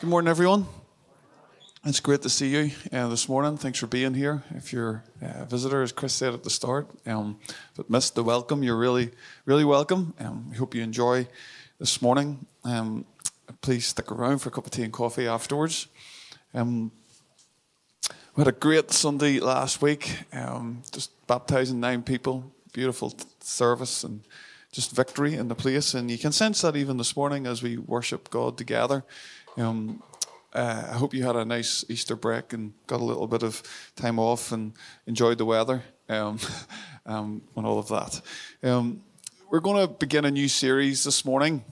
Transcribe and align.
Good 0.00 0.10
morning, 0.10 0.28
everyone. 0.28 0.64
It's 1.84 1.98
great 1.98 2.22
to 2.22 2.28
see 2.28 2.50
you 2.50 2.70
uh, 2.92 3.08
this 3.08 3.28
morning. 3.28 3.56
Thanks 3.56 3.80
for 3.80 3.88
being 3.88 4.14
here. 4.14 4.44
If 4.50 4.72
you're 4.72 5.02
a 5.20 5.44
visitor, 5.44 5.82
as 5.82 5.90
Chris 5.90 6.12
said 6.12 6.34
at 6.34 6.44
the 6.44 6.50
start, 6.50 6.88
um, 7.04 7.40
but 7.74 7.90
missed 7.90 8.14
the 8.14 8.22
welcome, 8.22 8.62
you're 8.62 8.78
really, 8.78 9.10
really 9.44 9.64
welcome. 9.64 10.14
Um, 10.20 10.50
we 10.50 10.56
hope 10.56 10.76
you 10.76 10.84
enjoy 10.84 11.26
this 11.80 12.00
morning. 12.00 12.46
Um, 12.62 13.06
please 13.60 13.86
stick 13.86 14.12
around 14.12 14.38
for 14.38 14.50
a 14.50 14.52
cup 14.52 14.66
of 14.66 14.70
tea 14.70 14.84
and 14.84 14.92
coffee 14.92 15.26
afterwards. 15.26 15.88
Um, 16.54 16.92
we 18.36 18.42
had 18.42 18.46
a 18.46 18.52
great 18.52 18.92
Sunday 18.92 19.40
last 19.40 19.82
week, 19.82 20.16
um, 20.32 20.84
just 20.92 21.10
baptizing 21.26 21.80
nine 21.80 22.04
people. 22.04 22.52
Beautiful 22.72 23.16
service 23.40 24.04
and 24.04 24.20
just 24.70 24.92
victory 24.92 25.34
in 25.34 25.48
the 25.48 25.56
place. 25.56 25.92
And 25.92 26.08
you 26.08 26.18
can 26.18 26.30
sense 26.30 26.60
that 26.60 26.76
even 26.76 26.98
this 26.98 27.16
morning 27.16 27.48
as 27.48 27.64
we 27.64 27.78
worship 27.78 28.30
God 28.30 28.56
together. 28.56 29.02
Um, 29.58 30.00
uh, 30.54 30.84
I 30.92 30.96
hope 30.96 31.12
you 31.12 31.24
had 31.24 31.34
a 31.34 31.44
nice 31.44 31.84
Easter 31.88 32.14
break 32.14 32.52
and 32.52 32.72
got 32.86 33.00
a 33.00 33.04
little 33.04 33.26
bit 33.26 33.42
of 33.42 33.60
time 33.96 34.20
off 34.20 34.52
and 34.52 34.72
enjoyed 35.06 35.38
the 35.38 35.44
weather 35.44 35.82
um, 36.08 36.38
um, 37.06 37.42
and 37.56 37.66
all 37.66 37.80
of 37.80 37.88
that. 37.88 38.20
Um, 38.62 39.02
we're 39.50 39.58
going 39.58 39.84
to 39.84 39.92
begin 39.92 40.24
a 40.24 40.30
new 40.30 40.46
series 40.46 41.02
this 41.02 41.24
morning. 41.24 41.64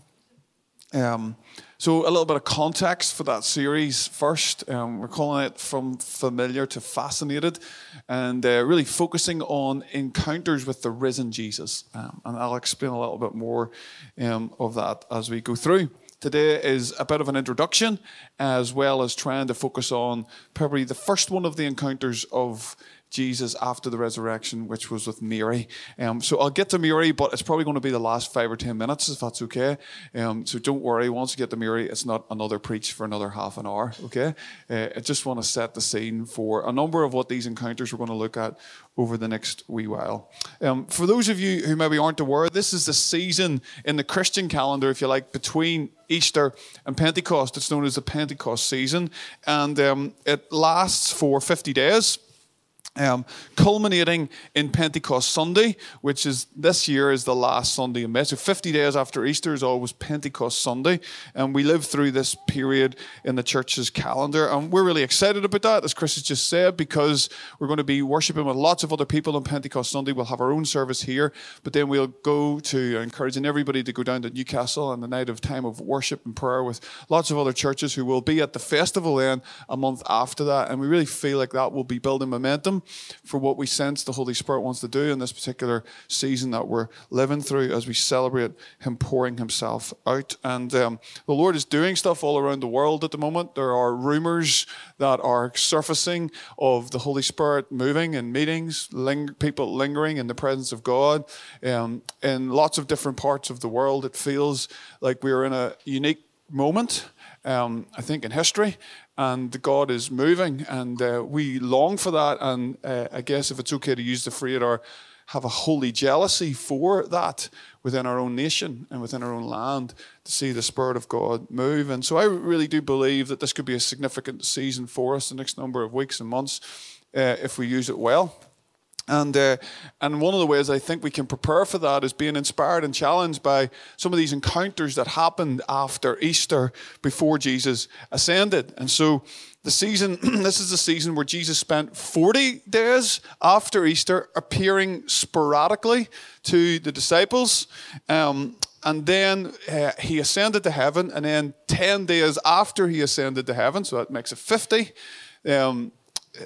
Um, 0.93 1.37
so, 1.79 2.03
a 2.03 2.11
little 2.11 2.25
bit 2.25 2.37
of 2.37 2.45
context 2.45 3.15
for 3.15 3.23
that 3.25 3.45
series 3.45 4.09
first. 4.09 4.69
Um, 4.69 4.99
we're 4.99 5.09
calling 5.09 5.47
it 5.47 5.59
From 5.59 5.99
Familiar 5.99 6.67
to 6.67 6.81
Fascinated, 6.81 7.59
and 8.09 8.45
uh, 8.45 8.65
really 8.65 8.85
focusing 8.85 9.43
on 9.43 9.85
encounters 9.93 10.67
with 10.67 10.83
the 10.83 10.91
risen 10.91 11.31
Jesus. 11.31 11.85
And 11.93 12.37
I'll 12.37 12.57
explain 12.57 12.93
a 12.93 12.99
little 12.99 13.19
bit 13.19 13.35
more 13.35 13.71
of 14.17 14.75
that 14.75 15.05
as 15.11 15.29
we 15.29 15.41
go 15.41 15.55
through. 15.55 15.91
Today 16.19 16.63
is 16.63 16.95
a 16.99 17.05
bit 17.05 17.21
of 17.21 17.29
an 17.29 17.37
introduction, 17.37 17.99
as 18.39 18.73
well 18.73 19.03
as 19.03 19.15
trying 19.15 19.49
to 19.49 19.55
focus 19.55 19.93
on 19.93 20.25
probably 20.55 20.83
the 20.83 20.95
first 20.95 21.31
one 21.31 21.45
of 21.45 21.57
the 21.57 21.67
encounters 21.67 22.25
of 22.33 22.75
Jesus 23.17 23.57
after 23.63 23.89
the 23.89 23.97
resurrection, 23.97 24.69
which 24.69 24.91
was 24.91 25.07
with 25.07 25.23
Mary. 25.23 25.69
Um, 25.99 26.21
so 26.21 26.39
I'll 26.39 26.51
get 26.51 26.69
to 26.69 26.79
Mary, 26.79 27.13
but 27.13 27.33
it's 27.33 27.41
probably 27.41 27.65
going 27.65 27.77
to 27.77 27.81
be 27.81 27.91
the 27.91 27.99
last 27.99 28.31
five 28.33 28.51
or 28.51 28.57
ten 28.57 28.77
minutes, 28.77 29.09
if 29.09 29.21
that's 29.21 29.41
okay. 29.43 29.79
Um, 30.15 30.45
so 30.45 30.59
don't 30.59 30.83
worry, 30.83 31.09
once 31.09 31.33
you 31.33 31.39
get 31.39 31.49
to 31.51 31.57
Mary, 31.57 31.89
it's 31.89 32.05
not 32.05 32.27
another 32.31 32.59
preach 32.59 32.93
for 32.93 33.07
another 33.07 33.31
half 33.31 33.57
an 33.57 33.67
hour, 33.67 33.95
okay? 34.05 34.35
Uh, 34.69 34.89
I 34.95 35.01
just 35.01 35.25
want 35.25 35.41
to 35.41 35.49
set 35.49 35.73
the 35.73 35.81
scene 35.81 36.27
for 36.27 36.69
a 36.69 36.73
number 36.73 37.05
of 37.05 37.15
what 37.15 37.31
these 37.31 37.47
encounters 37.47 37.91
we're 37.91 37.99
going 37.99 38.11
to 38.11 38.15
look 38.15 38.37
at 38.37 38.59
over 38.99 39.17
the 39.17 39.29
next 39.29 39.65
wee 39.67 39.87
while. 39.87 40.31
Um, 40.61 40.87
for 40.87 41.07
those 41.07 41.31
of 41.31 41.41
you 41.41 41.63
who 41.63 41.75
maybe 41.75 41.97
aren't 41.97 42.21
aware, 42.21 42.51
this 42.51 42.75
is 42.75 42.85
the 42.85 42.93
season 42.93 43.63
in 43.87 43.97
the 43.97 44.05
Christian 44.05 44.49
calendar, 44.49 44.91
if 44.91 45.01
you 45.01 45.07
like, 45.07 45.33
between 45.33 45.89
Easter 46.09 46.53
and 46.85 46.97
Pentecost. 46.97 47.57
It's 47.57 47.71
known 47.71 47.85
as 47.85 47.95
the 47.95 48.03
Pentecost 48.03 48.69
season, 48.69 49.11
and 49.47 49.81
um, 49.81 50.15
it 50.27 50.53
lasts 50.53 51.11
for 51.13 51.41
50 51.41 51.73
days. 51.73 52.19
Um, 52.99 53.27
culminating 53.57 54.31
in 54.55 54.71
Pentecost 54.71 55.31
Sunday, 55.31 55.77
which 56.01 56.25
is 56.25 56.47
this 56.57 56.89
year 56.89 57.13
is 57.13 57.25
the 57.25 57.35
last 57.35 57.75
Sunday 57.75 58.05
in 58.05 58.13
May. 58.13 58.25
So 58.25 58.37
50 58.37 58.73
days 58.73 58.97
after 58.97 59.27
Easter 59.27 59.53
is 59.53 59.63
always 59.63 59.93
Pentecost 59.93 60.63
Sunday. 60.63 61.01
And 61.35 61.55
we 61.55 61.63
live 61.63 61.85
through 61.85 62.13
this 62.13 62.35
period 62.49 62.97
in 63.23 63.35
the 63.35 63.43
church's 63.43 63.91
calendar. 63.91 64.49
And 64.49 64.73
we're 64.73 64.85
really 64.85 65.03
excited 65.03 65.45
about 65.45 65.63
that, 65.63 65.85
as 65.85 65.93
Chris 65.93 66.15
has 66.15 66.25
just 66.25 66.49
said, 66.49 66.77
because 66.77 67.29
we're 67.59 67.67
going 67.67 67.77
to 67.77 67.85
be 67.85 68.01
worshiping 68.01 68.47
with 68.47 68.57
lots 68.57 68.83
of 68.83 68.93
other 68.93 69.05
people 69.05 69.37
on 69.37 69.45
Pentecost 69.45 69.91
Sunday. 69.91 70.13
We'll 70.13 70.25
have 70.27 70.41
our 70.41 70.53
own 70.53 70.65
service 70.65 71.03
here, 71.03 71.33
but 71.65 71.75
then 71.75 71.89
we'll 71.89 72.09
go 72.09 72.61
to 72.61 72.99
encouraging 72.99 73.45
everybody 73.45 73.83
to 73.83 73.93
go 73.93 74.05
down 74.05 74.23
to 74.23 74.31
Newcastle 74.31 74.89
on 74.89 75.01
the 75.01 75.09
night 75.09 75.29
of 75.29 75.43
time 75.43 75.67
of 75.67 75.81
worship 75.81 76.25
and 76.25 76.35
prayer 76.35 76.63
with 76.63 76.81
lots 77.11 77.31
of 77.31 77.37
other 77.37 77.53
churches 77.53 77.95
who 77.95 78.07
will 78.07 78.23
be 78.23 78.41
at 78.41 78.55
the 78.55 78.59
festival 78.59 79.17
then 79.17 79.43
a 79.69 79.77
month 79.77 80.03
after 80.09 80.45
that. 80.45 80.71
And 80.71 80.81
we 80.81 80.87
really 80.87 81.07
feel 81.07 81.37
like 81.37 81.51
that 81.51 81.73
will 81.73 81.85
be 81.85 81.99
building 81.99 82.31
momentum 82.31 82.83
for 83.25 83.39
what 83.39 83.57
we 83.57 83.67
sense 83.67 84.05
the 84.05 84.13
Holy 84.13 84.35
Spirit 84.35 84.61
wants 84.61 84.81
to 84.81 84.89
do 84.89 85.11
in 85.11 85.19
this 85.19 85.33
particular 85.33 85.85
season 86.09 86.51
that 86.51 86.69
we're 86.69 86.89
living 87.11 87.41
through 87.41 87.73
as 87.73 87.87
we 87.87 87.95
celebrate 87.95 88.53
Him 88.81 88.97
pouring 88.97 89.39
Himself 89.39 89.93
out. 90.07 90.37
And 90.45 90.75
um, 90.75 91.01
the 91.27 91.35
Lord 91.35 91.57
is 91.57 91.65
doing 91.65 91.97
stuff 91.97 92.23
all 92.23 92.39
around 92.39 92.61
the 92.61 92.69
world 92.69 93.05
at 93.05 93.11
the 93.11 93.19
moment. 93.19 93.55
There 93.55 93.75
are 93.75 93.95
rumors 93.95 94.67
that 94.99 95.21
are 95.21 95.53
surfacing 95.55 96.31
of 96.59 96.91
the 96.91 96.99
Holy 96.99 97.23
Spirit 97.23 97.71
moving 97.71 98.15
in 98.15 98.33
meetings, 98.33 98.89
ling- 98.93 99.35
people 99.35 99.75
lingering 99.75 100.17
in 100.17 100.27
the 100.27 100.35
presence 100.35 100.73
of 100.73 100.83
God. 100.83 101.25
Um, 101.63 102.03
in 102.23 102.51
lots 102.51 102.79
of 102.79 102.87
different 102.87 103.19
parts 103.19 103.51
of 103.51 103.61
the 103.61 103.69
world, 103.69 104.05
it 104.05 104.17
feels 104.17 104.69
like 105.01 105.23
we're 105.23 105.45
in 105.45 105.53
a 105.53 105.75
unique 105.85 106.25
moment. 106.51 107.09
Um, 107.45 107.87
I 107.97 108.03
think 108.03 108.25
in 108.25 108.31
history, 108.33 108.77
and 109.17 109.61
God 109.63 109.91
is 109.91 110.11
moving, 110.11 110.67
and 110.69 111.01
uh, 111.01 111.25
we 111.27 111.59
long 111.59 111.97
for 111.97 112.11
that. 112.11 112.39
And 112.41 112.77
uh, 112.85 113.09
I 113.13 113.23
guess 113.23 113.51
if 113.51 113.59
it's 113.59 113.73
okay 113.73 113.95
to 113.95 114.03
use 114.03 114.25
the 114.25 114.31
phrase, 114.31 114.61
or 114.63 114.83
have 115.31 115.45
a 115.45 115.49
holy 115.49 115.91
jealousy 115.91 116.53
for 116.53 117.05
that 117.09 117.49
within 117.83 118.07
our 118.07 118.19
own 118.19 118.37
nation 118.37 118.87
and 118.91 119.01
within 119.01 119.23
our 119.23 119.33
own 119.33 119.43
land 119.43 119.93
to 120.25 120.31
see 120.31 120.53
the 120.53 120.63
Spirit 120.63 120.97
of 120.97 121.09
God 121.09 121.51
move. 121.51 121.91
And 121.91 122.05
so 122.05 122.17
I 122.17 122.25
really 122.25 122.69
do 122.69 122.81
believe 122.81 123.27
that 123.29 123.41
this 123.41 123.53
could 123.53 123.65
be 123.65 123.75
a 123.75 123.81
significant 123.81 124.45
season 124.45 124.87
for 124.87 125.17
us 125.17 125.29
the 125.29 125.35
next 125.35 125.59
number 125.59 125.83
of 125.83 125.93
weeks 125.93 126.21
and 126.21 126.29
months 126.29 126.61
uh, 127.17 127.37
if 127.43 127.59
we 127.59 127.67
use 127.67 127.89
it 127.89 127.99
well. 127.99 128.37
And, 129.09 129.37
uh, 129.37 129.57
and 130.01 130.21
one 130.21 130.35
of 130.35 130.41
the 130.41 130.47
ways 130.47 130.69
I 130.69 130.79
think 130.79 131.05
we 131.05 131.11
can 131.11 131.27
prepare 131.27 131.65
for 131.65 131.79
that 131.79 132.03
is 132.03 132.13
being 132.13 132.35
inspired 132.35 132.83
and 132.83 132.93
challenged 132.93 133.43
by 133.43 133.71
some 133.97 134.13
of 134.13 134.19
these 134.19 134.33
encounters 134.33 134.97
that 134.97 135.07
happened 135.07 135.63
after 135.69 136.19
Easter 136.19 136.73
before 137.03 137.39
Jesus 137.39 137.87
ascended. 138.11 138.75
And 138.77 138.91
so 138.91 139.23
the 139.63 139.71
season, 139.71 140.19
this 140.23 140.59
is 140.59 140.71
the 140.71 140.77
season 140.77 141.15
where 141.15 141.25
Jesus 141.25 141.59
spent 141.59 141.97
40 141.97 142.63
days 142.69 143.21
after 143.41 143.87
Easter 143.87 144.29
appearing 144.35 145.07
sporadically 145.07 146.09
to 146.45 146.81
the 146.81 146.91
disciples. 146.91 147.69
Um, 148.09 148.57
and 148.83 149.07
then 149.07 149.53
uh, 149.71 149.93
he 149.99 150.19
ascended 150.19 150.63
to 150.65 150.71
heaven. 150.71 151.13
And 151.13 151.25
then 151.25 151.55
10 151.69 152.07
days 152.07 152.39
after 152.45 152.89
he 152.89 153.01
ascended 153.01 153.47
to 153.47 153.55
heaven, 153.55 153.85
so 153.85 153.97
that 153.97 154.11
makes 154.11 154.33
it 154.33 154.39
50, 154.39 154.93
um, 155.49 155.93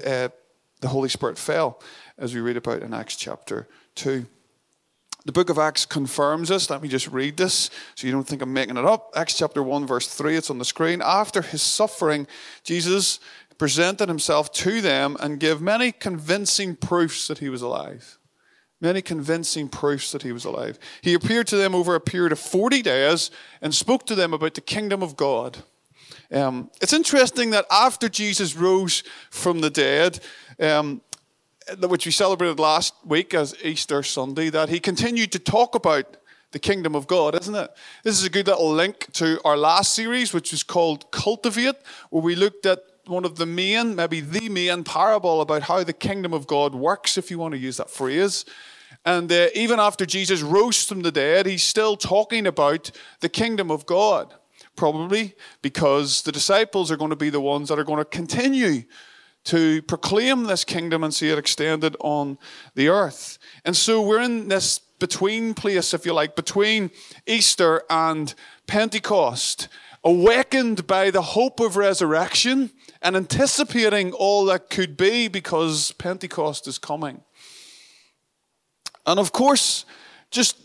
uh, 0.07 0.29
the 0.81 0.89
Holy 0.89 1.09
Spirit 1.09 1.39
fell 1.39 1.83
as 2.21 2.35
we 2.35 2.41
read 2.41 2.59
about 2.59 2.83
in 2.83 2.93
Acts 2.93 3.17
chapter 3.17 3.67
2. 3.97 4.27
The 5.25 5.33
book 5.33 5.51
of 5.51 5.59
Acts 5.59 5.87
confirms 5.87 6.51
this. 6.51 6.71
Let 6.71 6.83
me 6.83 6.89
just 6.89 7.09
read 7.09 7.37
this 7.37 7.71
so 7.95 8.07
you 8.07 8.13
don't 8.13 8.27
think 8.27 8.43
I'm 8.43 8.53
making 8.53 8.77
it 8.77 8.85
up. 8.85 9.11
Acts 9.17 9.37
chapter 9.37 9.63
1, 9.63 9.87
verse 9.87 10.07
3, 10.07 10.37
it's 10.37 10.51
on 10.51 10.59
the 10.59 10.65
screen. 10.65 11.03
After 11.03 11.43
his 11.43 11.63
suffering, 11.63 12.27
Jesus 12.63 13.21
presented 13.59 14.09
himself 14.09 14.53
to 14.53 14.81
them 14.81 15.17
and 15.21 15.41
gave 15.41 15.61
many 15.61 15.93
convincing 15.93 16.77
proofs 16.77 17.27
that 17.29 17.39
he 17.39 17.49
was 17.49 17.63
alive. 17.63 18.19
Many 18.83 19.03
convincing 19.03 19.69
proofs 19.69 20.13
that 20.13 20.23
he 20.23 20.33
was 20.33 20.47
alive. 20.47 20.79
He 21.03 21.13
appeared 21.13 21.47
to 21.49 21.57
them 21.57 21.75
over 21.75 21.95
a 21.95 22.01
period 22.01 22.33
of 22.33 22.39
40 22.39 22.81
days 22.81 23.31
and 23.61 23.75
spoke 23.75 24.07
to 24.07 24.15
them 24.15 24.33
about 24.33 24.55
the 24.55 24.63
kingdom 24.63 25.03
of 25.03 25.17
God. 25.17 25.59
Um, 26.33 26.71
it's 26.81 26.93
interesting 26.93 27.51
that 27.51 27.67
after 27.71 28.09
Jesus 28.09 28.57
rose 28.57 29.03
from 29.31 29.61
the 29.61 29.71
dead, 29.71 30.21
um, 30.59 31.03
which 31.81 32.07
we 32.07 32.13
celebrated 32.13 32.59
last 32.59 32.95
week 33.05 33.35
as 33.35 33.55
Easter 33.63 34.03
Sunday, 34.03 34.51
that 34.51 34.69
he 34.69 34.81
continued 34.81 35.33
to 35.33 35.39
talk 35.39 35.75
about 35.75 36.17
the 36.53 36.59
kingdom 36.59 36.95
of 36.97 37.07
God, 37.07 37.41
isn't 37.41 37.55
it? 37.55 37.71
This 38.03 38.19
is 38.19 38.25
a 38.25 38.31
good 38.31 38.49
little 38.49 38.73
link 38.73 39.13
to 39.13 39.41
our 39.45 39.57
last 39.57 39.95
series, 39.95 40.33
which 40.33 40.51
was 40.51 40.63
called 40.63 41.11
Cultivate, 41.11 41.77
where 42.11 42.23
we 42.23 42.35
looked 42.35 42.67
at 42.67 42.81
one 43.07 43.25
of 43.25 43.37
the 43.37 43.47
main, 43.47 43.95
maybe 43.95 44.21
the 44.21 44.49
main 44.49 44.85
parable 44.85 45.41
about 45.41 45.63
how 45.63 45.85
the 45.85 45.93
kingdom 45.93 46.33
of 46.33 46.47
God 46.47 46.75
works, 46.75 47.17
if 47.17 47.31
you 47.31 47.39
want 47.39 47.53
to 47.53 47.59
use 47.59 47.77
that 47.77 47.91
phrase. 47.91 48.45
And 49.05 49.31
uh, 49.31 49.49
even 49.55 49.79
after 49.81 50.05
Jesus 50.05 50.43
rose 50.43 50.85
from 50.85 51.03
the 51.03 51.13
dead, 51.13 51.47
he's 51.47 51.65
still 51.65 51.97
talking 51.97 52.47
about 52.47 52.91
the 53.21 53.29
kingdom 53.29 53.71
of 53.71 53.87
God, 53.87 54.35
probably 54.77 55.35
because 55.63 56.23
the 56.23 56.33
disciples 56.33 56.91
are 56.91 56.97
going 56.97 57.11
to 57.11 57.17
be 57.17 57.31
the 57.31 57.41
ones 57.41 57.69
that 57.69 57.79
are 57.79 57.85
going 57.85 57.99
to 57.99 58.05
continue 58.05 58.83
to 59.45 59.83
proclaim 59.83 60.45
this 60.45 60.65
kingdom 60.65 61.03
and 61.03 61.15
see 61.15 61.31
it 61.31 61.39
extended 61.39 61.97
on 62.01 62.39
the 62.75 62.89
earth. 62.89 63.39
And 63.65 63.77
so 63.77 64.03
we're 64.03 64.21
in 64.21 64.49
this 64.49 64.79
between 64.79 65.55
place, 65.55 65.95
if 65.95 66.05
you 66.05 66.13
like, 66.13 66.37
between 66.37 66.91
Easter 67.27 67.83
and 67.89 68.35
Pentecost, 68.67 69.69
awakened 70.05 70.87
by 70.87 71.11
the 71.11 71.23
hope 71.23 71.59
of 71.59 71.77
resurrection 71.77 72.71
and 73.03 73.17
anticipating 73.17 74.13
all 74.13 74.45
that 74.47 74.71
could 74.71 74.97
be 74.97 75.29
because 75.29 75.93
Pentecost 75.93 76.69
is 76.69 76.79
coming. 76.79 77.23
And 79.07 79.19
of 79.19 79.33
course, 79.33 79.85
just 80.31 80.59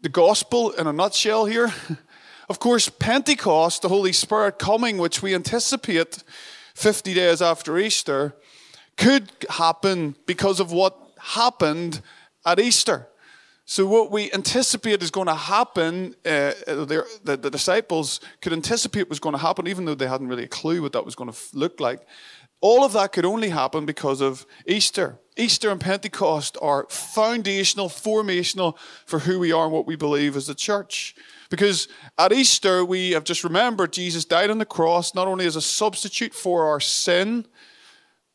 the 0.00 0.08
gospel 0.08 0.72
in 0.72 0.86
a 0.86 0.92
nutshell 0.92 1.46
here. 1.46 1.72
Of 2.48 2.58
course, 2.58 2.90
Pentecost, 2.90 3.80
the 3.80 3.88
Holy 3.88 4.12
Spirit 4.12 4.58
coming, 4.58 4.98
which 4.98 5.22
we 5.22 5.34
anticipate 5.34 6.22
50 6.74 7.14
days 7.14 7.42
after 7.42 7.78
Easter 7.78 8.34
could 8.96 9.30
happen 9.48 10.16
because 10.26 10.60
of 10.60 10.72
what 10.72 10.96
happened 11.18 12.00
at 12.44 12.58
Easter. 12.58 13.08
So, 13.64 13.86
what 13.86 14.10
we 14.10 14.30
anticipate 14.32 15.02
is 15.02 15.10
going 15.10 15.28
to 15.28 15.34
happen, 15.34 16.16
uh, 16.26 16.52
the, 16.66 17.06
the, 17.22 17.36
the, 17.36 17.50
disciples 17.50 18.20
could 18.40 18.52
anticipate 18.52 19.08
was 19.08 19.20
going 19.20 19.34
to 19.34 19.40
happen, 19.40 19.68
even 19.68 19.84
though 19.84 19.94
they 19.94 20.08
hadn't 20.08 20.28
really 20.28 20.44
a 20.44 20.48
clue 20.48 20.82
what 20.82 20.92
that 20.92 21.04
was 21.04 21.14
going 21.14 21.30
to 21.30 21.38
look 21.54 21.78
like. 21.78 22.00
All 22.60 22.84
of 22.84 22.92
that 22.92 23.12
could 23.12 23.24
only 23.24 23.50
happen 23.50 23.86
because 23.86 24.20
of 24.20 24.46
Easter. 24.66 25.18
Easter 25.36 25.70
and 25.70 25.80
Pentecost 25.80 26.58
are 26.60 26.86
foundational, 26.90 27.88
formational 27.88 28.76
for 29.06 29.20
who 29.20 29.38
we 29.38 29.52
are 29.52 29.64
and 29.64 29.72
what 29.72 29.86
we 29.86 29.96
believe 29.96 30.36
as 30.36 30.48
a 30.48 30.54
church. 30.54 31.14
Because 31.52 31.86
at 32.16 32.32
Easter, 32.32 32.82
we 32.82 33.10
have 33.10 33.24
just 33.24 33.44
remembered 33.44 33.92
Jesus 33.92 34.24
died 34.24 34.48
on 34.48 34.56
the 34.56 34.64
cross 34.64 35.14
not 35.14 35.28
only 35.28 35.44
as 35.44 35.54
a 35.54 35.60
substitute 35.60 36.32
for 36.32 36.64
our 36.64 36.80
sin, 36.80 37.44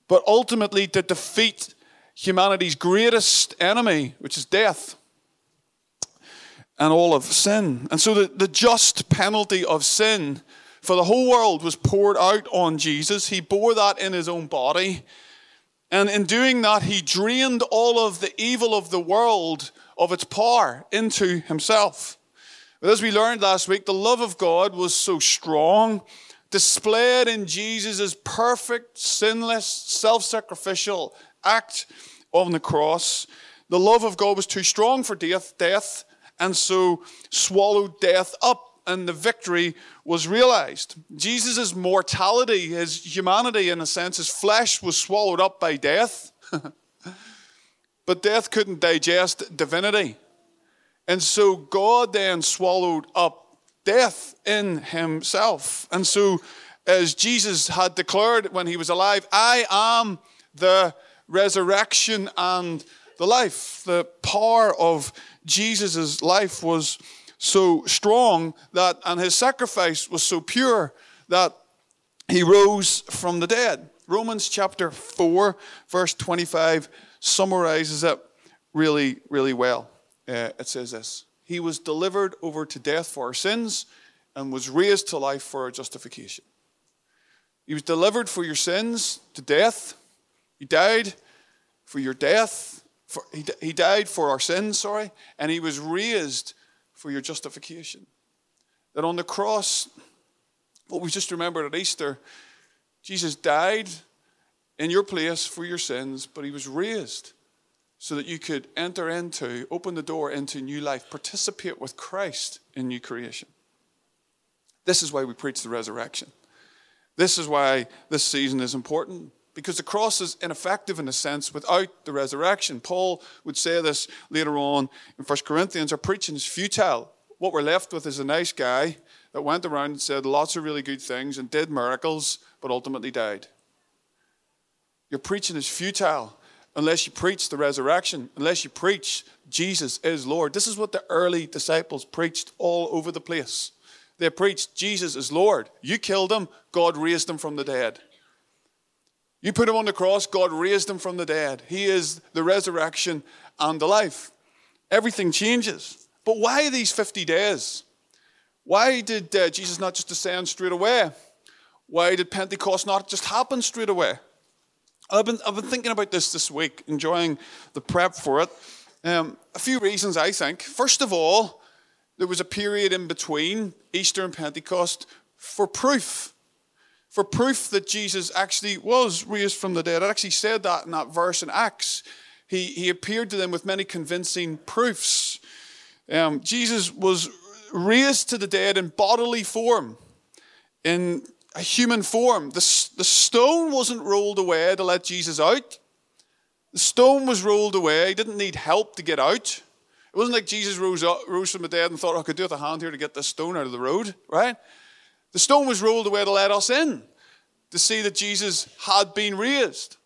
but 0.08 0.22
ultimately 0.28 0.86
to 0.90 1.02
defeat 1.02 1.74
humanity's 2.14 2.76
greatest 2.76 3.56
enemy, 3.60 4.14
which 4.20 4.38
is 4.38 4.46
death 4.46 4.98
and 6.78 6.94
all 6.94 7.16
of 7.16 7.24
sin. 7.24 7.88
And 7.90 8.00
so 8.00 8.14
the, 8.14 8.28
the 8.28 8.48
just 8.48 9.10
penalty 9.10 9.66
of 9.66 9.84
sin 9.84 10.44
for 10.84 10.96
the 10.96 11.06
whole 11.06 11.28
world 11.28 11.64
was 11.64 11.76
poured 11.76 12.18
out 12.18 12.48
on 12.52 12.78
Jesus. 12.78 13.30
He 13.30 13.42
bore 13.42 13.74
that 13.74 14.00
in 14.00 14.14
his 14.14 14.30
own 14.30 14.46
body. 14.46 15.02
And 15.90 16.08
in 16.08 16.26
doing 16.26 16.62
that, 16.62 16.84
he 16.84 17.02
drained 17.02 17.64
all 17.72 17.98
of 17.98 18.20
the 18.20 18.32
evil 18.40 18.76
of 18.76 18.92
the 18.92 19.00
world 19.00 19.72
of 19.98 20.12
its 20.12 20.24
power 20.24 20.86
into 20.92 21.40
himself. 21.40 22.17
But 22.82 22.92
as 22.92 23.02
we 23.02 23.12
learned 23.12 23.42
last 23.42 23.68
week, 23.68 23.86
the 23.86 23.94
love 23.94 24.22
of 24.22 24.38
God 24.38 24.76
was 24.76 24.94
so 24.94 25.20
strong, 25.20 26.02
displayed 26.52 27.28
in 27.28 27.46
Jesus' 27.46 28.16
perfect, 28.24 28.98
sinless, 28.98 29.66
self 29.66 30.24
sacrificial 30.24 31.16
act 31.44 31.88
on 32.32 32.52
the 32.52 32.60
cross. 32.60 33.28
The 33.70 33.80
love 33.80 34.04
of 34.04 34.18
God 34.18 34.38
was 34.38 34.48
too 34.48 34.64
strong 34.64 35.04
for 35.04 35.16
death, 35.16 35.58
death 35.58 36.06
and 36.40 36.56
so 36.56 37.04
swallowed 37.30 38.00
death 38.00 38.36
up 38.42 38.64
and 38.86 39.08
the 39.08 39.14
victory 39.14 39.76
was 40.06 40.28
realized. 40.28 40.96
Jesus' 41.16 41.76
mortality, 41.76 42.68
his 42.68 43.16
humanity, 43.16 43.70
in 43.70 43.82
a 43.82 43.86
sense, 43.86 44.18
his 44.18 44.30
flesh 44.30 44.82
was 44.82 44.96
swallowed 44.96 45.42
up 45.42 45.60
by 45.60 45.76
death. 45.76 46.32
but 48.06 48.22
death 48.22 48.50
couldn't 48.50 48.80
digest 48.80 49.58
divinity. 49.58 50.16
And 51.08 51.24
so 51.24 51.56
God 51.56 52.14
then 52.14 52.42
swallowed 52.42 53.08
up 53.16 53.58
death 53.86 54.36
in 54.46 54.80
himself. 54.80 55.88
And 55.92 56.06
so, 56.06 56.40
as 56.86 57.16
Jesus 57.16 57.68
had 57.68 57.96
declared 57.96 58.54
when 58.54 58.68
he 58.68 58.78
was 58.78 58.90
alive, 58.90 59.28
I 59.32 59.66
am 59.70 60.20
the 60.54 60.94
resurrection 61.28 62.30
and 62.38 62.84
the 63.18 63.28
life. 63.28 63.84
The 63.86 64.06
power 64.22 64.78
of 64.80 65.12
Jesus' 65.46 66.22
life 66.22 66.64
was 66.64 66.98
so 67.38 67.84
strong 67.86 68.54
that, 68.74 69.00
and 69.06 69.20
his 69.20 69.36
sacrifice 69.36 70.10
was 70.10 70.24
so 70.24 70.42
pure 70.42 70.94
that 71.30 71.56
he 72.28 72.44
rose 72.44 73.02
from 73.10 73.40
the 73.40 73.48
dead. 73.48 73.90
Romans 74.08 74.50
chapter 74.50 74.92
4, 74.92 75.58
verse 75.90 76.14
25 76.14 76.90
summarizes 77.20 78.04
it 78.04 78.20
really, 78.74 79.18
really 79.30 79.54
well. 79.54 79.90
Uh, 80.28 80.50
it 80.60 80.68
says 80.68 80.92
this 80.92 81.26
He 81.44 81.60
was 81.60 81.80
delivered 81.80 82.36
over 82.42 82.66
to 82.66 82.80
death 82.80 83.08
for 83.08 83.28
our 83.28 83.34
sins 83.34 83.86
and 84.36 84.52
was 84.52 84.70
raised 84.70 85.10
to 85.10 85.18
life 85.18 85.44
for 85.44 85.64
our 85.64 85.72
justification. 85.72 86.44
He 87.66 87.74
was 87.74 87.84
delivered 87.84 88.30
for 88.30 88.44
your 88.44 88.56
sins 88.56 89.20
to 89.34 89.42
death. 89.42 89.96
He 90.58 90.66
died 90.66 91.14
for 91.86 92.00
your 92.00 92.14
death 92.14 92.84
for, 93.08 93.24
he, 93.34 93.46
he 93.62 93.74
died 93.74 94.08
for 94.10 94.30
our 94.30 94.40
sins, 94.40 94.80
sorry, 94.80 95.12
and 95.40 95.50
he 95.50 95.60
was 95.60 95.80
raised 95.80 96.54
for 96.94 97.10
your 97.10 97.22
justification. 97.22 98.06
That 98.94 99.06
on 99.06 99.16
the 99.16 99.24
cross, 99.24 99.90
what 100.90 101.02
we 101.02 101.10
just 101.10 101.32
remembered 101.32 101.66
at 101.66 101.80
Easter, 101.80 102.20
Jesus 103.02 103.36
died 103.36 103.90
in 104.78 104.92
your 104.92 105.04
place 105.04 105.46
for 105.46 105.64
your 105.64 105.78
sins, 105.78 106.28
but 106.28 106.44
he 106.44 106.52
was 106.52 106.68
raised 106.68 107.32
so 108.00 108.16
that 108.16 108.28
you 108.28 108.40
could 108.40 108.68
enter 108.78 109.10
into, 109.10 109.68
open 109.72 109.96
the 109.96 110.04
door 110.04 110.32
into 110.32 110.62
new 110.62 110.82
life, 110.82 111.10
participate 111.10 111.82
with 111.82 111.98
Christ 111.98 112.60
in 112.76 112.88
new 112.88 113.00
creation. 113.00 113.48
This 114.86 115.04
is 115.04 115.12
why 115.12 115.24
we 115.24 115.34
preach 115.34 115.64
the 115.64 115.70
resurrection. 115.70 116.32
This 117.16 117.38
is 117.38 117.48
why 117.48 117.88
this 118.10 118.24
season 118.24 118.60
is 118.60 118.76
important 118.76 119.32
because 119.58 119.78
the 119.78 119.84
cross 119.84 120.22
is 120.22 120.38
ineffective 120.40 121.00
in 121.00 121.08
a 121.08 121.12
sense 121.12 121.52
without 121.52 122.06
the 122.06 122.14
resurrection. 122.14 122.80
Paul 122.80 123.24
would 123.44 123.58
say 123.58 123.82
this 123.82 124.08
later 124.30 124.56
on 124.56 124.88
in 125.18 125.26
1 125.26 125.38
Corinthians 125.44 125.92
our 125.92 125.98
preaching 125.98 126.36
is 126.36 126.46
futile. 126.46 127.12
What 127.40 127.54
we're 127.54 127.64
left 127.64 127.92
with 127.92 128.06
is 128.06 128.20
a 128.20 128.24
nice 128.24 128.52
guy 128.52 128.98
that 129.34 129.42
went 129.42 129.66
around 129.66 129.92
and 129.92 130.02
said 130.02 130.28
lots 130.28 130.56
of 130.56 130.64
really 130.64 130.84
good 130.84 131.02
things 131.02 131.40
and 131.40 131.50
did 131.50 131.72
miracles, 131.72 132.38
but 132.62 132.70
ultimately 132.70 133.10
died. 133.10 133.48
Your 135.10 135.20
preaching 135.20 135.56
is 135.56 135.68
futile 135.68 136.40
unless 136.78 137.08
you 137.08 137.12
preach 137.12 137.50
the 137.50 137.58
resurrection, 137.58 138.30
unless 138.38 138.64
you 138.64 138.70
preach 138.70 139.26
Jesus 139.50 139.98
is 140.04 140.28
Lord. 140.28 140.54
This 140.54 140.68
is 140.68 140.78
what 140.78 140.92
the 140.92 141.04
early 141.10 141.48
disciples 141.48 142.06
preached 142.06 142.54
all 142.60 142.88
over 142.92 143.12
the 143.12 143.20
place. 143.20 143.72
They 144.20 144.30
preached 144.30 144.76
Jesus 144.76 145.16
is 145.16 145.32
Lord. 145.32 145.70
You 145.82 145.98
killed 145.98 146.32
him, 146.32 146.48
God 146.72 146.96
raised 146.96 147.30
him 147.30 147.40
from 147.40 147.56
the 147.56 147.64
dead. 147.64 148.00
You 149.42 149.54
put 149.54 149.70
him 149.70 149.76
on 149.76 149.86
the 149.86 149.94
cross, 149.94 150.28
God 150.28 150.52
raised 150.52 150.90
him 150.90 151.00
from 151.00 151.18
the 151.18 151.26
dead. 151.26 151.64
He 151.68 151.86
is 151.86 152.22
the 152.34 152.44
resurrection 152.44 153.24
and 153.60 153.80
the 153.80 153.88
life. 153.88 154.32
Everything 154.92 155.32
changes. 155.32 156.08
But 156.26 156.38
why 156.38 156.70
these 156.70 156.92
50 156.92 157.26
days? 157.26 157.84
Why 158.64 159.02
did 159.02 159.36
uh, 159.36 159.50
Jesus 159.50 159.80
not 159.80 159.96
just 159.96 160.10
descend 160.10 160.48
straight 160.48 160.72
away? 160.72 161.10
Why 161.88 162.16
did 162.16 162.30
Pentecost 162.30 162.86
not 162.86 163.08
just 163.08 163.26
happen 163.26 163.62
straight 163.62 163.90
away? 163.90 164.20
I've 165.10 165.26
been, 165.26 165.40
I've 165.46 165.56
been 165.56 165.66
thinking 165.66 165.92
about 165.92 166.12
this 166.12 166.32
this 166.32 166.52
week, 166.52 166.84
enjoying 166.88 167.38
the 167.74 167.82
prep 167.82 168.16
for 168.16 168.42
it. 168.42 168.50
Um, 169.04 169.38
a 169.56 169.60
few 169.60 169.80
reasons, 169.80 170.18
I 170.18 170.32
think. 170.32 170.62
First 170.62 171.02
of 171.02 171.14
all, 171.14 171.62
there 172.18 172.28
was 172.28 172.42
a 172.42 172.46
period 172.46 172.94
in 172.94 173.08
between 173.08 173.74
Easter 173.94 174.26
and 174.26 174.36
Pentecost 174.36 175.06
for 175.36 175.68
proof 175.68 176.34
for 177.18 177.24
proof 177.24 177.72
that 177.72 177.88
Jesus 177.88 178.32
actually 178.36 178.78
was 178.78 179.26
raised 179.26 179.58
from 179.58 179.74
the 179.74 179.82
dead. 179.82 180.04
I 180.04 180.08
actually 180.08 180.30
said 180.30 180.62
that 180.62 180.86
in 180.86 180.92
that 180.92 181.08
verse 181.08 181.42
in 181.42 181.50
Acts. 181.50 182.04
He, 182.48 182.66
he 182.66 182.90
appeared 182.90 183.32
to 183.32 183.38
them 183.38 183.50
with 183.50 183.66
many 183.66 183.84
convincing 183.84 184.58
proofs. 184.58 185.40
Um, 186.12 186.42
Jesus 186.42 186.94
was 186.94 187.28
raised 187.74 188.30
to 188.30 188.38
the 188.38 188.46
dead 188.46 188.78
in 188.78 188.90
bodily 188.90 189.42
form, 189.42 189.98
in 190.84 191.24
a 191.58 191.62
human 191.62 192.04
form. 192.04 192.52
The, 192.52 192.90
the 192.98 193.04
stone 193.04 193.72
wasn't 193.72 194.04
rolled 194.04 194.38
away 194.38 194.76
to 194.76 194.84
let 194.84 195.04
Jesus 195.04 195.40
out. 195.40 195.80
The 196.72 196.80
stone 196.80 197.26
was 197.26 197.42
rolled 197.42 197.74
away. 197.74 198.10
He 198.10 198.14
didn't 198.14 198.38
need 198.38 198.56
help 198.56 198.96
to 198.98 199.04
get 199.04 199.20
out. 199.20 199.64
It 200.14 200.18
wasn't 200.18 200.36
like 200.36 200.46
Jesus 200.46 200.78
rose, 200.78 201.04
up, 201.04 201.22
rose 201.28 201.52
from 201.52 201.64
the 201.64 201.68
dead 201.68 201.90
and 201.90 202.00
thought, 202.00 202.16
oh, 202.16 202.20
I 202.20 202.24
could 202.24 202.36
do 202.36 202.44
with 202.44 202.52
a 202.52 202.58
hand 202.58 202.82
here 202.82 202.92
to 202.92 202.98
get 202.98 203.16
this 203.16 203.28
stone 203.28 203.58
out 203.58 203.66
of 203.66 203.72
the 203.72 203.80
road, 203.80 204.14
right? 204.30 204.56
The 205.34 205.40
stone 205.40 205.66
was 205.66 205.82
rolled 205.82 206.06
away 206.06 206.24
to 206.24 206.32
let 206.32 206.52
us 206.52 206.70
in, 206.70 207.02
to 207.72 207.80
see 207.80 208.04
that 208.04 208.14
Jesus 208.14 208.70
had 208.86 209.16
been 209.16 209.36
raised. 209.36 209.98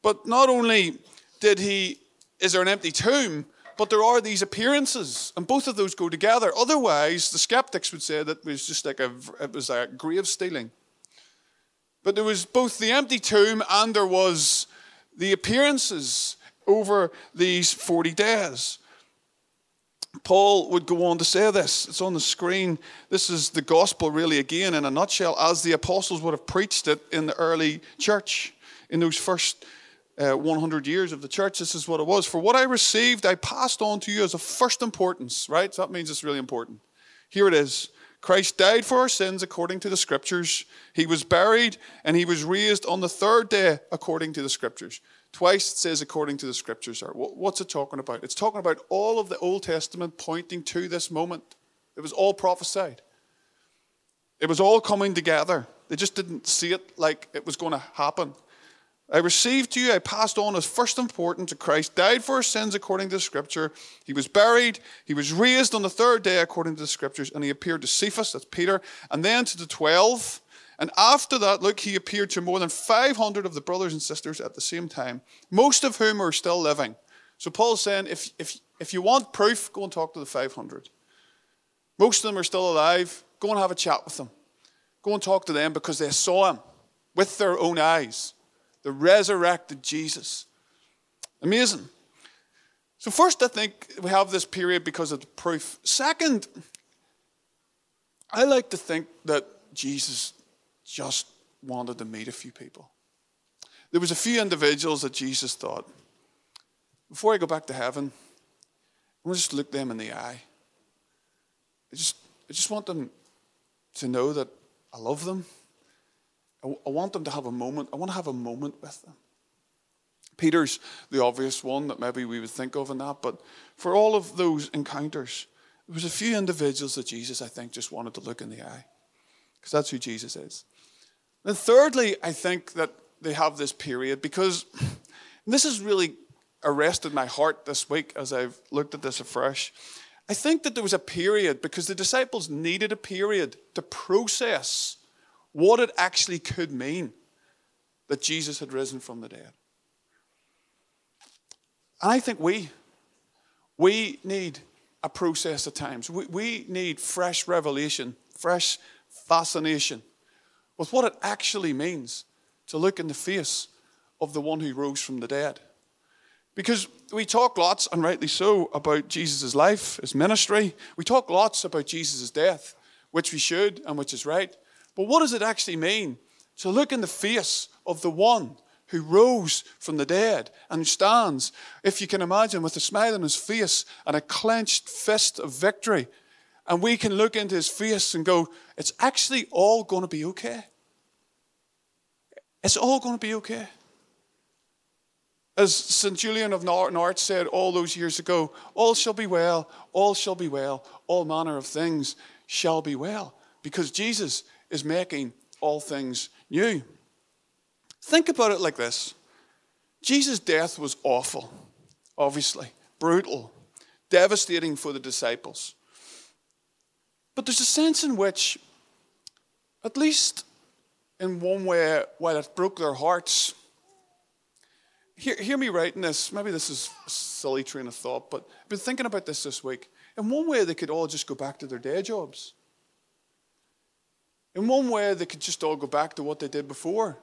But 0.00 0.26
not 0.26 0.48
only 0.48 0.98
did 1.40 1.58
he, 1.58 1.98
is 2.40 2.52
there 2.52 2.62
an 2.62 2.68
empty 2.68 2.92
tomb, 2.92 3.44
but 3.76 3.90
there 3.90 4.02
are 4.02 4.22
these 4.22 4.40
appearances, 4.40 5.32
and 5.36 5.46
both 5.46 5.66
of 5.66 5.76
those 5.76 5.94
go 5.94 6.08
together. 6.08 6.52
Otherwise, 6.56 7.30
the 7.30 7.38
skeptics 7.38 7.92
would 7.92 8.02
say 8.02 8.22
that 8.22 8.38
it 8.38 8.44
was 8.44 8.66
just 8.66 8.86
like 8.86 9.00
a, 9.00 9.12
it 9.40 9.52
was 9.52 9.68
like 9.68 9.98
grave 9.98 10.26
stealing. 10.26 10.70
But 12.04 12.14
there 12.14 12.22
was 12.22 12.44
both 12.44 12.78
the 12.78 12.92
empty 12.92 13.18
tomb 13.18 13.64
and 13.68 13.94
there 13.94 14.06
was 14.06 14.66
the 15.16 15.32
appearances 15.32 16.36
over 16.66 17.10
these 17.34 17.72
40 17.72 18.12
days. 18.12 18.78
Paul 20.22 20.70
would 20.70 20.86
go 20.86 21.06
on 21.06 21.18
to 21.18 21.24
say 21.24 21.50
this. 21.50 21.88
It's 21.88 22.00
on 22.00 22.14
the 22.14 22.20
screen. 22.20 22.78
This 23.10 23.30
is 23.30 23.50
the 23.50 23.62
gospel, 23.62 24.10
really, 24.10 24.38
again, 24.38 24.74
in 24.74 24.84
a 24.84 24.90
nutshell, 24.90 25.36
as 25.40 25.62
the 25.62 25.72
apostles 25.72 26.22
would 26.22 26.32
have 26.32 26.46
preached 26.46 26.86
it 26.86 27.02
in 27.10 27.26
the 27.26 27.34
early 27.34 27.80
church, 27.98 28.54
in 28.90 29.00
those 29.00 29.16
first 29.16 29.64
uh, 30.18 30.32
100 30.32 30.86
years 30.86 31.10
of 31.10 31.20
the 31.20 31.26
church. 31.26 31.58
This 31.58 31.74
is 31.74 31.88
what 31.88 31.98
it 31.98 32.06
was. 32.06 32.26
For 32.26 32.38
what 32.38 32.54
I 32.54 32.62
received, 32.62 33.26
I 33.26 33.34
passed 33.34 33.82
on 33.82 33.98
to 34.00 34.12
you 34.12 34.22
as 34.22 34.34
of 34.34 34.42
first 34.42 34.82
importance, 34.82 35.48
right? 35.48 35.74
So 35.74 35.82
that 35.82 35.90
means 35.90 36.10
it's 36.10 36.22
really 36.22 36.38
important. 36.38 36.80
Here 37.28 37.48
it 37.48 37.54
is 37.54 37.88
Christ 38.24 38.56
died 38.56 38.86
for 38.86 39.00
our 39.00 39.08
sins 39.10 39.42
according 39.42 39.80
to 39.80 39.90
the 39.90 39.98
scriptures. 39.98 40.64
He 40.94 41.04
was 41.04 41.22
buried 41.22 41.76
and 42.04 42.16
he 42.16 42.24
was 42.24 42.42
raised 42.42 42.86
on 42.86 43.02
the 43.02 43.08
third 43.08 43.50
day 43.50 43.80
according 43.92 44.32
to 44.32 44.40
the 44.40 44.48
scriptures. 44.48 45.02
Twice 45.30 45.70
it 45.72 45.76
says 45.76 46.00
according 46.00 46.38
to 46.38 46.46
the 46.46 46.54
scriptures. 46.54 47.02
What's 47.12 47.60
it 47.60 47.68
talking 47.68 47.98
about? 47.98 48.24
It's 48.24 48.34
talking 48.34 48.60
about 48.60 48.78
all 48.88 49.20
of 49.20 49.28
the 49.28 49.36
Old 49.40 49.64
Testament 49.64 50.16
pointing 50.16 50.62
to 50.62 50.88
this 50.88 51.10
moment. 51.10 51.56
It 51.98 52.00
was 52.00 52.12
all 52.12 52.32
prophesied. 52.32 53.02
It 54.40 54.48
was 54.48 54.58
all 54.58 54.80
coming 54.80 55.12
together. 55.12 55.66
They 55.88 55.96
just 55.96 56.14
didn't 56.14 56.46
see 56.46 56.72
it 56.72 56.98
like 56.98 57.28
it 57.34 57.44
was 57.44 57.56
going 57.56 57.72
to 57.72 57.82
happen. 57.92 58.32
I 59.14 59.18
received 59.18 59.70
to 59.72 59.80
you, 59.80 59.92
I 59.92 60.00
passed 60.00 60.38
on 60.38 60.56
as 60.56 60.66
first 60.66 60.98
important 60.98 61.48
to 61.50 61.54
Christ, 61.54 61.94
died 61.94 62.24
for 62.24 62.34
our 62.34 62.42
sins 62.42 62.74
according 62.74 63.10
to 63.10 63.16
the 63.16 63.20
scripture. 63.20 63.70
He 64.04 64.12
was 64.12 64.26
buried, 64.26 64.80
he 65.04 65.14
was 65.14 65.32
raised 65.32 65.72
on 65.72 65.82
the 65.82 65.88
third 65.88 66.24
day 66.24 66.40
according 66.40 66.74
to 66.74 66.82
the 66.82 66.88
scriptures, 66.88 67.30
and 67.32 67.44
he 67.44 67.50
appeared 67.50 67.82
to 67.82 67.86
Cephas, 67.86 68.32
that's 68.32 68.44
Peter, 68.44 68.80
and 69.12 69.24
then 69.24 69.44
to 69.44 69.56
the 69.56 69.66
twelve. 69.66 70.40
And 70.80 70.90
after 70.98 71.38
that, 71.38 71.62
look, 71.62 71.78
he 71.78 71.94
appeared 71.94 72.30
to 72.30 72.40
more 72.40 72.58
than 72.58 72.68
500 72.68 73.46
of 73.46 73.54
the 73.54 73.60
brothers 73.60 73.92
and 73.92 74.02
sisters 74.02 74.40
at 74.40 74.56
the 74.56 74.60
same 74.60 74.88
time, 74.88 75.20
most 75.48 75.84
of 75.84 75.96
whom 75.96 76.20
are 76.20 76.32
still 76.32 76.60
living. 76.60 76.96
So 77.38 77.52
Paul's 77.52 77.82
saying, 77.82 78.08
if, 78.08 78.30
if, 78.40 78.58
if 78.80 78.92
you 78.92 79.00
want 79.00 79.32
proof, 79.32 79.72
go 79.72 79.84
and 79.84 79.92
talk 79.92 80.14
to 80.14 80.18
the 80.18 80.26
500. 80.26 80.88
Most 82.00 82.24
of 82.24 82.28
them 82.28 82.38
are 82.38 82.42
still 82.42 82.68
alive. 82.68 83.22
Go 83.38 83.50
and 83.50 83.60
have 83.60 83.70
a 83.70 83.76
chat 83.76 84.04
with 84.04 84.16
them. 84.16 84.30
Go 85.02 85.14
and 85.14 85.22
talk 85.22 85.44
to 85.44 85.52
them 85.52 85.72
because 85.72 85.98
they 85.98 86.10
saw 86.10 86.50
him 86.50 86.58
with 87.14 87.38
their 87.38 87.56
own 87.56 87.78
eyes 87.78 88.34
the 88.84 88.92
resurrected 88.92 89.82
Jesus. 89.82 90.46
Amazing. 91.42 91.88
So, 92.98 93.10
first, 93.10 93.42
I 93.42 93.48
think 93.48 93.92
we 94.00 94.10
have 94.10 94.30
this 94.30 94.44
period 94.44 94.84
because 94.84 95.10
of 95.10 95.20
the 95.20 95.26
proof. 95.26 95.78
Second, 95.82 96.46
I 98.30 98.44
like 98.44 98.70
to 98.70 98.76
think 98.76 99.08
that 99.24 99.46
Jesus 99.74 100.32
just 100.84 101.26
wanted 101.62 101.98
to 101.98 102.04
meet 102.04 102.28
a 102.28 102.32
few 102.32 102.52
people. 102.52 102.90
There 103.90 104.00
was 104.00 104.10
a 104.10 104.16
few 104.16 104.40
individuals 104.40 105.02
that 105.02 105.12
Jesus 105.12 105.54
thought, 105.54 105.88
before 107.10 107.34
I 107.34 107.38
go 107.38 107.46
back 107.46 107.66
to 107.66 107.74
heaven, 107.74 108.04
I'm 109.24 109.30
going 109.30 109.34
to 109.34 109.40
just 109.40 109.52
look 109.52 109.70
them 109.70 109.90
in 109.90 109.96
the 109.96 110.12
eye. 110.12 110.40
I 111.92 111.96
just, 111.96 112.16
I 112.50 112.52
just 112.52 112.70
want 112.70 112.86
them 112.86 113.10
to 113.94 114.08
know 114.08 114.32
that 114.32 114.48
I 114.92 114.98
love 114.98 115.24
them. 115.24 115.46
I, 116.64 116.90
want 116.90 117.12
them 117.12 117.24
to 117.24 117.30
have 117.30 117.46
a 117.46 117.52
moment. 117.52 117.90
I 117.92 117.96
want 117.96 118.10
to 118.10 118.16
have 118.16 118.26
a 118.26 118.32
moment 118.32 118.76
with 118.80 119.02
them. 119.02 119.14
Peter's 120.36 120.80
the 121.10 121.22
obvious 121.22 121.62
one 121.62 121.88
that 121.88 122.00
maybe 122.00 122.24
we 122.24 122.40
would 122.40 122.50
think 122.50 122.74
of 122.74 122.90
in 122.90 122.98
that, 122.98 123.22
but 123.22 123.40
for 123.76 123.94
all 123.94 124.16
of 124.16 124.36
those 124.36 124.68
encounters, 124.70 125.46
there 125.86 125.94
was 125.94 126.04
a 126.04 126.10
few 126.10 126.36
individuals 126.36 126.94
that 126.94 127.06
Jesus, 127.06 127.42
I 127.42 127.48
think, 127.48 127.72
just 127.72 127.92
wanted 127.92 128.14
to 128.14 128.20
look 128.20 128.40
in 128.40 128.50
the 128.50 128.62
eye. 128.62 128.86
Because 129.60 129.72
that's 129.72 129.90
who 129.90 129.98
Jesus 129.98 130.36
is. 130.36 130.64
And 131.44 131.56
thirdly, 131.56 132.16
I 132.22 132.32
think 132.32 132.72
that 132.72 132.92
they 133.20 133.34
have 133.34 133.56
this 133.56 133.72
period 133.72 134.22
because 134.22 134.64
this 135.46 135.64
has 135.64 135.80
really 135.80 136.14
arrested 136.64 137.12
my 137.12 137.26
heart 137.26 137.66
this 137.66 137.88
week 137.90 138.12
as 138.16 138.32
I've 138.32 138.58
looked 138.70 138.94
at 138.94 139.02
this 139.02 139.20
afresh. 139.20 139.72
I 140.28 140.34
think 140.34 140.62
that 140.62 140.74
there 140.74 140.82
was 140.82 140.94
a 140.94 140.98
period 140.98 141.60
because 141.60 141.86
the 141.86 141.94
disciples 141.94 142.48
needed 142.48 142.92
a 142.92 142.96
period 142.96 143.56
to 143.74 143.82
process 143.82 144.96
what 145.54 145.80
it 145.80 145.90
actually 145.96 146.40
could 146.40 146.72
mean 146.72 147.12
that 148.08 148.20
Jesus 148.20 148.58
had 148.58 148.72
risen 148.72 149.00
from 149.00 149.20
the 149.20 149.28
dead. 149.28 149.52
And 152.02 152.12
I 152.12 152.20
think 152.20 152.40
we, 152.40 152.68
we 153.78 154.18
need 154.24 154.58
a 155.02 155.08
process 155.08 155.66
at 155.66 155.76
times. 155.76 156.10
We, 156.10 156.26
we 156.26 156.66
need 156.68 157.00
fresh 157.00 157.46
revelation, 157.46 158.16
fresh 158.36 158.78
fascination 159.28 160.02
with 160.76 160.92
what 160.92 161.04
it 161.04 161.14
actually 161.22 161.72
means 161.72 162.24
to 162.66 162.76
look 162.76 162.98
in 162.98 163.06
the 163.06 163.14
face 163.14 163.68
of 164.20 164.32
the 164.32 164.40
one 164.40 164.58
who 164.58 164.74
rose 164.74 165.00
from 165.00 165.20
the 165.20 165.28
dead. 165.28 165.60
Because 166.56 166.88
we 167.12 167.24
talk 167.24 167.58
lots, 167.58 167.88
and 167.92 168.02
rightly 168.02 168.28
so, 168.28 168.70
about 168.74 169.08
Jesus' 169.08 169.54
life, 169.54 169.98
his 170.00 170.14
ministry. 170.14 170.74
We 170.96 171.04
talk 171.04 171.30
lots 171.30 171.64
about 171.64 171.86
Jesus' 171.86 172.30
death, 172.30 172.74
which 173.12 173.32
we 173.32 173.38
should 173.38 173.82
and 173.86 173.96
which 173.96 174.12
is 174.12 174.26
right. 174.26 174.56
But 174.94 175.08
what 175.08 175.20
does 175.20 175.32
it 175.32 175.42
actually 175.42 175.76
mean 175.76 176.18
to 176.58 176.70
look 176.70 176.92
in 176.92 177.00
the 177.00 177.06
face 177.06 177.68
of 177.86 178.00
the 178.02 178.10
one 178.10 178.56
who 178.88 179.02
rose 179.02 179.64
from 179.78 179.96
the 179.96 180.06
dead 180.06 180.50
and 180.70 180.86
stands, 180.86 181.52
if 181.82 182.00
you 182.00 182.06
can 182.06 182.22
imagine, 182.22 182.62
with 182.62 182.76
a 182.76 182.80
smile 182.80 183.14
on 183.14 183.22
his 183.22 183.34
face 183.34 183.84
and 184.06 184.14
a 184.14 184.20
clenched 184.20 184.88
fist 184.88 185.38
of 185.38 185.52
victory? 185.52 186.06
And 186.66 186.82
we 186.82 186.96
can 186.96 187.14
look 187.14 187.36
into 187.36 187.54
his 187.54 187.68
face 187.68 188.14
and 188.14 188.24
go, 188.24 188.48
it's 188.76 188.92
actually 189.00 189.46
all 189.50 189.84
going 189.84 190.02
to 190.02 190.08
be 190.08 190.24
okay. 190.26 190.64
It's 192.62 192.76
all 192.76 193.00
going 193.00 193.16
to 193.16 193.26
be 193.26 193.34
okay. 193.34 193.66
As 195.56 195.74
St. 195.74 196.16
Julian 196.16 196.52
of 196.52 196.64
Norwich 196.64 197.18
said 197.18 197.46
all 197.46 197.70
those 197.70 197.96
years 197.96 198.18
ago, 198.18 198.52
all 198.74 198.94
shall 198.94 199.12
be 199.12 199.26
well, 199.26 199.70
all 199.92 200.14
shall 200.14 200.34
be 200.34 200.48
well, 200.48 200.84
all 201.06 201.24
manner 201.24 201.56
of 201.56 201.66
things 201.66 202.16
shall 202.46 202.82
be 202.82 202.96
well. 202.96 203.34
Because 203.62 203.90
Jesus 203.90 204.42
is 204.74 204.84
making 204.84 205.32
all 205.60 205.78
things 205.78 206.30
new. 206.50 206.82
Think 208.02 208.28
about 208.28 208.50
it 208.50 208.60
like 208.60 208.74
this 208.76 209.14
Jesus' 210.02 210.40
death 210.40 210.78
was 210.78 210.96
awful, 211.04 211.50
obviously, 212.18 212.68
brutal, 212.98 213.52
devastating 214.10 214.74
for 214.74 214.92
the 214.92 214.98
disciples. 214.98 215.76
But 217.36 217.46
there's 217.46 217.60
a 217.60 217.64
sense 217.64 218.02
in 218.02 218.16
which, 218.16 218.58
at 219.84 219.96
least 219.96 220.44
in 221.20 221.40
one 221.40 221.64
way, 221.64 222.02
while 222.18 222.36
it 222.36 222.56
broke 222.56 222.76
their 222.76 222.94
hearts, 222.94 223.54
hear, 225.16 225.36
hear 225.36 225.56
me 225.56 225.68
writing 225.68 226.02
this. 226.02 226.32
Maybe 226.32 226.50
this 226.50 226.68
is 226.68 226.90
a 227.06 227.10
silly 227.10 227.62
train 227.62 227.86
of 227.86 227.94
thought, 227.94 228.28
but 228.28 228.44
I've 228.62 228.68
been 228.68 228.78
thinking 228.78 229.06
about 229.06 229.24
this 229.24 229.44
this 229.44 229.62
week. 229.62 229.88
In 230.18 230.28
one 230.28 230.48
way, 230.48 230.64
they 230.64 230.74
could 230.74 230.90
all 230.90 231.06
just 231.06 231.28
go 231.28 231.36
back 231.36 231.58
to 231.60 231.66
their 231.68 231.78
day 231.78 232.02
jobs. 232.02 232.54
In 234.54 234.68
one 234.68 234.88
way, 234.88 235.14
they 235.14 235.26
could 235.26 235.40
just 235.40 235.64
all 235.64 235.76
go 235.76 235.86
back 235.86 236.14
to 236.14 236.22
what 236.22 236.38
they 236.38 236.48
did 236.48 236.68
before. 236.68 237.18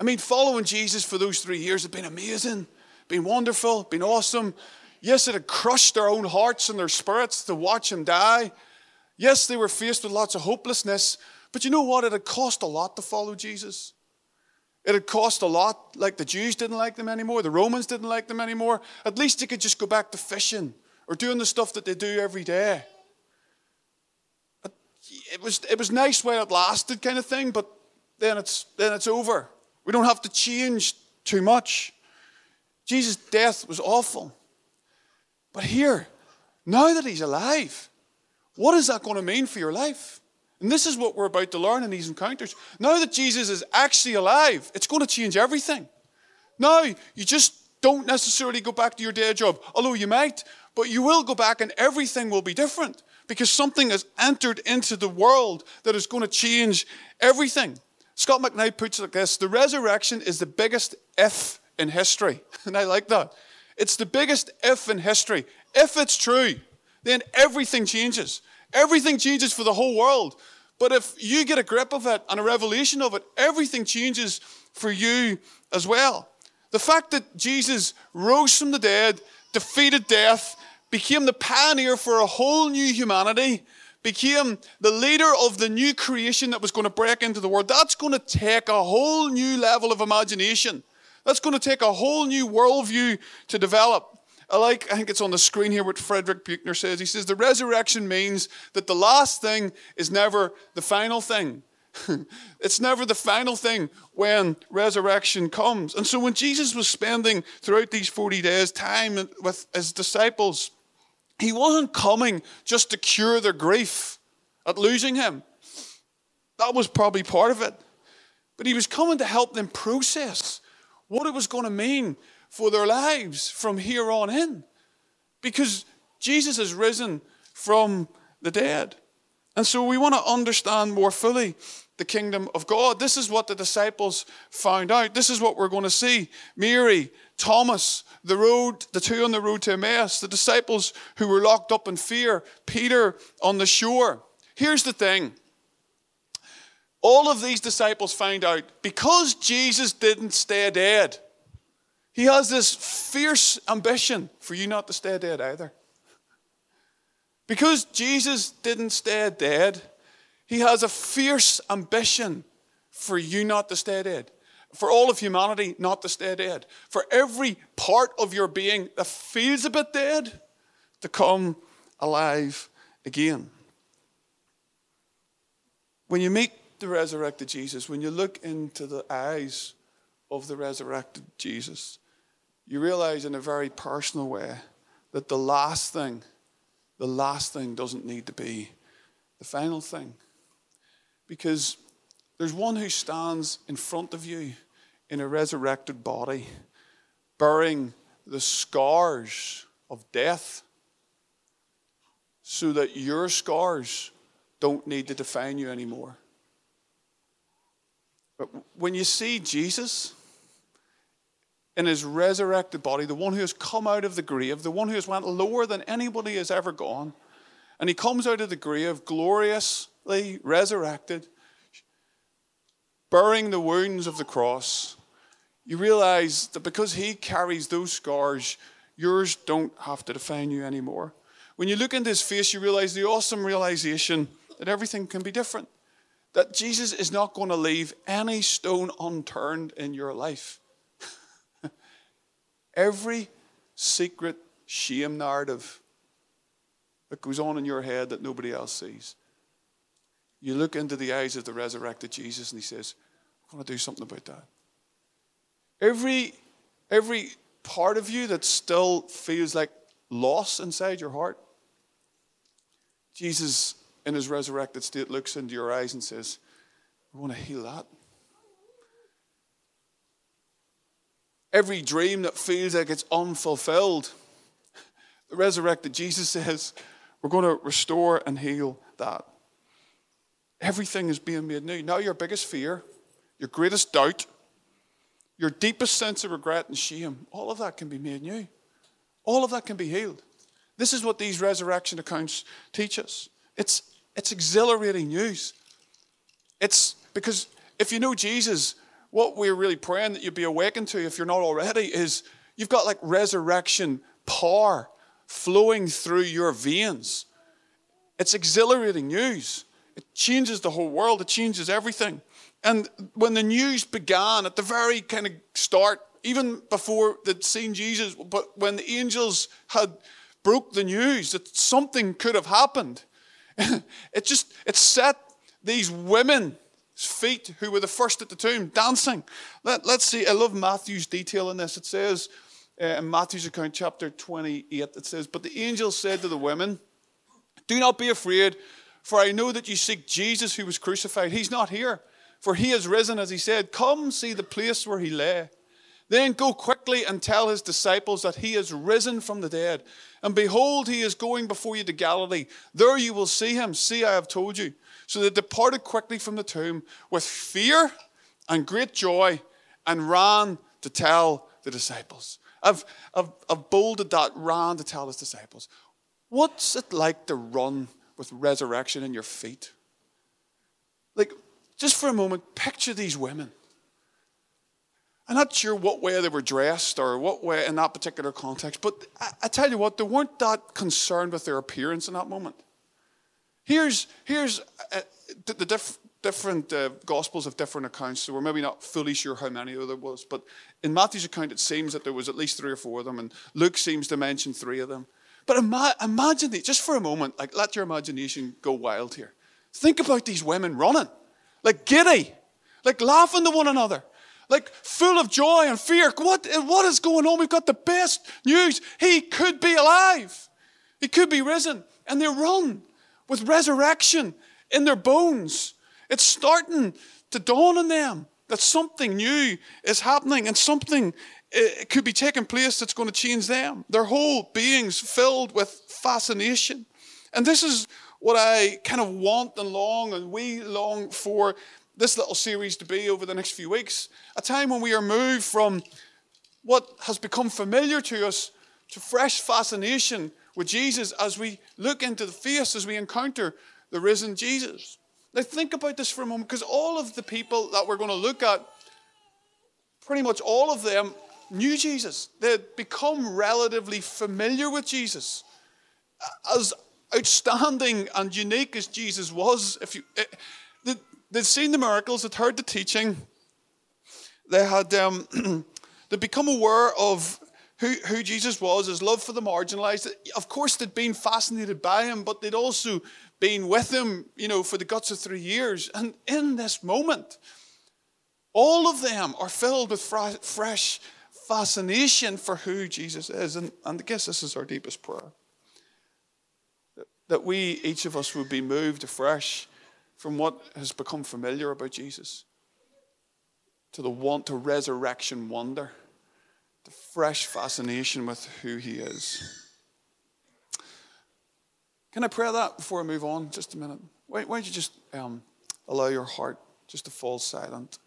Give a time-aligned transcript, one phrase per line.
[0.00, 2.68] I mean, following Jesus for those three years had been amazing,
[3.08, 4.54] been wonderful, been awesome.
[5.00, 8.52] Yes, it had crushed their own hearts and their spirits to watch him die.
[9.16, 11.18] Yes, they were faced with lots of hopelessness,
[11.50, 12.04] but you know what?
[12.04, 13.92] It had cost a lot to follow Jesus.
[14.84, 18.08] It had cost a lot, like the Jews didn't like them anymore, the Romans didn't
[18.08, 18.80] like them anymore.
[19.04, 20.74] At least they could just go back to fishing
[21.08, 22.84] or doing the stuff that they do every day
[25.32, 27.66] it was, it was nice while it lasted, kind of thing, but
[28.18, 29.48] then it's, then it's over.
[29.84, 30.94] We don't have to change
[31.24, 31.92] too much.
[32.84, 34.34] Jesus' death was awful.
[35.52, 36.06] But here,
[36.66, 37.88] now that he's alive,
[38.56, 40.20] what is that going to mean for your life?
[40.60, 42.56] And this is what we're about to learn in these encounters.
[42.80, 45.88] Now that Jesus is actually alive, it's going to change everything.
[46.58, 50.42] Now, you just don't necessarily go back to your day job, although you might,
[50.74, 54.96] but you will go back and everything will be different because something has entered into
[54.96, 56.86] the world that is going to change
[57.20, 57.78] everything.
[58.14, 62.40] Scot McKnight puts it like this The resurrection is the biggest if in history.
[62.64, 63.32] And I like that.
[63.76, 65.46] It's the biggest if in history.
[65.74, 66.56] If it's true,
[67.04, 68.42] then everything changes.
[68.72, 70.34] Everything changes for the whole world.
[70.78, 74.40] But if you get a grip of it and a revelation of it, everything changes
[74.72, 75.38] for you
[75.72, 76.28] as well.
[76.70, 79.20] The fact that Jesus rose from the dead,
[79.52, 80.56] defeated death,
[80.90, 83.64] became the pioneer for a whole new humanity,
[84.02, 87.68] became the leader of the new creation that was going to break into the world.
[87.68, 90.82] That's going to take a whole new level of imagination.
[91.24, 93.18] That's going to take a whole new worldview
[93.48, 94.18] to develop.
[94.50, 97.00] I like, I think it's on the screen here what Frederick Buechner says.
[97.00, 101.62] He says, The resurrection means that the last thing is never the final thing.
[102.60, 105.94] it's never the final thing when resurrection comes.
[105.94, 110.70] And so when Jesus was spending throughout these 40 days time with his disciples,
[111.38, 114.18] he wasn't coming just to cure their grief
[114.66, 115.42] at losing him.
[116.58, 117.74] That was probably part of it.
[118.58, 120.60] but he was coming to help them process
[121.06, 122.16] what it was going to mean
[122.50, 124.64] for their lives from here on in.
[125.40, 125.86] Because
[126.18, 127.22] Jesus has risen
[127.54, 128.08] from
[128.42, 128.96] the dead.
[129.56, 131.54] And so we want to understand more fully
[131.96, 132.98] the kingdom of God.
[133.00, 135.14] This is what the disciples found out.
[135.14, 136.28] This is what we're going to see.
[136.56, 141.40] Mary, Thomas, the road, the two on the road to Emmaus, the disciples who were
[141.40, 144.22] locked up in fear, Peter on the shore.
[144.54, 145.32] Here's the thing.
[147.00, 151.18] All of these disciples find out because Jesus didn't stay dead,
[152.12, 155.72] he has this fierce ambition for you not to stay dead either.
[157.46, 159.80] Because Jesus didn't stay dead,
[160.46, 162.42] he has a fierce ambition
[162.90, 164.32] for you not to stay dead.
[164.74, 166.66] For all of humanity not to stay dead.
[166.90, 170.40] For every part of your being that feels a bit dead
[171.00, 171.56] to come
[172.00, 172.68] alive
[173.04, 173.50] again.
[176.08, 179.74] When you meet the resurrected Jesus, when you look into the eyes
[180.30, 181.98] of the resurrected Jesus,
[182.66, 184.54] you realize in a very personal way
[185.12, 186.22] that the last thing
[186.98, 188.70] the last thing doesn't need to be
[189.38, 190.14] the final thing.
[191.26, 191.76] Because
[192.38, 194.52] there's one who stands in front of you
[195.10, 196.46] in a resurrected body,
[197.38, 197.92] bearing
[198.26, 200.62] the scars of death,
[202.42, 204.10] so that your scars
[204.60, 206.16] don't need to define you anymore.
[208.38, 210.14] But when you see Jesus,
[211.78, 214.88] in his resurrected body, the one who has come out of the grave, the one
[214.88, 217.12] who has went lower than anybody has ever gone.
[217.78, 221.28] And he comes out of the grave gloriously resurrected,
[223.10, 224.96] bearing the wounds of the cross.
[225.64, 228.56] You realize that because he carries those scars,
[228.96, 231.14] yours don't have to define you anymore.
[231.56, 235.30] When you look into his face, you realize the awesome realization that everything can be
[235.30, 235.68] different.
[236.34, 240.60] That Jesus is not going to leave any stone unturned in your life.
[242.74, 243.28] Every
[243.74, 244.36] secret
[244.66, 245.80] shame narrative
[247.10, 249.16] that goes on in your head that nobody else sees.
[250.40, 252.94] You look into the eyes of the resurrected Jesus and he says,
[253.50, 254.44] I want to do something about that.
[255.80, 256.34] Every,
[256.90, 257.30] every
[257.62, 259.70] part of you that still feels like
[260.10, 261.38] loss inside your heart,
[263.14, 263.74] Jesus,
[264.06, 266.38] in his resurrected state, looks into your eyes and says,
[267.14, 267.86] I want to heal that.
[271.52, 274.10] every dream that feels like it's unfulfilled.
[275.30, 276.72] The resurrected Jesus says,
[277.22, 279.24] We're going to restore and heal that.
[280.60, 281.82] Everything is being made new.
[281.82, 282.82] Now, your biggest fear,
[283.38, 284.26] your greatest doubt,
[285.36, 288.48] your deepest sense of regret and shame, all of that can be made new.
[289.24, 290.22] All of that can be healed.
[290.76, 293.28] This is what these resurrection accounts teach us.
[293.56, 293.82] It's,
[294.16, 295.54] it's exhilarating news.
[296.60, 297.46] It's because
[297.78, 298.74] if you know Jesus,
[299.10, 302.24] what we're really praying that you be awakened to, if you're not already, is
[302.56, 304.88] you've got like resurrection power
[305.26, 307.26] flowing through your veins.
[308.18, 309.64] It's exhilarating news.
[309.98, 312.22] It changes the whole world, it changes everything.
[312.62, 317.74] And when the news began at the very kind of start, even before they'd seen
[317.74, 319.90] Jesus, but when the angels had
[320.44, 323.02] broke the news that something could have happened,
[323.58, 325.16] it just it set
[325.64, 326.54] these women's
[326.96, 329.24] feet, who were the first at the tomb, dancing.
[329.64, 330.28] Let, us see.
[330.28, 331.76] I love Matthew's detail in this.
[331.76, 332.28] It says
[332.80, 336.78] uh, in Matthew's account, chapter 28, it says, But the angel said to the women,
[337.66, 338.56] Do not be afraid,
[339.02, 341.32] for I know that you seek Jesus who was crucified.
[341.32, 342.00] He's not here,
[342.40, 343.72] for he has risen, as he said.
[343.72, 345.48] Come see the place where he lay.
[346.08, 349.82] Then go quickly and tell his disciples that he is risen from the dead.
[350.22, 352.46] And behold, he is going before you to Galilee.
[352.74, 353.74] There you will see him.
[353.74, 354.72] See, I have told you.
[355.06, 357.92] So they departed quickly from the tomb with fear
[358.48, 359.40] and great joy
[359.86, 362.38] and ran to tell the disciples.
[362.62, 362.84] I've,
[363.14, 365.68] I've, I've bolded that, ran to tell his disciples.
[366.30, 369.72] What's it like to run with resurrection in your feet?
[371.14, 371.32] Like,
[371.78, 373.52] just for a moment, picture these women.
[375.28, 378.80] I'm not sure what way they were dressed or what way in that particular context,
[378.80, 382.28] but I, I tell you what, they weren't that concerned with their appearance in that
[382.28, 382.56] moment.
[383.64, 384.60] Here's, here's
[384.92, 385.00] uh,
[385.44, 389.34] the, the diff, different uh, gospels have different accounts, so we're maybe not fully sure
[389.34, 390.24] how many there was.
[390.24, 390.42] But
[390.82, 393.18] in Matthew's account, it seems that there was at least three or four of them,
[393.18, 395.06] and Luke seems to mention three of them.
[395.48, 399.32] But ima- imagine the, just for a moment, like let your imagination go wild here.
[399.72, 401.08] Think about these women running,
[401.64, 402.34] like giddy,
[402.84, 404.04] like laughing to one another,
[404.50, 406.12] like full of joy and fear.
[406.18, 407.40] What, what is going on?
[407.40, 408.82] We've got the best news.
[409.00, 410.48] He could be alive.
[411.00, 411.82] He could be risen.
[412.06, 412.82] And they run
[413.26, 414.34] with resurrection
[414.70, 415.72] in their bones.
[416.10, 416.92] It's starting
[417.30, 421.14] to dawn on them that something new is happening and something
[421.50, 423.84] it could be taking place that's going to change them.
[423.88, 426.86] Their whole beings filled with fascination.
[427.32, 427.86] And this is
[428.20, 431.54] what I kind of want and long and we long for
[431.96, 434.08] this little series to be over the next few weeks.
[434.36, 435.82] A time when we are moved from
[436.62, 438.50] what has become familiar to us
[438.90, 443.54] to fresh fascination with Jesus as we look into the face, as we encounter
[443.90, 444.98] the risen Jesus.
[445.34, 448.10] Now, think about this for a moment because all of the people that we're going
[448.10, 448.66] to look at,
[450.04, 451.14] pretty much all of them
[451.50, 452.28] knew Jesus.
[452.40, 455.44] They'd become relatively familiar with Jesus.
[456.54, 456.72] As
[457.14, 460.94] outstanding and unique as Jesus was, if you, eh,
[461.30, 463.16] they'd seen the miracles, they'd heard the teaching,
[464.50, 465.26] they had um,
[466.08, 467.38] they'd become aware of
[467.80, 470.08] who, who Jesus was, his love for the marginalized.
[470.36, 473.00] Of course, they'd been fascinated by him, but they'd also
[473.40, 475.90] been with him, you know, for the guts of three years.
[475.94, 477.38] And in this moment,
[478.52, 481.00] all of them are filled with fresh
[481.48, 483.56] fascination for who Jesus is.
[483.56, 485.32] And, and I guess this is our deepest prayer.
[487.28, 489.66] That we, each of us, would be moved afresh
[490.16, 492.44] from what has become familiar about Jesus
[493.92, 495.90] to the want to resurrection wonder
[496.84, 499.66] the fresh fascination with who he is.
[502.12, 503.50] Can I pray that before I move on?
[503.50, 503.98] Just a minute.
[504.26, 505.42] Why, why don't you just um,
[505.86, 507.98] allow your heart just to fall silent?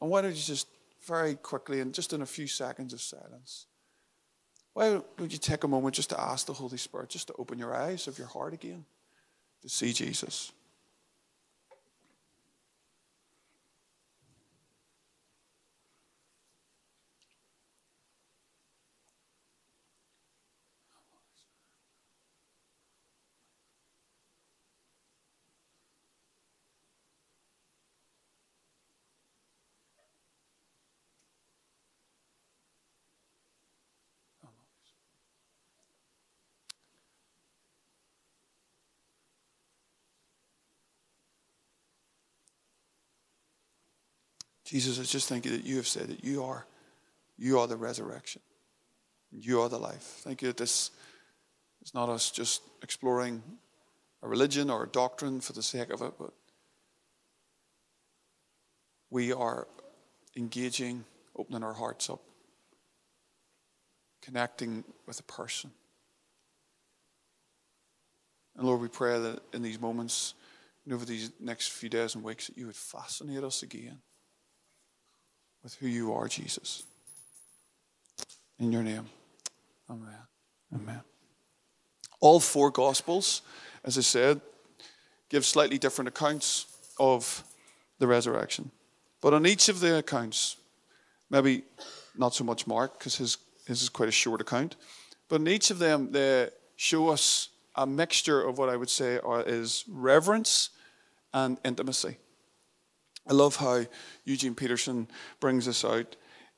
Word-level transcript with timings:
And 0.00 0.10
why 0.10 0.22
don't 0.22 0.34
you 0.34 0.42
just 0.42 0.68
very 1.06 1.34
quickly 1.34 1.80
and 1.80 1.94
just 1.94 2.12
in 2.12 2.22
a 2.22 2.26
few 2.26 2.46
seconds 2.46 2.92
of 2.92 3.00
silence, 3.00 3.66
why 4.72 5.00
don't 5.16 5.32
you 5.32 5.38
take 5.38 5.64
a 5.64 5.68
moment 5.68 5.94
just 5.94 6.10
to 6.10 6.20
ask 6.20 6.46
the 6.46 6.52
Holy 6.52 6.76
Spirit 6.76 7.08
just 7.08 7.28
to 7.28 7.34
open 7.38 7.58
your 7.58 7.74
eyes 7.74 8.08
of 8.08 8.18
your 8.18 8.26
heart 8.26 8.52
again 8.52 8.84
to 9.62 9.68
see 9.68 9.92
Jesus? 9.92 10.52
Jesus, 44.74 44.98
I 44.98 45.04
just 45.04 45.28
thank 45.28 45.44
you 45.44 45.52
that 45.52 45.64
you 45.64 45.76
have 45.76 45.86
said 45.86 46.08
that 46.08 46.24
you 46.24 46.42
are, 46.42 46.66
you 47.38 47.60
are 47.60 47.68
the 47.68 47.76
resurrection. 47.76 48.42
You 49.30 49.60
are 49.60 49.68
the 49.68 49.78
life. 49.78 50.02
Thank 50.24 50.42
you 50.42 50.48
that 50.48 50.56
this 50.56 50.90
is 51.80 51.94
not 51.94 52.08
us 52.08 52.32
just 52.32 52.60
exploring 52.82 53.40
a 54.20 54.26
religion 54.26 54.70
or 54.70 54.82
a 54.82 54.88
doctrine 54.88 55.40
for 55.40 55.52
the 55.52 55.62
sake 55.62 55.90
of 55.90 56.02
it, 56.02 56.14
but 56.18 56.32
we 59.10 59.32
are 59.32 59.68
engaging, 60.36 61.04
opening 61.36 61.62
our 61.62 61.74
hearts 61.74 62.10
up, 62.10 62.22
connecting 64.22 64.82
with 65.06 65.20
a 65.20 65.22
person. 65.22 65.70
And 68.56 68.66
Lord, 68.66 68.80
we 68.80 68.88
pray 68.88 69.20
that 69.20 69.40
in 69.52 69.62
these 69.62 69.80
moments 69.80 70.34
and 70.84 70.92
over 70.92 71.04
these 71.04 71.30
next 71.38 71.68
few 71.68 71.88
days 71.88 72.16
and 72.16 72.24
weeks 72.24 72.48
that 72.48 72.58
you 72.58 72.66
would 72.66 72.74
fascinate 72.74 73.44
us 73.44 73.62
again 73.62 74.00
with 75.64 75.74
who 75.76 75.88
you 75.88 76.12
are, 76.12 76.28
Jesus. 76.28 76.84
In 78.60 78.70
your 78.70 78.82
name. 78.82 79.06
Amen. 79.90 80.14
Amen. 80.74 81.00
All 82.20 82.38
four 82.38 82.70
Gospels, 82.70 83.42
as 83.82 83.98
I 83.98 84.02
said, 84.02 84.40
give 85.30 85.44
slightly 85.44 85.78
different 85.78 86.08
accounts 86.08 86.66
of 87.00 87.42
the 87.98 88.06
resurrection. 88.06 88.70
But 89.20 89.34
on 89.34 89.46
each 89.46 89.68
of 89.68 89.80
the 89.80 89.98
accounts, 89.98 90.56
maybe 91.30 91.62
not 92.16 92.34
so 92.34 92.44
much 92.44 92.66
Mark, 92.66 92.98
because 92.98 93.16
his, 93.16 93.38
his 93.66 93.82
is 93.82 93.88
quite 93.88 94.08
a 94.08 94.12
short 94.12 94.40
account, 94.40 94.76
but 95.28 95.40
in 95.40 95.48
each 95.48 95.70
of 95.70 95.78
them, 95.78 96.12
they 96.12 96.50
show 96.76 97.08
us 97.08 97.48
a 97.74 97.86
mixture 97.86 98.40
of 98.42 98.58
what 98.58 98.68
I 98.68 98.76
would 98.76 98.90
say 98.90 99.18
are, 99.18 99.42
is 99.42 99.84
reverence 99.88 100.70
and 101.32 101.58
intimacy. 101.64 102.18
I 103.26 103.32
love 103.32 103.56
how 103.56 103.84
Eugene 104.24 104.54
Peterson 104.54 105.08
brings 105.40 105.66
this 105.66 105.84
out. 105.84 106.16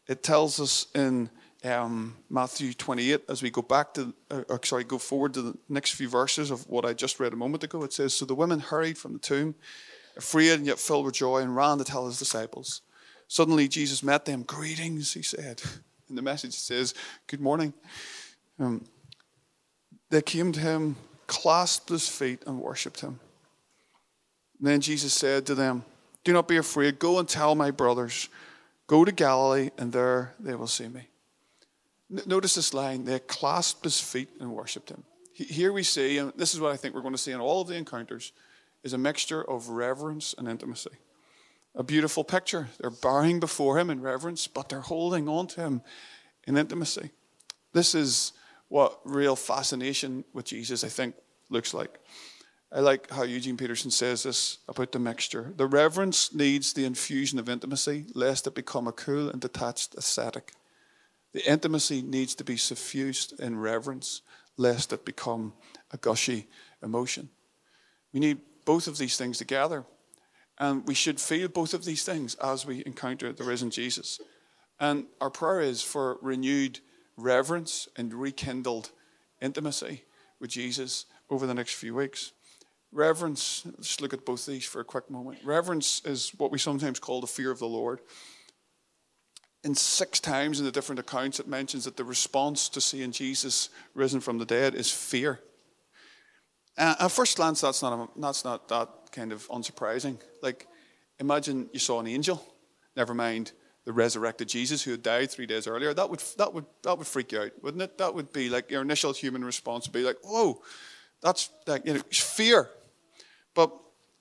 It 0.09 0.23
tells 0.23 0.61
us 0.61 0.87
in 0.95 1.31
um, 1.65 2.17
Matthew 2.29 2.73
28, 2.73 3.23
as 3.29 3.43
we 3.43 3.51
go 3.51 3.63
back 3.63 3.95
to, 3.95 4.15
uh, 4.31 4.43
sorry, 4.63 4.85
go 4.85 4.99
forward 4.99 5.35
to 5.35 5.43
the 5.43 5.55
next 5.69 5.93
few 5.93 6.09
verses 6.09 6.51
of 6.51 6.69
what 6.69 6.85
I 6.85 6.93
just 6.93 7.19
read 7.19 7.33
a 7.33 7.37
moment 7.37 7.65
ago, 7.65 7.83
it 7.83 7.93
says, 7.93 8.15
So 8.15 8.25
the 8.25 8.35
women 8.35 8.61
hurried 8.61 8.99
from 8.99 9.15
the 9.15 9.19
tomb, 9.19 9.55
afraid 10.17 10.53
and 10.53 10.67
yet 10.67 10.79
filled 10.79 11.05
with 11.05 11.15
joy, 11.15 11.41
and 11.41 11.57
ran 11.57 11.79
to 11.79 11.85
tell 11.85 12.07
his 12.07 12.19
disciples. 12.19 12.83
Suddenly 13.29 13.69
Jesus 13.69 14.03
met 14.03 14.25
them. 14.25 14.43
Greetings, 14.43 15.13
he 15.13 15.23
said. 15.23 15.63
In 16.09 16.15
the 16.15 16.23
message 16.23 16.55
says, 16.55 16.95
Good 17.27 17.41
morning. 17.41 17.75
Um, 18.59 18.85
they 20.11 20.23
came 20.23 20.53
to 20.53 20.61
him, 20.61 20.97
clasped 21.27 21.89
his 21.89 22.09
feet, 22.09 22.45
and 22.47 22.61
worshipped 22.61 23.01
him. 23.01 23.19
And 24.59 24.69
then 24.69 24.81
Jesus 24.81 25.13
said 25.13 25.47
to 25.47 25.55
them, 25.55 25.85
do 26.27 26.33
not 26.33 26.49
be 26.49 26.57
afraid. 26.57 26.99
Go 26.99 27.21
and 27.21 27.29
tell 27.29 27.55
my 27.55 27.71
brothers. 27.71 28.29
Go 28.89 29.05
to 29.05 29.13
Galilee, 29.13 29.71
and 29.79 29.93
there 29.93 30.35
they 30.41 30.57
will 30.57 30.67
see 30.67 30.89
me. 30.89 31.09
Notice 32.11 32.57
this 32.57 32.75
line. 32.75 33.05
They 33.05 33.21
clasped 33.21 33.85
his 33.85 34.01
feet 34.01 34.29
and 34.41 34.53
worshipped 34.53 34.91
him. 34.91 35.05
Here 35.33 35.73
we 35.73 35.85
see, 35.85 36.19
and 36.19 36.33
this 36.37 36.53
is 36.53 36.61
what 36.61 36.73
I 36.73 36.77
think 36.77 36.95
we're 36.95 37.01
going 37.01 37.15
to 37.15 37.19
see 37.19 37.33
in 37.33 37.41
all 37.41 37.61
of 37.61 37.69
the 37.69 37.77
encounters, 37.77 38.33
is 38.83 38.93
a 38.93 38.99
mixture 38.99 39.43
of 39.43 39.69
reverence 39.69 40.35
and 40.37 40.49
intimacy. 40.49 40.91
A 41.77 41.85
beautiful 41.85 42.25
picture. 42.25 42.69
They're 42.81 42.91
bowing 42.91 43.39
before 43.39 43.79
him 43.79 43.89
in 43.89 44.01
reverence, 44.01 44.49
but 44.49 44.69
they're 44.69 44.81
holding 44.81 45.29
on 45.29 45.47
to 45.49 45.61
him 45.61 45.83
in 46.47 46.57
intimacy. 46.57 47.11
This 47.73 47.95
is 47.95 48.33
what 48.69 48.99
real 49.05 49.37
fascination 49.37 50.25
with 50.33 50.47
Jesus, 50.47 50.83
I 50.83 50.89
think, 50.89 51.15
looks 51.51 51.73
like. 51.73 52.01
I 52.73 52.81
like 52.81 53.11
how 53.11 53.23
Eugene 53.23 53.57
Peterson 53.57 53.91
says 53.91 54.25
this 54.25 54.59
about 54.69 54.93
the 54.93 54.99
mixture. 54.99 55.53
The 55.57 55.67
reverence 55.67 56.35
needs 56.35 56.73
the 56.73 56.85
infusion 56.85 57.39
of 57.39 57.49
intimacy, 57.49 58.07
lest 58.15 58.47
it 58.47 58.55
become 58.55 58.89
a 58.89 58.93
cool 58.93 59.31
and 59.31 59.41
detached 59.41 59.95
ascetic. 59.95 60.53
The 61.33 61.49
intimacy 61.49 62.03
needs 62.03 62.35
to 62.37 62.45
be 62.45 62.57
suffused 62.57 63.39
in 63.39 63.59
reverence, 63.59 64.23
lest 64.57 64.93
it 64.93 65.05
become 65.05 65.53
a 65.93 65.97
gushy 65.97 66.49
emotion. 66.83 67.29
We 68.13 68.21
need 68.21 68.39
both 68.65 68.89
of 68.89 68.99
these 68.99 69.17
things 69.17 69.39
together. 69.39 69.85
And 70.59 70.87
we 70.87 70.95
should 70.95 71.21
feel 71.21 71.49
both 71.49 71.75
of 71.75 71.85
these 71.85 72.05
things 72.05 72.35
as 72.37 72.65
we 72.65 72.83
encounter 72.87 73.33
the 73.33 73.45
risen 73.45 73.71
Jesus. 73.71 74.21
And 74.81 75.05
our 75.21 75.31
prayer 75.31 75.61
is 75.61 75.83
for 75.83 76.19
renewed 76.23 76.81
reverence 77.17 77.89
and 77.97 78.13
rekindled 78.13 78.91
intimacy 79.41 80.05
with 80.41 80.51
Jesus 80.51 81.07
over 81.31 81.47
the 81.47 81.55
next 81.55 81.75
few 81.75 81.95
weeks. 81.95 82.33
Reverence, 82.97 83.63
let's 83.67 84.01
look 84.01 84.13
at 84.13 84.25
both 84.25 84.47
these 84.47 84.65
for 84.65 84.81
a 84.81 84.85
quick 84.85 85.11
moment. 85.11 85.39
Reverence 85.45 86.03
is 86.05 86.33
what 86.39 86.51
we 86.51 86.59
sometimes 86.59 86.99
call 86.99 87.21
the 87.21 87.27
fear 87.27 87.51
of 87.51 87.59
the 87.59 87.67
Lord. 87.67 88.01
In 89.65 89.75
six 89.75 90.21
times 90.21 90.59
in 90.59 90.65
the 90.65 90.73
different 90.73 90.99
accounts, 90.99 91.39
it 91.39 91.49
mentions 91.49 91.85
that 91.85 91.97
the 91.97 92.05
response 92.05 92.69
to 92.71 92.81
seeing 92.81 93.13
Jesus 93.13 93.69
risen 93.95 94.21
from 94.21 94.39
the 94.39 94.47
dead 94.47 94.75
is 94.75 94.91
fear. 94.91 95.41
Uh, 96.79 96.95
at 97.01 97.11
first 97.11 97.37
glance, 97.37 97.61
that's 97.61 97.83
not, 97.83 97.93
a, 97.93 98.21
that's 98.21 98.45
not 98.45 98.69
that 98.69 98.89
kind 99.13 99.33
of 99.33 99.49
unsurprising. 99.49 100.19
Like, 100.43 100.67
imagine 101.19 101.69
you 101.73 101.79
saw 101.79 102.01
an 102.01 102.07
angel 102.07 102.45
never 102.97 103.15
mind 103.15 103.53
the 103.85 103.93
resurrected 103.93 104.49
Jesus 104.49 104.83
who 104.83 104.91
had 104.91 105.03
died 105.03 105.31
three 105.31 105.47
days 105.47 105.69
earlier, 105.69 105.95
that 105.95 106.11
would, 106.11 106.21
that 106.39 106.53
would, 106.53 106.65
that 106.83 106.99
would 106.99 107.07
freak 107.07 107.31
you 107.31 107.43
out, 107.43 107.53
wouldn't 107.63 107.83
it? 107.83 107.99
That 107.99 108.15
would 108.15 108.33
be 108.33 108.49
like 108.49 108.71
your 108.71 108.83
initial 108.83 109.13
human 109.13 109.45
response 109.45 109.87
would 109.87 109.93
be 109.93 110.03
like, 110.03 110.17
whoa, 110.25 110.61
that's 111.23 111.51
like, 111.67 111.87
you 111.87 111.95
know, 111.95 112.01
fear. 112.11 112.69
But 113.57 113.73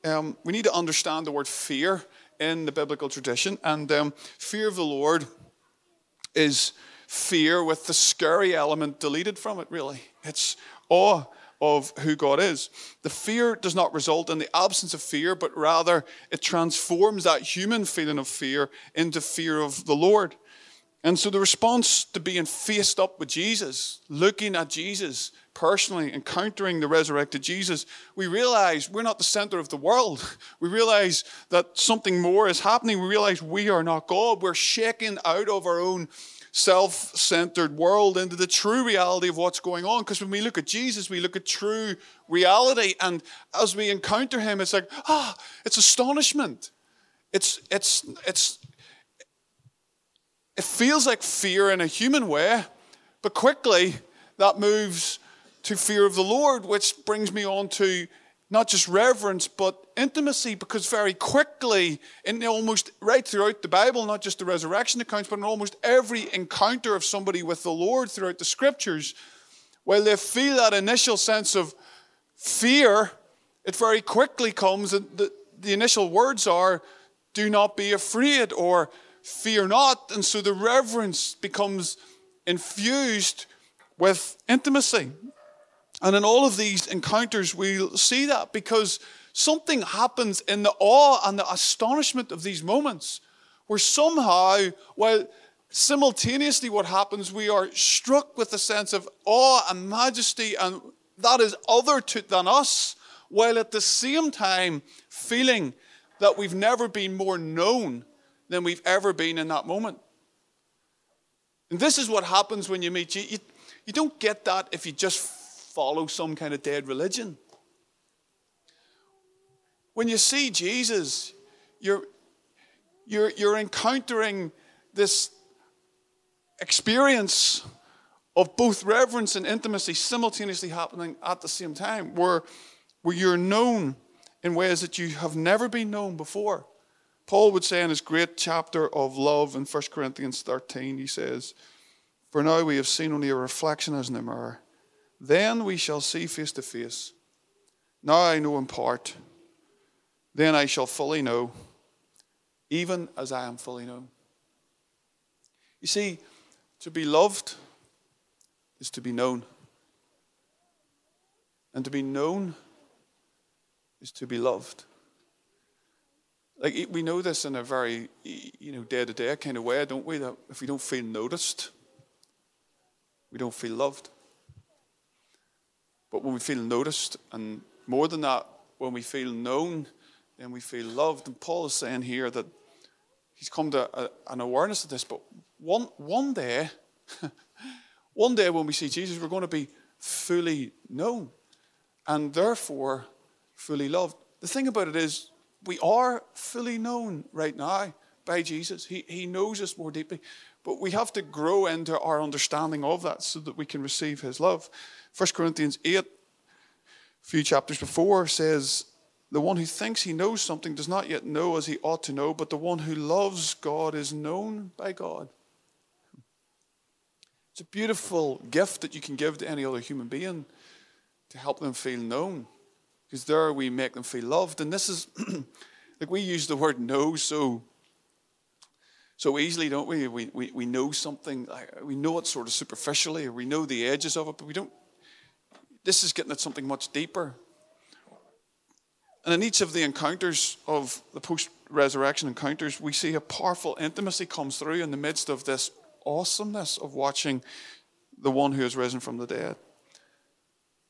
um, 0.03 0.37
we 0.43 0.53
need 0.53 0.63
to 0.63 0.73
understand 0.73 1.27
the 1.27 1.31
word 1.31 1.47
fear 1.47 2.01
in 2.39 2.65
the 2.65 2.71
biblical 2.71 3.09
tradition. 3.09 3.59
And 3.63 3.91
um, 3.91 4.13
fear 4.39 4.67
of 4.67 4.75
the 4.75 4.83
Lord 4.83 5.27
is 6.33 6.71
fear 7.07 7.63
with 7.63 7.85
the 7.85 7.93
scary 7.93 8.55
element 8.55 8.99
deleted 8.99 9.37
from 9.37 9.59
it, 9.59 9.67
really. 9.69 10.01
It's 10.23 10.57
awe 10.89 11.25
of 11.61 11.91
who 11.99 12.15
God 12.15 12.39
is. 12.39 12.69
The 13.03 13.09
fear 13.09 13.55
does 13.55 13.75
not 13.75 13.93
result 13.93 14.29
in 14.29 14.37
the 14.37 14.55
absence 14.55 14.93
of 14.93 15.01
fear, 15.01 15.35
but 15.35 15.55
rather 15.55 16.03
it 16.31 16.41
transforms 16.41 17.25
that 17.25 17.41
human 17.41 17.85
feeling 17.85 18.19
of 18.19 18.27
fear 18.27 18.69
into 18.93 19.21
fear 19.21 19.59
of 19.59 19.85
the 19.85 19.95
Lord. 19.95 20.35
And 21.05 21.19
so 21.19 21.29
the 21.29 21.39
response 21.39 22.03
to 22.03 22.19
being 22.19 22.45
faced 22.45 22.99
up 22.99 23.19
with 23.19 23.29
Jesus, 23.29 24.01
looking 24.09 24.55
at 24.55 24.69
Jesus 24.69 25.31
personally, 25.53 26.11
encountering 26.11 26.79
the 26.79 26.87
resurrected 26.87 27.43
Jesus, 27.43 27.85
we 28.15 28.25
realize 28.25 28.89
we're 28.89 29.03
not 29.03 29.19
the 29.19 29.23
center 29.23 29.59
of 29.59 29.69
the 29.69 29.77
world. 29.77 30.37
We 30.59 30.67
realize 30.67 31.23
that 31.49 31.77
something 31.77 32.19
more 32.19 32.47
is 32.47 32.61
happening. 32.61 32.99
We 32.99 33.07
realize 33.07 33.39
we 33.39 33.69
are 33.69 33.83
not 33.83 34.07
God. 34.07 34.41
We're 34.41 34.55
shaken 34.55 35.19
out 35.23 35.47
of 35.47 35.67
our 35.67 35.79
own 35.79 36.09
self 36.51 36.93
centered 36.93 37.77
world 37.77 38.17
into 38.17 38.35
the 38.35 38.47
true 38.47 38.83
reality 38.83 39.29
of 39.29 39.37
what's 39.37 39.59
going 39.59 39.85
on. 39.85 40.01
Because 40.01 40.21
when 40.21 40.31
we 40.31 40.41
look 40.41 40.57
at 40.57 40.65
Jesus, 40.65 41.07
we 41.07 41.19
look 41.19 41.35
at 41.35 41.45
true 41.45 41.97
reality. 42.27 42.95
And 42.99 43.21
as 43.53 43.75
we 43.75 43.91
encounter 43.91 44.39
him, 44.39 44.59
it's 44.59 44.73
like, 44.73 44.89
ah, 45.07 45.35
it's 45.65 45.77
astonishment. 45.77 46.71
It's, 47.31 47.59
it's, 47.69 48.03
it's, 48.25 48.57
it 50.57 50.63
feels 50.63 51.05
like 51.05 51.21
fear 51.21 51.69
in 51.69 51.81
a 51.81 51.87
human 51.87 52.27
way, 52.27 52.63
but 53.21 53.33
quickly 53.33 53.95
that 54.37 54.59
moves 54.59 55.19
to 55.63 55.75
fear 55.75 56.05
of 56.05 56.15
the 56.15 56.23
Lord, 56.23 56.65
which 56.65 56.93
brings 57.05 57.31
me 57.31 57.45
on 57.45 57.69
to 57.69 58.07
not 58.51 58.67
just 58.67 58.87
reverence, 58.87 59.47
but 59.47 59.75
intimacy, 59.97 60.53
because 60.53 60.87
very 60.87 61.13
quickly, 61.13 61.99
in 62.23 62.43
almost 62.45 62.91
right 63.01 63.27
throughout 63.27 63.61
the 63.61 63.67
Bible, 63.67 64.05
not 64.05 64.21
just 64.21 64.39
the 64.39 64.45
resurrection 64.45 65.01
accounts, 65.01 65.29
but 65.29 65.39
in 65.39 65.43
almost 65.43 65.75
every 65.83 66.31
encounter 66.33 66.95
of 66.95 67.03
somebody 67.03 67.41
with 67.41 67.63
the 67.63 67.71
Lord 67.71 68.11
throughout 68.11 68.37
the 68.37 68.45
scriptures, 68.45 69.15
while 69.83 70.03
they 70.03 70.15
feel 70.15 70.57
that 70.57 70.73
initial 70.73 71.17
sense 71.17 71.55
of 71.55 71.73
fear, 72.35 73.11
it 73.65 73.75
very 73.75 74.01
quickly 74.01 74.51
comes, 74.51 74.93
and 74.93 75.07
the, 75.17 75.31
the 75.59 75.73
initial 75.73 76.09
words 76.09 76.45
are, 76.45 76.83
do 77.33 77.49
not 77.49 77.75
be 77.75 77.93
afraid, 77.93 78.53
or 78.53 78.89
fear 79.25 79.67
not. 79.67 80.11
And 80.13 80.23
so 80.23 80.39
the 80.39 80.53
reverence 80.53 81.33
becomes 81.35 81.97
infused 82.45 83.47
with 83.97 84.37
intimacy. 84.47 85.11
And 86.01 86.15
in 86.15 86.23
all 86.23 86.45
of 86.45 86.57
these 86.57 86.87
encounters, 86.87 87.55
we'll 87.55 87.97
see 87.97 88.27
that 88.27 88.53
because 88.53 88.99
something 89.33 89.81
happens 89.81 90.41
in 90.41 90.63
the 90.63 90.73
awe 90.79 91.27
and 91.27 91.39
the 91.39 91.51
astonishment 91.51 92.31
of 92.31 92.43
these 92.43 92.61
moments 92.61 93.21
where 93.67 93.79
somehow, 93.79 94.67
while 94.95 95.27
simultaneously 95.69 96.69
what 96.69 96.85
happens, 96.85 97.33
we 97.33 97.49
are 97.49 97.71
struck 97.71 98.37
with 98.37 98.53
a 98.53 98.59
sense 98.59 98.93
of 98.93 99.09
awe 99.25 99.65
and 99.69 99.89
majesty, 99.89 100.53
and 100.55 100.81
that 101.17 101.39
is 101.39 101.55
other 101.67 101.99
to, 101.99 102.21
than 102.21 102.47
us, 102.47 102.95
while 103.29 103.57
at 103.57 103.71
the 103.71 103.81
same 103.81 104.29
time 104.29 104.83
feeling 105.09 105.73
that 106.19 106.37
we've 106.37 106.53
never 106.53 106.87
been 106.87 107.17
more 107.17 107.39
known 107.39 108.05
than 108.49 108.63
we've 108.63 108.81
ever 108.85 109.13
been 109.13 109.37
in 109.37 109.47
that 109.49 109.65
moment. 109.65 109.99
And 111.71 111.79
this 111.79 111.97
is 111.97 112.09
what 112.09 112.23
happens 112.23 112.69
when 112.69 112.81
you 112.81 112.91
meet 112.91 113.15
you. 113.15 113.23
You, 113.23 113.37
you 113.85 113.93
don't 113.93 114.19
get 114.19 114.45
that 114.45 114.69
if 114.71 114.85
you 114.85 114.91
just 114.91 115.19
follow 115.19 116.07
some 116.07 116.35
kind 116.35 116.53
of 116.53 116.61
dead 116.63 116.87
religion. 116.87 117.37
When 119.93 120.07
you 120.07 120.17
see 120.17 120.49
Jesus, 120.49 121.33
you're, 121.79 122.03
you're, 123.05 123.31
you're 123.31 123.57
encountering 123.57 124.51
this 124.93 125.31
experience 126.59 127.65
of 128.35 128.55
both 128.57 128.83
reverence 128.83 129.35
and 129.35 129.45
intimacy 129.45 129.93
simultaneously 129.93 130.69
happening 130.69 131.15
at 131.23 131.41
the 131.41 131.47
same 131.47 131.73
time, 131.73 132.13
where, 132.15 132.43
where 133.01 133.15
you're 133.15 133.37
known 133.37 133.95
in 134.43 134.53
ways 134.55 134.81
that 134.81 134.97
you 134.97 135.09
have 135.09 135.35
never 135.35 135.69
been 135.69 135.89
known 135.89 136.17
before. 136.17 136.65
Paul 137.27 137.51
would 137.51 137.63
say 137.63 137.81
in 137.81 137.89
his 137.89 138.01
great 138.01 138.37
chapter 138.37 138.93
of 138.95 139.17
love 139.17 139.55
in 139.55 139.65
1 139.65 139.83
Corinthians 139.91 140.41
13, 140.43 140.97
he 140.97 141.07
says, 141.07 141.55
For 142.31 142.43
now 142.43 142.63
we 142.63 142.77
have 142.77 142.87
seen 142.87 143.13
only 143.13 143.29
a 143.29 143.35
reflection 143.35 143.95
as 143.95 144.09
in 144.09 144.15
a 144.15 144.21
mirror. 144.21 144.59
Then 145.19 145.63
we 145.63 145.77
shall 145.77 146.01
see 146.01 146.27
face 146.27 146.51
to 146.53 146.61
face. 146.61 147.13
Now 148.03 148.21
I 148.21 148.39
know 148.39 148.57
in 148.57 148.67
part. 148.67 149.15
Then 150.35 150.53
I 150.53 150.65
shall 150.65 150.85
fully 150.85 151.21
know, 151.21 151.51
even 152.69 153.09
as 153.17 153.31
I 153.31 153.47
am 153.47 153.57
fully 153.57 153.85
known. 153.85 154.09
You 155.81 155.87
see, 155.87 156.19
to 156.81 156.91
be 156.91 157.05
loved 157.05 157.55
is 158.79 158.91
to 158.91 159.01
be 159.01 159.11
known. 159.11 159.43
And 161.73 161.83
to 161.85 161.91
be 161.91 162.03
known 162.03 162.53
is 164.01 164.11
to 164.11 164.27
be 164.27 164.37
loved. 164.37 164.83
Like 166.57 166.87
we 166.89 167.03
know 167.03 167.21
this 167.21 167.45
in 167.45 167.55
a 167.55 167.63
very, 167.63 168.09
you 168.23 168.71
know, 168.71 168.83
day 168.83 169.05
to 169.05 169.13
day 169.13 169.35
kind 169.35 169.57
of 169.57 169.63
way, 169.63 169.83
don't 169.85 170.05
we? 170.05 170.17
That 170.17 170.35
if 170.49 170.61
we 170.61 170.67
don't 170.67 170.81
feel 170.81 171.03
noticed, 171.03 171.71
we 173.31 173.37
don't 173.37 173.53
feel 173.53 173.75
loved. 173.75 174.09
But 176.11 176.23
when 176.23 176.33
we 176.33 176.39
feel 176.39 176.59
noticed, 176.59 177.17
and 177.33 177.61
more 177.87 178.07
than 178.07 178.21
that, 178.21 178.47
when 178.77 178.93
we 178.93 179.01
feel 179.01 179.31
known, 179.31 179.87
then 180.37 180.51
we 180.51 180.61
feel 180.61 180.85
loved. 180.85 181.27
And 181.27 181.39
Paul 181.39 181.65
is 181.65 181.73
saying 181.73 182.03
here 182.03 182.29
that 182.29 182.45
he's 183.33 183.49
come 183.49 183.71
to 183.71 183.89
a, 183.93 184.09
an 184.27 184.39
awareness 184.39 184.83
of 184.83 184.89
this. 184.89 185.03
But 185.03 185.19
one, 185.57 185.89
one 185.97 186.33
day, 186.33 186.69
one 188.13 188.35
day 188.35 188.49
when 188.49 188.65
we 188.65 188.73
see 188.73 188.87
Jesus, 188.87 189.19
we're 189.19 189.27
going 189.27 189.41
to 189.41 189.47
be 189.47 189.67
fully 189.99 190.71
known 190.89 191.29
and 192.07 192.33
therefore 192.33 193.05
fully 193.55 193.89
loved. 193.89 194.15
The 194.41 194.47
thing 194.47 194.67
about 194.67 194.87
it 194.87 194.95
is, 194.95 195.31
we 195.65 195.79
are 195.79 196.23
fully 196.33 196.77
known 196.77 197.25
right 197.31 197.55
now 197.55 197.93
by 198.25 198.41
Jesus. 198.41 198.85
He, 198.85 199.05
he 199.07 199.25
knows 199.25 199.61
us 199.61 199.77
more 199.77 199.91
deeply. 199.91 200.19
But 200.63 200.81
we 200.81 200.91
have 200.91 201.13
to 201.13 201.21
grow 201.21 201.67
into 201.67 201.97
our 201.99 202.21
understanding 202.21 202.83
of 202.83 203.03
that 203.03 203.21
so 203.21 203.39
that 203.41 203.57
we 203.57 203.65
can 203.65 203.81
receive 203.81 204.21
his 204.21 204.39
love. 204.39 204.69
1 205.15 205.27
Corinthians 205.33 205.77
8, 205.85 205.97
a 205.97 206.05
few 207.21 207.43
chapters 207.43 207.79
before, 207.79 208.25
says, 208.25 208.85
The 209.31 209.41
one 209.41 209.57
who 209.57 209.65
thinks 209.65 210.01
he 210.01 210.13
knows 210.13 210.41
something 210.41 210.73
does 210.73 210.87
not 210.87 211.07
yet 211.07 211.23
know 211.23 211.55
as 211.57 211.67
he 211.67 211.77
ought 211.83 212.01
to 212.03 212.13
know, 212.13 212.33
but 212.33 212.49
the 212.49 212.57
one 212.57 212.79
who 212.79 212.95
loves 212.95 213.53
God 213.53 213.93
is 213.93 214.11
known 214.11 214.71
by 214.75 214.91
God. 214.91 215.29
It's 217.51 217.61
a 217.61 217.65
beautiful 217.65 218.41
gift 218.49 218.81
that 218.81 218.95
you 218.95 219.01
can 219.01 219.15
give 219.15 219.37
to 219.37 219.49
any 219.49 219.63
other 219.63 219.79
human 219.79 220.07
being 220.07 220.45
to 221.29 221.37
help 221.37 221.59
them 221.59 221.73
feel 221.73 221.99
known. 221.99 222.47
Because 223.15 223.23
there 223.23 223.53
we 223.53 223.69
make 223.69 223.93
them 223.93 224.03
feel 224.03 224.25
loved. 224.25 224.59
And 224.59 224.73
this 224.73 224.89
is, 224.89 225.07
like 226.01 226.11
we 226.11 226.19
use 226.19 226.47
the 226.47 226.57
word 226.57 226.81
know 226.81 227.15
so 227.15 227.63
so 229.15 229.39
easily, 229.39 229.69
don't 229.69 229.87
we? 229.87 230.09
We, 230.09 230.29
we, 230.33 230.51
we 230.51 230.65
know 230.65 230.91
something, 230.91 231.47
we 231.81 231.95
know 231.95 232.19
it 232.19 232.27
sort 232.27 232.47
of 232.47 232.51
superficially, 232.51 233.27
or 233.27 233.31
we 233.31 233.45
know 233.45 233.65
the 233.65 233.87
edges 233.87 234.17
of 234.17 234.27
it, 234.27 234.37
but 234.37 234.45
we 234.45 234.51
don't 234.51 234.69
this 235.85 236.03
is 236.03 236.11
getting 236.11 236.33
at 236.33 236.41
something 236.41 236.67
much 236.67 236.91
deeper. 236.91 237.35
And 239.23 239.33
in 239.33 239.43
each 239.43 239.61
of 239.61 239.71
the 239.71 239.83
encounters 239.83 240.57
of 240.67 241.01
the 241.13 241.21
post 241.21 241.49
resurrection 241.69 242.27
encounters, 242.27 242.81
we 242.81 242.91
see 242.91 243.13
a 243.13 243.21
powerful 243.21 243.77
intimacy 243.79 244.25
comes 244.25 244.59
through 244.59 244.83
in 244.83 244.91
the 244.91 244.97
midst 244.97 245.29
of 245.29 245.45
this 245.45 245.71
awesomeness 246.05 246.77
of 246.79 246.95
watching 246.95 247.41
the 248.21 248.29
one 248.29 248.51
who 248.51 248.63
has 248.63 248.75
risen 248.75 248.99
from 248.99 249.15
the 249.15 249.25
dead. 249.25 249.55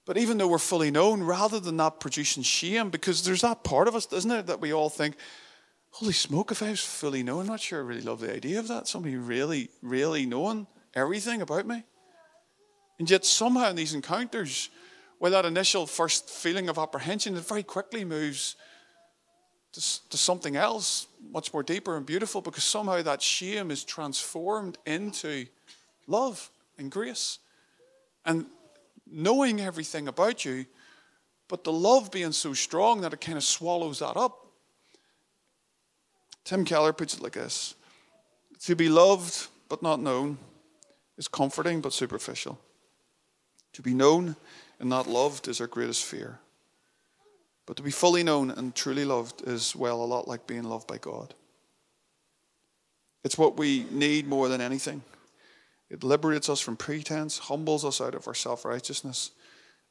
But 0.05 0.17
even 0.17 0.37
though 0.37 0.47
we're 0.47 0.59
fully 0.59 0.91
known, 0.91 1.23
rather 1.23 1.59
than 1.59 1.77
that 1.77 1.99
producing 1.99 2.43
shame, 2.43 2.89
because 2.91 3.23
there's 3.23 3.41
that 3.41 3.63
part 3.63 3.87
of 3.87 3.95
us, 3.95 4.11
isn't 4.13 4.31
it, 4.31 4.47
that 4.47 4.61
we 4.61 4.71
all 4.71 4.89
think, 4.89 5.15
holy 5.89 6.13
smoke, 6.13 6.51
if 6.51 6.61
I 6.61 6.69
was 6.69 6.83
fully 6.83 7.23
known, 7.23 7.41
I'm 7.41 7.47
not 7.47 7.59
sure 7.59 7.79
I 7.79 7.85
really 7.85 8.01
love 8.01 8.19
the 8.19 8.33
idea 8.33 8.59
of 8.59 8.67
that. 8.67 8.87
Somebody 8.87 9.15
really, 9.15 9.69
really 9.81 10.25
knowing 10.25 10.67
everything 10.93 11.41
about 11.41 11.65
me. 11.65 11.83
And 12.99 13.09
yet, 13.09 13.25
somehow 13.25 13.69
in 13.69 13.75
these 13.75 13.95
encounters, 13.95 14.69
well, 15.19 15.31
that 15.31 15.45
initial 15.45 15.87
first 15.87 16.29
feeling 16.29 16.69
of 16.69 16.77
apprehension, 16.77 17.35
it 17.35 17.47
very 17.47 17.63
quickly 17.63 18.05
moves 18.05 18.55
to, 19.73 20.09
to 20.09 20.17
something 20.17 20.55
else, 20.55 21.07
much 21.31 21.51
more 21.51 21.63
deeper 21.63 21.97
and 21.97 22.05
beautiful, 22.05 22.41
because 22.41 22.63
somehow 22.63 23.01
that 23.01 23.21
shame 23.21 23.71
is 23.71 23.83
transformed 23.83 24.77
into 24.85 25.47
love 26.07 26.49
and 26.77 26.91
grace. 26.91 27.39
And 28.25 28.45
knowing 29.09 29.61
everything 29.61 30.07
about 30.07 30.45
you, 30.45 30.65
but 31.47 31.63
the 31.63 31.71
love 31.71 32.11
being 32.11 32.31
so 32.31 32.53
strong 32.53 33.01
that 33.01 33.13
it 33.13 33.21
kind 33.21 33.37
of 33.37 33.43
swallows 33.43 33.99
that 33.99 34.17
up. 34.17 34.47
Tim 36.43 36.65
Keller 36.65 36.93
puts 36.93 37.15
it 37.15 37.21
like 37.21 37.33
this 37.33 37.75
To 38.61 38.75
be 38.75 38.89
loved 38.89 39.47
but 39.69 39.81
not 39.81 39.99
known 39.99 40.37
is 41.17 41.27
comforting 41.27 41.81
but 41.81 41.93
superficial. 41.93 42.59
To 43.73 43.81
be 43.81 43.93
known 43.93 44.35
and 44.79 44.89
not 44.89 45.07
loved 45.07 45.47
is 45.47 45.59
our 45.59 45.67
greatest 45.67 46.03
fear. 46.03 46.39
But 47.65 47.77
to 47.77 47.83
be 47.83 47.91
fully 47.91 48.23
known 48.23 48.51
and 48.51 48.75
truly 48.75 49.05
loved 49.05 49.47
is, 49.47 49.75
well, 49.75 50.03
a 50.03 50.05
lot 50.05 50.27
like 50.27 50.45
being 50.45 50.63
loved 50.63 50.87
by 50.87 50.97
God. 50.97 51.33
It's 53.23 53.37
what 53.37 53.57
we 53.57 53.87
need 53.89 54.27
more 54.27 54.49
than 54.49 54.61
anything. 54.61 55.01
It 55.89 56.03
liberates 56.03 56.49
us 56.49 56.59
from 56.59 56.77
pretense, 56.77 57.37
humbles 57.37 57.85
us 57.85 58.01
out 58.01 58.15
of 58.15 58.27
our 58.27 58.33
self 58.33 58.65
righteousness, 58.65 59.31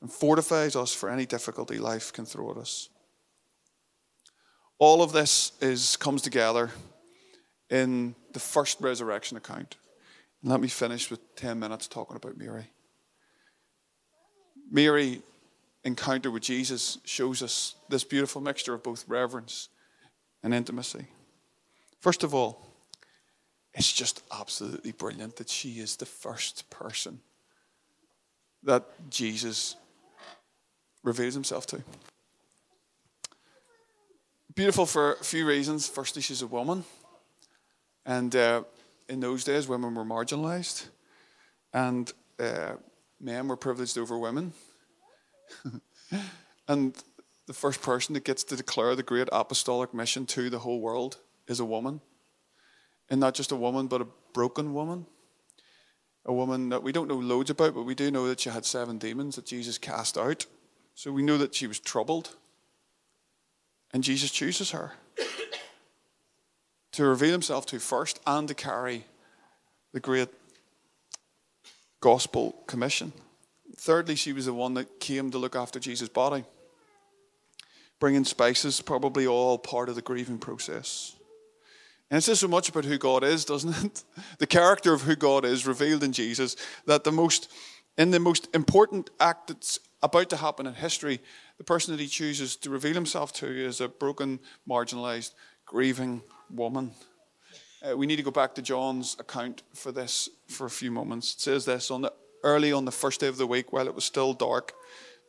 and 0.00 0.12
fortifies 0.12 0.76
us 0.76 0.92
for 0.92 1.08
any 1.08 1.26
difficulty 1.26 1.78
life 1.78 2.12
can 2.12 2.26
throw 2.26 2.50
at 2.50 2.56
us. 2.56 2.88
All 4.78 5.02
of 5.02 5.12
this 5.12 5.52
is 5.60 5.96
comes 5.96 6.22
together 6.22 6.70
in 7.70 8.14
the 8.32 8.40
first 8.40 8.80
resurrection 8.80 9.36
account. 9.36 9.76
Let 10.42 10.60
me 10.60 10.68
finish 10.68 11.10
with 11.10 11.36
10 11.36 11.58
minutes 11.58 11.88
talking 11.88 12.16
about 12.16 12.36
Mary. 12.36 12.66
Mary 14.70 15.22
encounter 15.84 16.30
with 16.30 16.42
Jesus 16.42 16.98
shows 17.04 17.42
us 17.42 17.76
this 17.88 18.04
beautiful 18.04 18.40
mixture 18.40 18.74
of 18.74 18.82
both 18.82 19.04
reverence 19.08 19.68
and 20.42 20.52
intimacy. 20.52 21.06
First 22.00 22.24
of 22.24 22.34
all, 22.34 22.73
it's 23.74 23.92
just 23.92 24.22
absolutely 24.32 24.92
brilliant 24.92 25.36
that 25.36 25.48
she 25.50 25.80
is 25.80 25.96
the 25.96 26.06
first 26.06 26.70
person 26.70 27.20
that 28.62 28.84
Jesus 29.10 29.76
reveals 31.02 31.34
himself 31.34 31.66
to. 31.66 31.82
Beautiful 34.54 34.86
for 34.86 35.14
a 35.14 35.24
few 35.24 35.46
reasons. 35.46 35.88
Firstly, 35.88 36.22
she's 36.22 36.40
a 36.40 36.46
woman. 36.46 36.84
And 38.06 38.34
uh, 38.36 38.62
in 39.08 39.20
those 39.20 39.42
days, 39.42 39.66
women 39.66 39.94
were 39.94 40.04
marginalized. 40.04 40.86
And 41.72 42.12
uh, 42.38 42.74
men 43.20 43.48
were 43.48 43.56
privileged 43.56 43.98
over 43.98 44.16
women. 44.16 44.52
and 46.68 46.94
the 47.46 47.52
first 47.52 47.82
person 47.82 48.14
that 48.14 48.24
gets 48.24 48.44
to 48.44 48.56
declare 48.56 48.94
the 48.94 49.02
great 49.02 49.28
apostolic 49.32 49.92
mission 49.92 50.24
to 50.26 50.48
the 50.48 50.60
whole 50.60 50.80
world 50.80 51.18
is 51.48 51.58
a 51.58 51.64
woman. 51.64 52.00
And 53.14 53.20
not 53.20 53.34
just 53.34 53.52
a 53.52 53.56
woman, 53.56 53.86
but 53.86 54.00
a 54.00 54.08
broken 54.32 54.74
woman. 54.74 55.06
A 56.26 56.32
woman 56.32 56.70
that 56.70 56.82
we 56.82 56.90
don't 56.90 57.06
know 57.06 57.14
loads 57.14 57.48
about, 57.48 57.72
but 57.72 57.84
we 57.84 57.94
do 57.94 58.10
know 58.10 58.26
that 58.26 58.40
she 58.40 58.50
had 58.50 58.64
seven 58.64 58.98
demons 58.98 59.36
that 59.36 59.46
Jesus 59.46 59.78
cast 59.78 60.18
out. 60.18 60.46
So 60.96 61.12
we 61.12 61.22
know 61.22 61.38
that 61.38 61.54
she 61.54 61.68
was 61.68 61.78
troubled. 61.78 62.34
And 63.92 64.02
Jesus 64.02 64.32
chooses 64.32 64.72
her 64.72 64.94
to 66.90 67.04
reveal 67.04 67.30
himself 67.30 67.66
to 67.66 67.78
first 67.78 68.18
and 68.26 68.48
to 68.48 68.54
carry 68.54 69.04
the 69.92 70.00
great 70.00 70.30
gospel 72.00 72.64
commission. 72.66 73.12
Thirdly, 73.76 74.16
she 74.16 74.32
was 74.32 74.46
the 74.46 74.54
one 74.54 74.74
that 74.74 74.98
came 74.98 75.30
to 75.30 75.38
look 75.38 75.54
after 75.54 75.78
Jesus' 75.78 76.08
body. 76.08 76.42
Bringing 78.00 78.24
spices, 78.24 78.80
probably 78.80 79.24
all 79.24 79.56
part 79.56 79.88
of 79.88 79.94
the 79.94 80.02
grieving 80.02 80.38
process. 80.38 81.14
And 82.10 82.18
it 82.18 82.22
says 82.22 82.40
so 82.40 82.48
much 82.48 82.68
about 82.68 82.84
who 82.84 82.98
God 82.98 83.24
is, 83.24 83.44
doesn't 83.44 83.84
it? 83.84 84.04
The 84.38 84.46
character 84.46 84.92
of 84.92 85.02
who 85.02 85.16
God 85.16 85.44
is 85.44 85.66
revealed 85.66 86.02
in 86.02 86.12
Jesus, 86.12 86.56
that 86.86 87.04
the 87.04 87.12
most, 87.12 87.50
in 87.96 88.10
the 88.10 88.20
most 88.20 88.48
important 88.54 89.10
act 89.18 89.48
that's 89.48 89.80
about 90.02 90.28
to 90.30 90.36
happen 90.36 90.66
in 90.66 90.74
history, 90.74 91.20
the 91.58 91.64
person 91.64 91.92
that 91.92 92.00
he 92.00 92.06
chooses 92.06 92.56
to 92.56 92.70
reveal 92.70 92.94
himself 92.94 93.32
to 93.34 93.46
is 93.46 93.80
a 93.80 93.88
broken, 93.88 94.38
marginalized, 94.68 95.32
grieving 95.64 96.22
woman. 96.50 96.92
Uh, 97.82 97.96
we 97.96 98.06
need 98.06 98.16
to 98.16 98.22
go 98.22 98.30
back 98.30 98.54
to 98.54 98.62
John's 98.62 99.16
account 99.18 99.62
for 99.74 99.92
this 99.92 100.28
for 100.48 100.66
a 100.66 100.70
few 100.70 100.90
moments. 100.90 101.34
It 101.34 101.40
says 101.40 101.64
this 101.64 101.90
on 101.90 102.02
the 102.02 102.12
early 102.42 102.72
on 102.72 102.84
the 102.84 102.92
first 102.92 103.20
day 103.20 103.26
of 103.28 103.38
the 103.38 103.46
week, 103.46 103.72
while 103.72 103.86
it 103.86 103.94
was 103.94 104.04
still 104.04 104.34
dark, 104.34 104.72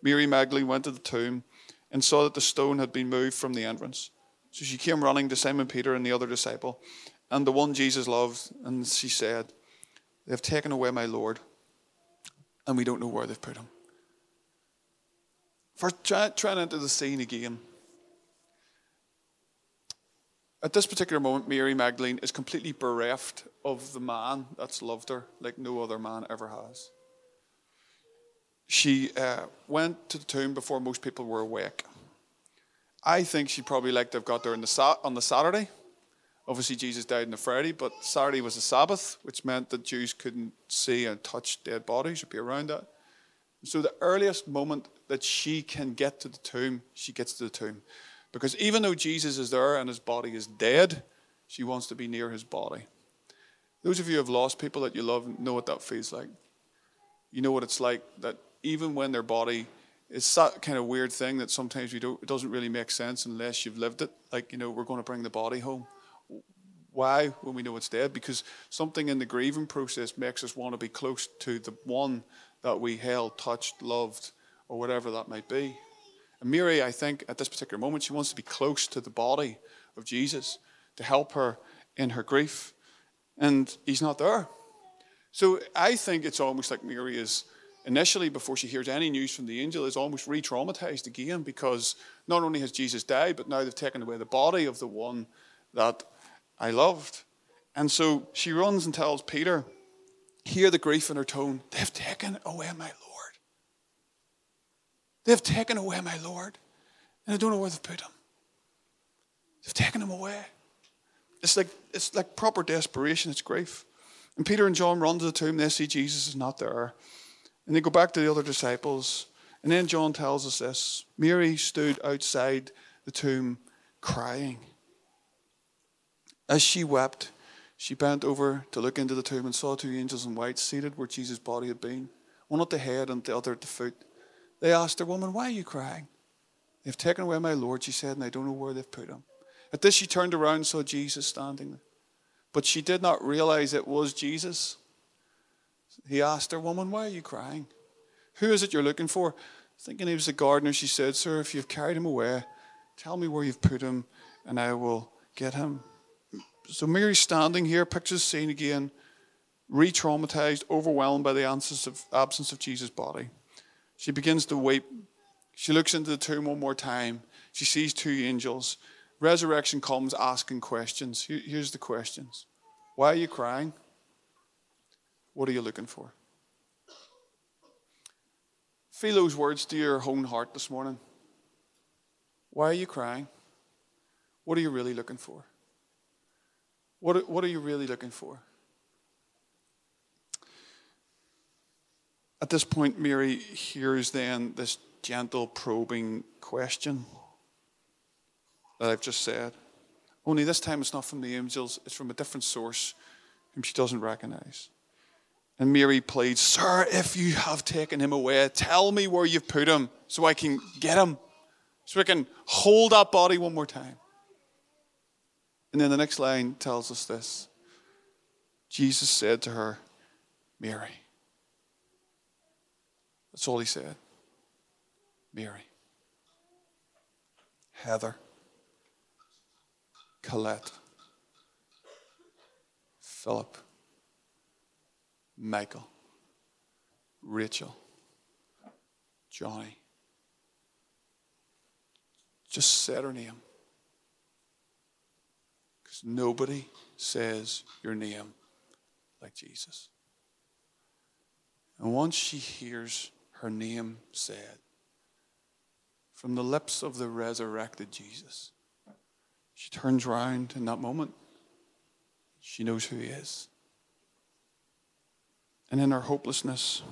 Mary 0.03 0.27
Magdalene 0.27 0.67
went 0.67 0.83
to 0.83 0.91
the 0.91 0.99
tomb 0.99 1.43
and 1.91 2.03
saw 2.03 2.23
that 2.23 2.33
the 2.33 2.41
stone 2.41 2.79
had 2.79 2.91
been 2.91 3.09
moved 3.09 3.33
from 3.33 3.53
the 3.53 3.63
entrance. 3.63 4.11
So 4.55 4.63
she 4.63 4.77
came 4.77 5.03
running 5.03 5.27
to 5.27 5.35
Simon 5.35 5.67
Peter 5.67 5.95
and 5.95 6.05
the 6.05 6.13
other 6.13 6.27
disciple, 6.27 6.79
and 7.29 7.45
the 7.45 7.51
one 7.51 7.73
Jesus 7.73 8.07
loved, 8.07 8.53
and 8.63 8.87
she 8.87 9.09
said, 9.09 9.47
They 10.25 10.31
have 10.31 10.41
taken 10.41 10.71
away 10.71 10.91
my 10.91 11.07
Lord, 11.07 11.41
and 12.65 12.77
we 12.77 12.85
don't 12.85 13.01
know 13.01 13.09
where 13.09 13.27
they've 13.27 13.41
put 13.41 13.57
him. 13.57 13.67
First, 15.75 16.01
try, 16.05 16.29
try 16.29 16.51
and 16.51 16.61
enter 16.61 16.77
the 16.77 16.87
scene 16.87 17.19
again. 17.19 17.59
At 20.63 20.71
this 20.71 20.85
particular 20.85 21.19
moment, 21.19 21.49
Mary 21.49 21.73
Magdalene 21.73 22.21
is 22.23 22.31
completely 22.31 22.71
bereft 22.71 23.43
of 23.65 23.91
the 23.91 23.99
man 23.99 24.45
that's 24.57 24.81
loved 24.81 25.09
her 25.09 25.25
like 25.41 25.57
no 25.57 25.81
other 25.81 25.99
man 25.99 26.25
ever 26.29 26.47
has 26.47 26.91
she 28.67 29.11
uh, 29.15 29.45
went 29.67 30.09
to 30.09 30.17
the 30.17 30.25
tomb 30.25 30.53
before 30.53 30.79
most 30.79 31.01
people 31.01 31.25
were 31.25 31.41
awake. 31.41 31.83
I 33.05 33.23
think 33.23 33.49
she 33.49 33.61
probably 33.61 33.91
liked 33.91 34.11
to 34.13 34.17
have 34.17 34.25
got 34.25 34.43
there 34.43 34.53
on 34.53 34.61
the, 34.61 34.97
on 35.03 35.13
the 35.13 35.21
Saturday. 35.21 35.69
Obviously, 36.47 36.75
Jesus 36.75 37.05
died 37.05 37.25
on 37.25 37.31
the 37.31 37.37
Friday, 37.37 37.71
but 37.71 37.91
Saturday 38.01 38.41
was 38.41 38.57
a 38.57 38.61
Sabbath, 38.61 39.17
which 39.23 39.45
meant 39.45 39.69
that 39.69 39.83
Jews 39.83 40.13
couldn't 40.13 40.53
see 40.67 41.05
and 41.05 41.23
touch 41.23 41.63
dead 41.63 41.85
bodies 41.85 42.23
or 42.23 42.27
be 42.27 42.37
around 42.37 42.67
that. 42.67 42.85
So, 43.63 43.81
the 43.81 43.93
earliest 44.01 44.47
moment 44.47 44.87
that 45.07 45.23
she 45.23 45.63
can 45.63 45.93
get 45.93 46.19
to 46.19 46.29
the 46.29 46.37
tomb, 46.37 46.83
she 46.93 47.11
gets 47.11 47.33
to 47.33 47.45
the 47.45 47.49
tomb. 47.49 47.81
Because 48.31 48.55
even 48.57 48.81
though 48.81 48.93
Jesus 48.93 49.37
is 49.37 49.49
there 49.49 49.77
and 49.77 49.87
his 49.87 49.99
body 49.99 50.35
is 50.35 50.45
dead, 50.45 51.03
she 51.47 51.63
wants 51.63 51.87
to 51.87 51.95
be 51.95 52.07
near 52.07 52.29
his 52.29 52.43
body. 52.43 52.85
Those 53.83 53.99
of 53.99 54.07
you 54.07 54.13
who 54.13 54.19
have 54.19 54.29
lost 54.29 54.59
people 54.59 54.81
that 54.83 54.95
you 54.95 55.03
love 55.03 55.39
know 55.39 55.53
what 55.53 55.67
that 55.67 55.81
feels 55.81 56.11
like. 56.11 56.27
You 57.31 57.41
know 57.41 57.51
what 57.51 57.63
it's 57.63 57.79
like 57.79 58.01
that 58.19 58.37
even 58.61 58.95
when 58.95 59.11
their 59.11 59.23
body 59.23 59.67
is 60.09 60.35
that 60.35 60.61
kind 60.61 60.77
of 60.77 60.85
weird 60.85 61.11
thing 61.11 61.37
that 61.39 61.49
sometimes 61.49 61.93
we 61.93 61.99
don't, 61.99 62.21
it 62.21 62.27
doesn't 62.27 62.51
really 62.51 62.69
make 62.69 62.91
sense 62.91 63.25
unless 63.25 63.65
you've 63.65 63.77
lived 63.77 64.01
it. 64.01 64.11
Like, 64.31 64.51
you 64.51 64.57
know, 64.57 64.69
we're 64.69 64.83
going 64.83 64.99
to 64.99 65.03
bring 65.03 65.23
the 65.23 65.29
body 65.29 65.59
home. 65.59 65.87
Why 66.91 67.27
when 67.41 67.55
we 67.55 67.63
know 67.63 67.75
it's 67.75 67.89
dead? 67.89 68.13
Because 68.13 68.43
something 68.69 69.09
in 69.09 69.19
the 69.19 69.25
grieving 69.25 69.67
process 69.67 70.17
makes 70.17 70.43
us 70.43 70.55
want 70.55 70.73
to 70.73 70.77
be 70.77 70.87
close 70.87 71.27
to 71.39 71.59
the 71.59 71.73
one 71.83 72.23
that 72.61 72.79
we 72.79 72.97
held, 72.97 73.37
touched, 73.37 73.81
loved, 73.81 74.31
or 74.69 74.79
whatever 74.79 75.11
that 75.11 75.27
might 75.27 75.49
be. 75.49 75.75
And 76.39 76.49
Mary, 76.49 76.81
I 76.81 76.91
think, 76.91 77.25
at 77.27 77.37
this 77.37 77.49
particular 77.49 77.79
moment, 77.79 78.03
she 78.03 78.13
wants 78.13 78.29
to 78.29 78.35
be 78.35 78.43
close 78.43 78.87
to 78.87 79.01
the 79.01 79.09
body 79.09 79.57
of 79.97 80.05
Jesus 80.05 80.59
to 80.95 81.03
help 81.03 81.33
her 81.33 81.57
in 81.97 82.11
her 82.11 82.23
grief. 82.23 82.73
And 83.37 83.75
he's 83.85 84.01
not 84.01 84.17
there. 84.17 84.47
So 85.31 85.59
I 85.75 85.95
think 85.95 86.23
it's 86.23 86.39
almost 86.39 86.71
like 86.71 86.83
Mary 86.83 87.17
is 87.17 87.43
initially, 87.85 88.29
before 88.29 88.57
she 88.57 88.67
hears 88.67 88.87
any 88.87 89.09
news 89.09 89.35
from 89.35 89.45
the 89.45 89.61
angel, 89.61 89.85
is 89.85 89.95
almost 89.95 90.27
re 90.27 90.41
traumatized 90.41 91.07
again 91.07 91.43
because 91.43 91.95
not 92.27 92.43
only 92.43 92.59
has 92.59 92.71
Jesus 92.71 93.03
died, 93.03 93.35
but 93.35 93.47
now 93.47 93.63
they've 93.63 93.73
taken 93.73 94.01
away 94.01 94.17
the 94.17 94.25
body 94.25 94.65
of 94.65 94.79
the 94.79 94.87
one 94.87 95.27
that 95.73 96.03
I 96.59 96.71
loved. 96.71 97.23
And 97.75 97.91
so 97.91 98.27
she 98.33 98.51
runs 98.51 98.85
and 98.85 98.93
tells 98.93 99.21
Peter, 99.21 99.65
hear 100.45 100.71
the 100.71 100.77
grief 100.77 101.09
in 101.09 101.17
her 101.17 101.23
tone, 101.23 101.61
they've 101.71 101.93
taken 101.93 102.37
away 102.45 102.69
my 102.77 102.85
Lord. 102.85 103.33
They've 105.25 105.43
taken 105.43 105.77
away 105.77 105.99
my 106.01 106.17
Lord. 106.19 106.57
And 107.25 107.33
I 107.33 107.37
don't 107.37 107.51
know 107.51 107.59
where 107.59 107.69
they've 107.69 107.81
put 107.81 108.01
him. 108.01 108.11
They've 109.65 109.73
taken 109.73 110.01
him 110.01 110.11
away. 110.11 110.39
It's 111.41 111.57
like, 111.57 111.67
it's 111.93 112.13
like 112.15 112.35
proper 112.35 112.63
desperation, 112.63 113.31
it's 113.31 113.41
grief. 113.41 113.85
And 114.37 114.45
Peter 114.45 114.67
and 114.67 114.75
John 114.75 114.99
run 114.99 115.19
to 115.19 115.25
the 115.25 115.31
tomb, 115.31 115.57
they 115.57 115.69
see 115.69 115.87
Jesus 115.87 116.27
is 116.27 116.35
not 116.35 116.57
there. 116.57 116.93
And 117.65 117.75
they 117.75 117.81
go 117.81 117.89
back 117.89 118.11
to 118.13 118.19
the 118.19 118.29
other 118.29 118.43
disciples. 118.43 119.27
And 119.63 119.71
then 119.71 119.87
John 119.87 120.13
tells 120.13 120.45
us 120.45 120.59
this 120.59 121.05
Mary 121.17 121.57
stood 121.57 121.99
outside 122.03 122.71
the 123.05 123.11
tomb 123.11 123.57
crying. 124.01 124.59
As 126.47 126.61
she 126.61 126.83
wept, 126.83 127.31
she 127.77 127.95
bent 127.95 128.23
over 128.23 128.65
to 128.71 128.79
look 128.79 128.99
into 128.99 129.15
the 129.15 129.23
tomb 129.23 129.45
and 129.45 129.55
saw 129.55 129.75
two 129.75 129.91
angels 129.91 130.25
in 130.25 130.35
white 130.35 130.59
seated 130.59 130.97
where 130.97 131.07
Jesus' 131.07 131.39
body 131.39 131.67
had 131.67 131.81
been, 131.81 132.09
one 132.47 132.61
at 132.61 132.69
the 132.69 132.77
head 132.77 133.09
and 133.09 133.23
the 133.23 133.35
other 133.35 133.51
at 133.51 133.61
the 133.61 133.67
foot. 133.67 133.95
They 134.59 134.71
asked 134.71 134.99
her, 134.99 135.05
Woman, 135.05 135.33
why 135.33 135.45
are 135.45 135.51
you 135.51 135.63
crying? 135.63 136.07
They've 136.83 136.95
taken 136.95 137.23
away 137.23 137.39
my 137.39 137.53
Lord, 137.53 137.83
she 137.83 137.91
said, 137.91 138.15
and 138.15 138.23
I 138.23 138.29
don't 138.29 138.45
know 138.45 138.51
where 138.51 138.73
they've 138.73 138.89
put 138.89 139.09
him. 139.09 139.23
At 139.73 139.81
this, 139.81 139.95
she 139.95 140.05
turned 140.05 140.33
around 140.33 140.57
and 140.57 140.67
saw 140.67 140.83
Jesus 140.83 141.25
standing 141.25 141.71
there. 141.71 141.81
But 142.53 142.65
she 142.65 142.81
did 142.81 143.01
not 143.01 143.25
realize 143.25 143.73
it 143.73 143.87
was 143.87 144.13
Jesus. 144.13 144.77
He 146.07 146.21
asked 146.21 146.51
her, 146.51 146.59
Woman, 146.59 146.91
why 146.91 147.05
are 147.05 147.09
you 147.09 147.21
crying? 147.21 147.67
Who 148.35 148.51
is 148.51 148.63
it 148.63 148.73
you're 148.73 148.83
looking 148.83 149.07
for? 149.07 149.35
Thinking 149.79 150.07
he 150.07 150.13
was 150.13 150.27
the 150.27 150.33
gardener, 150.33 150.73
she 150.73 150.87
said, 150.87 151.15
Sir, 151.15 151.39
if 151.39 151.53
you've 151.53 151.67
carried 151.67 151.97
him 151.97 152.05
away, 152.05 152.43
tell 152.97 153.17
me 153.17 153.27
where 153.27 153.43
you've 153.43 153.61
put 153.61 153.81
him, 153.81 154.05
and 154.45 154.59
I 154.59 154.73
will 154.73 155.11
get 155.35 155.53
him. 155.53 155.81
So 156.67 156.87
Mary's 156.87 157.19
standing 157.19 157.65
here, 157.65 157.85
pictures 157.85 158.23
scene 158.23 158.49
again, 158.49 158.91
re 159.69 159.91
traumatized, 159.91 160.63
overwhelmed 160.69 161.23
by 161.23 161.33
the 161.33 161.43
absence 161.43 162.51
of 162.51 162.59
Jesus' 162.59 162.89
body. 162.89 163.29
She 163.97 164.11
begins 164.11 164.45
to 164.47 164.57
weep. 164.57 164.85
She 165.55 165.73
looks 165.73 165.93
into 165.93 166.09
the 166.09 166.17
tomb 166.17 166.45
one 166.45 166.59
more 166.59 166.75
time. 166.75 167.21
She 167.51 167.65
sees 167.65 167.93
two 167.93 168.11
angels, 168.11 168.77
resurrection 169.19 169.79
comes 169.79 170.13
asking 170.13 170.61
questions. 170.61 171.25
Here's 171.27 171.71
the 171.71 171.77
questions 171.77 172.45
Why 172.95 173.11
are 173.11 173.15
you 173.15 173.27
crying? 173.27 173.73
What 175.35 175.47
are 175.47 175.51
you 175.51 175.61
looking 175.61 175.85
for? 175.85 176.11
Feel 178.89 179.15
those 179.15 179.35
words 179.35 179.65
to 179.65 179.77
your 179.77 180.01
own 180.07 180.23
heart 180.23 180.53
this 180.53 180.69
morning. 180.69 180.97
Why 182.51 182.69
are 182.69 182.73
you 182.73 182.87
crying? 182.87 183.27
What 184.45 184.57
are 184.57 184.61
you 184.61 184.69
really 184.69 184.93
looking 184.93 185.17
for? 185.17 185.43
What, 187.01 187.29
what 187.29 187.43
are 187.43 187.47
you 187.47 187.59
really 187.59 187.85
looking 187.85 188.09
for? 188.09 188.39
At 192.41 192.49
this 192.49 192.63
point, 192.63 192.97
Mary 192.97 193.35
hears 193.35 194.11
then 194.11 194.53
this 194.55 194.77
gentle, 195.01 195.47
probing 195.47 196.23
question 196.39 197.05
that 198.79 198.89
I've 198.89 199.01
just 199.01 199.21
said. 199.21 199.51
Only 200.25 200.45
this 200.45 200.61
time 200.61 200.79
it's 200.79 200.93
not 200.93 201.03
from 201.03 201.19
the 201.19 201.35
angels, 201.35 201.79
it's 201.85 201.95
from 201.95 202.09
a 202.09 202.13
different 202.13 202.45
source 202.45 202.93
whom 203.53 203.63
she 203.63 203.73
doesn't 203.73 203.99
recognize. 203.99 204.69
And 205.57 205.71
Mary 205.71 206.01
pleads, 206.01 206.41
Sir, 206.41 206.85
if 206.89 207.15
you 207.15 207.33
have 207.33 207.63
taken 207.63 207.99
him 207.99 208.11
away, 208.11 208.49
tell 208.49 208.91
me 208.91 209.07
where 209.07 209.25
you've 209.25 209.47
put 209.47 209.67
him 209.67 209.89
so 210.07 210.25
I 210.25 210.33
can 210.33 210.59
get 210.79 210.97
him, 210.97 211.17
so 211.85 211.99
I 211.99 212.03
can 212.03 212.27
hold 212.45 212.91
that 212.91 213.11
body 213.11 213.37
one 213.37 213.53
more 213.53 213.65
time. 213.65 213.97
And 215.71 215.81
then 215.81 215.89
the 215.89 215.97
next 215.97 216.19
line 216.19 216.55
tells 216.55 216.91
us 216.91 217.05
this 217.05 217.47
Jesus 218.69 219.09
said 219.09 219.41
to 219.43 219.51
her, 219.51 219.79
Mary. 220.59 220.91
That's 223.31 223.47
all 223.47 223.59
he 223.59 223.65
said. 223.65 223.95
Mary. 225.33 225.65
Heather. 227.73 228.15
Colette. 230.21 230.71
Philip. 233.01 233.57
Michael. 235.37 235.87
Rachel. 237.21 237.75
Johnny. 239.29 239.77
Just 242.49 242.83
said 242.83 243.03
her 243.03 243.13
name. 243.13 243.41
Because 245.83 246.01
nobody 246.03 246.65
says 246.97 247.63
your 247.83 247.95
name 247.95 248.33
like 249.21 249.33
Jesus. 249.33 249.89
And 251.79 251.93
once 251.93 252.15
she 252.15 252.37
hears 252.37 253.11
her 253.41 253.49
name 253.49 253.97
said 254.13 254.59
from 256.13 256.35
the 256.35 256.43
lips 256.43 256.81
of 256.81 256.97
the 256.97 257.09
resurrected 257.09 257.91
Jesus, 257.91 258.51
she 259.53 259.69
turns 259.69 260.05
round 260.05 260.53
in 260.55 260.65
that 260.65 260.79
moment. 260.79 261.13
She 262.39 262.63
knows 262.63 262.85
who 262.85 262.97
he 262.97 263.07
is. 263.07 263.49
And 265.71 265.81
in 265.81 265.91
her 265.91 266.01
hopelessness, 266.01 266.83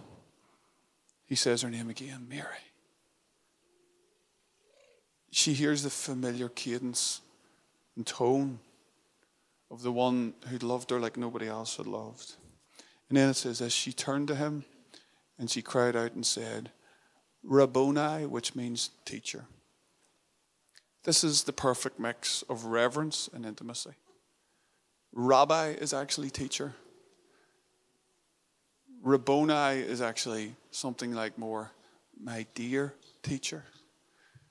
he 1.26 1.36
says 1.36 1.62
her 1.62 1.70
name 1.70 1.90
again 1.90 2.28
Mary. 2.30 2.48
She 5.32 5.54
hears 5.54 5.84
the 5.84 5.90
familiar 5.90 6.50
cadence 6.50 7.22
and 7.96 8.06
tone 8.06 8.60
of 9.72 9.82
the 9.82 9.92
one 9.92 10.34
who'd 10.48 10.64
loved 10.64 10.92
her 10.92 11.00
like 11.00 11.18
nobody 11.18 11.48
else 11.48 11.78
had 11.78 11.88
loved. 11.88 12.36
And 13.10 13.18
then 13.18 13.30
it 13.30 13.36
says, 13.36 13.62
as 13.62 13.74
she 13.74 13.94
turned 13.94 14.28
to 14.28 14.36
him 14.36 14.66
and 15.40 15.50
she 15.50 15.62
cried 15.62 15.96
out 15.96 16.14
and 16.14 16.26
said, 16.26 16.72
Rabboni, 17.44 18.26
which 18.26 18.56
means 18.56 18.92
teacher. 19.06 19.46
This 21.04 21.24
is 21.24 21.44
the 21.44 21.54
perfect 21.54 22.00
mix 22.00 22.44
of 22.44 22.66
reverence 22.66 23.30
and 23.34 23.46
intimacy. 23.46 23.92
Rabbi 25.12 25.72
is 25.72 25.94
actually 25.94 26.30
teacher. 26.30 26.76
Rabboni 29.04 29.82
is 29.82 30.02
actually 30.02 30.56
something 30.72 31.12
like 31.12 31.38
more 31.38 31.72
my 32.22 32.46
dear 32.56 32.94
teacher. 33.22 33.66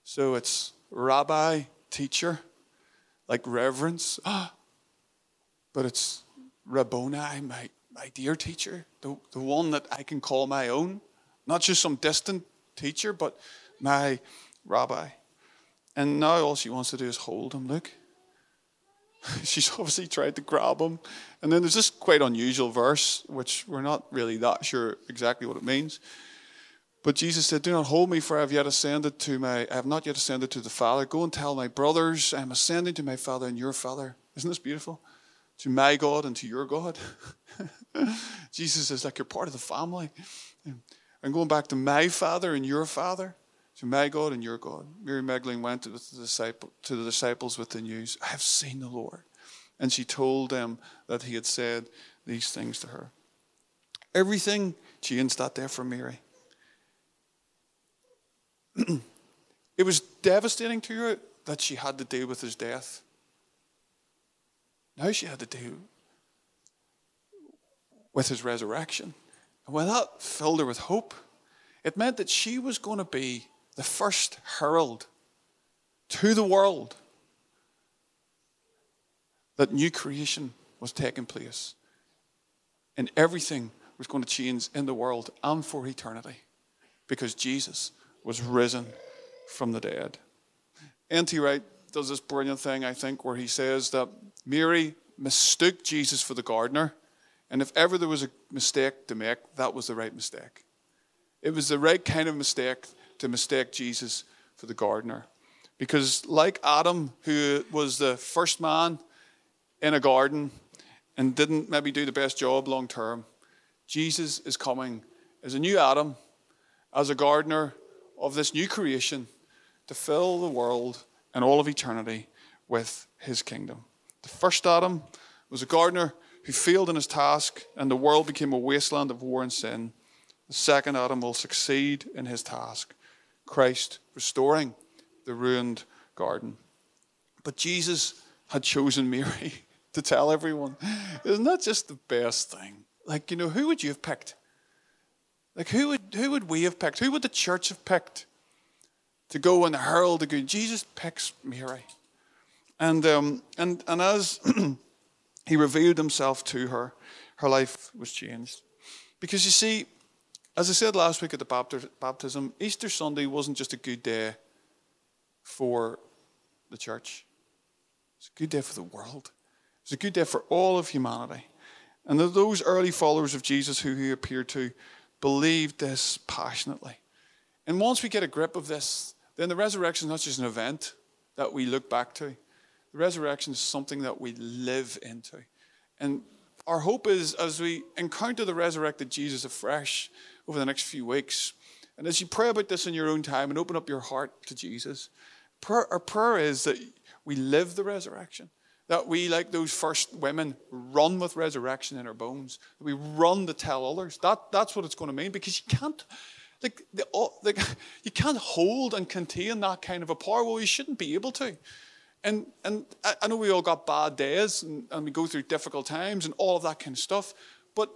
So 0.05 0.35
it's 0.35 0.75
rabbi, 0.91 1.63
teacher, 1.91 2.39
like 3.29 3.41
reverence. 3.47 4.21
Ah, 4.27 4.53
but 5.73 5.87
it's 5.87 6.25
Rabboni, 6.67 7.41
my, 7.41 7.71
my 7.95 8.11
dear 8.13 8.37
teacher, 8.37 8.85
the, 9.01 9.17
the 9.33 9.41
one 9.41 9.71
that 9.71 9.87
I 9.91 10.03
can 10.03 10.21
call 10.21 10.47
my 10.47 10.69
own. 10.69 11.01
Not 11.47 11.63
just 11.63 11.81
some 11.81 11.97
distant 11.97 12.45
teacher, 12.77 13.15
but 13.15 13.39
my 13.81 14.19
rabbi. 14.67 15.09
And 15.97 16.21
now 16.21 16.45
all 16.45 16.57
she 16.57 16.69
wants 16.69 16.91
to 16.91 16.99
do 16.99 17.07
is 17.07 17.17
hold 17.17 17.55
him. 17.55 17.69
Look. 17.69 17.91
She's 19.45 19.71
obviously 19.71 20.07
tried 20.07 20.37
to 20.37 20.43
grab 20.43 20.81
him. 20.81 20.99
And 21.43 21.53
then 21.53 21.63
there's 21.63 21.75
this 21.75 21.91
quite 21.91 22.23
unusual 22.23 22.71
verse, 22.71 23.25
which 23.29 23.65
we're 23.67 23.83
not 23.83 24.05
really 24.11 24.37
that 24.39 24.65
sure 24.65 24.97
exactly 25.09 25.47
what 25.47 25.57
it 25.57 25.63
means. 25.63 26.01
But 27.03 27.17
Jesus 27.17 27.47
said, 27.47 27.63
Do 27.63 27.73
not 27.73 27.87
hold 27.87 28.11
me, 28.11 28.21
for 28.21 28.39
I 28.39 28.41
have 28.41 28.53
yet 28.53 28.67
ascended 28.67 29.19
to 29.21 29.39
my 29.39 29.67
I 29.71 29.75
have 29.75 29.87
not 29.87 30.07
yet 30.07 30.17
ascended 30.17 30.51
to 30.53 30.61
the 30.61 30.71
Father. 30.71 31.05
Go 31.05 31.25
and 31.25 31.33
tell 31.33 31.55
my 31.55 31.69
brothers, 31.69 32.33
I 32.33 32.43
am 32.43 32.53
ascending 32.53 32.95
to 32.95 33.03
my 33.03 33.17
Father 33.17 33.47
and 33.47 33.59
your 33.59 33.73
Father. 33.73 34.17
Isn't 34.37 34.49
this 34.49 34.59
beautiful? 34.59 35.01
to 35.63 35.71
my 35.71 35.95
God 35.95 36.25
and 36.25 36.35
to 36.37 36.49
your 36.49 36.65
God. 36.65 36.99
Jesus 38.53 38.91
is 38.91 39.05
like 39.05 39.19
you're 39.19 39.25
part 39.25 39.47
of 39.47 39.53
the 39.53 39.61
family. 39.61 40.11
And 41.23 41.33
going 41.33 41.47
back 41.47 41.69
to 41.69 41.77
my 41.77 42.09
father 42.09 42.55
and 42.55 42.67
your 42.67 42.85
father, 42.85 43.37
to 43.77 43.87
my 43.87 44.09
God 44.09 44.33
and 44.33 44.43
your 44.43 44.59
God. 44.59 44.87
Mary 45.03 45.23
Magdalene 45.23 45.63
went 45.63 45.83
to 45.83 45.89
the, 45.89 45.99
disciple, 46.17 46.73
to 46.83 46.97
the 46.97 47.05
disciples 47.05 47.59
with 47.59 47.71
the 47.71 47.81
news, 47.81 48.19
I 48.23 48.27
have 48.27 48.43
seen 48.43 48.81
the 48.81 48.89
Lord. 48.89 49.23
And 49.81 49.93
she 49.93 50.05
told 50.05 50.51
them 50.51 50.79
that 51.09 51.23
he 51.23 51.35
had 51.35 51.47
said 51.47 51.87
these 52.27 52.51
things 52.53 52.79
to 52.81 52.89
her. 52.89 53.11
Everything 54.15 54.75
changed 55.01 55.39
that 55.39 55.55
day 55.55 55.67
for 55.67 55.85
Mary. 55.85 56.21
it 58.77 59.83
was 59.85 60.01
devastating 60.01 60.81
to 60.83 60.95
her 60.95 61.17
that 61.47 61.61
she 61.61 61.75
had 61.75 61.99
to 61.99 62.05
deal 62.05 62.27
with 62.27 62.41
his 62.41 62.55
death. 62.55 63.01
Now 64.97 65.11
she 65.13 65.27
had 65.27 65.39
to 65.41 65.47
deal 65.47 65.79
with 68.13 68.29
his 68.29 68.45
resurrection. 68.45 69.15
And 69.67 69.75
when 69.75 69.87
that 69.89 70.21
filled 70.21 70.61
her 70.61 70.67
with 70.67 70.79
hope, 70.79 71.15
it 71.85 71.97
meant 71.97 72.19
that 72.19 72.29
she 72.29 72.59
was 72.59 72.79
going 72.79 72.99
to 72.99 73.05
be 73.05 73.47
the 73.77 73.83
first 73.83 74.39
herald 74.59 75.07
to 76.09 76.35
the 76.35 76.45
world 76.45 76.97
that 79.57 79.73
new 79.73 79.91
creation 79.91 80.53
was 80.81 80.93
taking 80.93 81.27
place. 81.27 81.75
And 82.97 83.11
everything 83.17 83.71
was 83.97 84.07
going 84.07 84.23
to 84.23 84.29
change 84.29 84.69
in 84.75 84.87
the 84.87 84.95
world 84.95 85.31
and 85.43 85.65
for 85.65 85.87
eternity 85.87 86.37
because 87.07 87.35
Jesus 87.35 87.93
was 88.25 88.43
risen 88.43 88.87
from 89.49 89.73
the 89.73 89.81
dead. 89.81 90.19
N.T. 91.11 91.39
Wright 91.39 91.63
does 91.93 92.09
this 92.09 92.21
brilliant 92.21 92.59
thing, 92.59 92.85
I 92.85 92.95
think, 92.95 93.25
where 93.25 93.37
he 93.37 93.47
says 93.47 93.91
that 93.91 94.09
Mary 94.45 94.95
mistook 95.19 95.85
Jesus 95.85 96.23
for 96.23 96.35
the 96.35 96.43
gardener. 96.43 96.95
And 97.51 97.63
if 97.63 97.71
ever 97.77 97.99
there 97.99 98.09
was 98.09 98.23
a 98.23 98.31
mistake 98.51 99.07
to 99.09 99.15
make, 99.15 99.39
that 99.57 99.75
was 99.75 99.87
the 99.87 99.95
right 99.95 100.15
mistake. 100.15 100.65
It 101.43 101.55
was 101.55 101.69
the 101.69 101.79
right 101.79 102.03
kind 102.03 102.29
of 102.29 102.37
mistake 102.37 102.87
to 103.23 103.29
mistake 103.29 103.71
Jesus 103.71 104.25
for 104.57 104.67
the 104.67 104.75
gardener. 104.75 105.25
Because, 105.79 106.27
like 106.27 106.59
Adam, 106.65 107.13
who 107.23 107.65
was 107.71 107.97
the 107.97 108.17
first 108.17 108.61
man 108.61 108.99
in 109.81 109.95
a 109.95 110.01
garden 110.01 110.51
and 111.17 111.33
didn't 111.33 111.71
maybe 111.71 111.93
do 111.93 112.05
the 112.05 112.11
best 112.11 112.37
job 112.37 112.67
long 112.67 112.89
term, 112.89 113.25
Jesus 113.87 114.41
is 114.41 114.57
coming 114.57 115.05
as 115.45 115.55
a 115.55 115.61
new 115.61 115.79
Adam, 115.79 116.17
as 116.93 117.11
a 117.11 117.15
gardener 117.15 117.75
of 118.21 118.35
this 118.35 118.55
new 118.55 118.67
creation 118.67 119.29
to 119.87 119.95
fill 119.95 120.41
the 120.41 120.49
world 120.49 121.05
and 121.33 121.45
all 121.45 121.61
of 121.61 121.69
eternity 121.69 122.27
with 122.67 123.07
his 123.21 123.41
kingdom. 123.41 123.85
The 124.23 124.31
first 124.31 124.67
Adam 124.67 125.05
was 125.49 125.63
a 125.63 125.67
gardener 125.67 126.13
who 126.45 126.53
failed 126.53 126.89
in 126.91 126.97
his 126.97 127.07
task, 127.07 127.63
and 127.77 127.89
the 127.89 127.95
world 127.95 128.27
became 128.27 128.53
a 128.53 128.59
wasteland 128.59 129.13
of 129.13 129.23
war 129.23 129.45
and 129.45 129.53
sin. 129.53 129.93
The 130.49 130.55
second 130.55 130.97
Adam 130.97 131.21
will 131.21 131.35
succeed 131.35 132.07
in 132.17 132.27
his 132.27 132.43
task, 132.43 132.95
Christ 133.53 133.99
restoring 134.15 134.75
the 135.27 135.35
ruined 135.35 135.85
garden. 136.15 136.57
But 137.45 137.55
Jesus 137.55 138.23
had 138.49 138.63
chosen 138.63 139.11
Mary 139.11 139.53
to 139.93 140.01
tell 140.01 140.33
everyone. 140.33 140.75
Isn't 141.23 141.45
that 141.45 141.61
just 141.61 141.89
the 141.89 141.99
best 142.09 142.51
thing? 142.51 142.85
Like, 143.05 143.31
you 143.31 143.37
know, 143.37 143.51
who 143.51 143.67
would 143.67 143.83
you 143.83 143.91
have 143.91 144.01
picked? 144.01 144.37
Like, 145.55 145.69
who 145.69 145.89
would, 145.89 146.01
who 146.15 146.31
would 146.31 146.49
we 146.49 146.63
have 146.63 146.79
picked? 146.79 147.01
Who 147.01 147.13
would 147.13 147.21
the 147.21 147.29
church 147.29 147.69
have 147.69 147.85
picked 147.85 148.25
to 149.29 149.39
go 149.39 149.67
and 149.67 149.77
herald 149.77 150.21
the 150.21 150.27
good? 150.27 150.47
Jesus 150.47 150.87
picks 150.95 151.35
Mary. 151.45 151.85
And, 152.81 153.05
um, 153.05 153.43
and, 153.59 153.85
and 153.87 154.01
as 154.01 154.41
he 155.47 155.57
revealed 155.57 155.99
himself 155.99 156.43
to 156.45 156.69
her, 156.69 156.95
her 157.37 157.51
life 157.51 157.91
was 157.95 158.13
changed. 158.13 158.63
Because 159.21 159.45
you 159.45 159.51
see, 159.51 159.85
as 160.57 160.69
I 160.69 160.73
said 160.73 160.95
last 160.95 161.23
week 161.23 161.33
at 161.33 161.39
the 161.39 161.87
baptism, 162.01 162.53
Easter 162.61 162.89
Sunday 162.89 163.27
wasn't 163.27 163.57
just 163.57 163.73
a 163.73 163.77
good 163.77 164.03
day 164.03 164.35
for 165.43 165.99
the 166.71 166.79
church. 166.79 167.25
It's 168.19 168.31
a 168.35 168.39
good 168.39 168.51
day 168.51 168.61
for 168.61 168.75
the 168.75 168.83
world. 168.83 169.33
It's 169.83 169.93
a 169.93 169.97
good 169.97 170.13
day 170.13 170.25
for 170.25 170.43
all 170.49 170.79
of 170.79 170.89
humanity. 170.89 171.47
And 172.07 172.21
those 172.21 172.63
early 172.63 172.91
followers 172.91 173.35
of 173.35 173.43
Jesus 173.43 173.81
who 173.81 173.95
he 173.95 174.11
appeared 174.11 174.49
to 174.51 174.71
believed 175.21 175.79
this 175.79 176.19
passionately. 176.27 176.99
And 177.67 177.81
once 177.81 178.03
we 178.03 178.09
get 178.09 178.23
a 178.23 178.29
grip 178.29 178.57
of 178.57 178.69
this, 178.69 179.15
then 179.37 179.49
the 179.49 179.57
resurrection 179.57 180.09
is 180.09 180.11
not 180.11 180.21
just 180.21 180.39
an 180.39 180.45
event 180.45 180.95
that 181.37 181.53
we 181.53 181.65
look 181.65 181.89
back 181.89 182.13
to. 182.15 182.37
The 182.93 182.99
resurrection 182.99 183.55
is 183.55 183.59
something 183.59 184.03
that 184.03 184.21
we 184.21 184.33
live 184.33 184.99
into. 185.03 185.39
And 185.99 186.23
our 186.67 186.81
hope 186.81 187.07
is 187.07 187.35
as 187.35 187.61
we 187.61 187.83
encounter 187.97 188.45
the 188.45 188.55
resurrected 188.55 189.11
Jesus 189.11 189.45
afresh 189.45 190.11
over 190.47 190.59
the 190.59 190.67
next 190.67 190.83
few 190.83 191.05
weeks, 191.05 191.55
and 191.99 192.07
as 192.07 192.21
you 192.21 192.27
pray 192.27 192.49
about 192.49 192.69
this 192.69 192.87
in 192.87 192.95
your 192.95 193.09
own 193.09 193.23
time 193.23 193.51
and 193.51 193.59
open 193.59 193.77
up 193.77 193.89
your 193.89 194.01
heart 194.01 194.47
to 194.47 194.55
Jesus, 194.55 195.11
prayer, 195.61 195.87
our 195.93 196.01
prayer 196.01 196.39
is 196.39 196.65
that 196.65 196.79
we 197.25 197.37
live 197.37 197.75
the 197.75 197.85
resurrection. 197.85 198.51
That 198.89 199.07
we, 199.07 199.29
like 199.29 199.53
those 199.53 199.73
first 199.73 200.15
women, 200.15 200.57
run 200.71 201.19
with 201.19 201.37
resurrection 201.37 201.99
in 201.99 202.07
our 202.07 202.15
bones. 202.15 202.59
We 202.81 202.93
run 202.93 203.47
to 203.47 203.55
tell 203.55 203.87
others. 203.87 204.19
That, 204.23 204.39
that's 204.51 204.75
what 204.75 204.85
it's 204.85 204.95
going 204.95 205.09
to 205.09 205.15
mean 205.15 205.31
because 205.31 205.61
you 205.61 205.77
can't, 205.77 206.05
like, 206.63 206.83
the, 206.93 207.07
like, 207.43 207.59
you 208.03 208.11
can't 208.11 208.37
hold 208.37 208.95
and 208.95 209.09
contain 209.09 209.61
that 209.61 209.83
kind 209.83 210.03
of 210.03 210.11
a 210.11 210.15
power. 210.15 210.45
Well, 210.45 210.61
you 210.61 210.67
shouldn't 210.67 210.99
be 210.99 211.15
able 211.15 211.33
to. 211.33 211.57
And, 212.25 212.47
and 212.65 212.87
I 213.21 213.27
know 213.27 213.37
we 213.37 213.51
all 213.51 213.63
got 213.63 213.87
bad 213.87 214.17
days 214.17 214.63
and, 214.63 214.85
and 214.91 215.05
we 215.05 215.11
go 215.11 215.27
through 215.27 215.43
difficult 215.43 215.87
times 215.87 216.25
and 216.25 216.35
all 216.39 216.57
of 216.57 216.63
that 216.63 216.79
kind 216.79 216.95
of 216.95 216.99
stuff. 216.99 217.35
But 217.75 217.91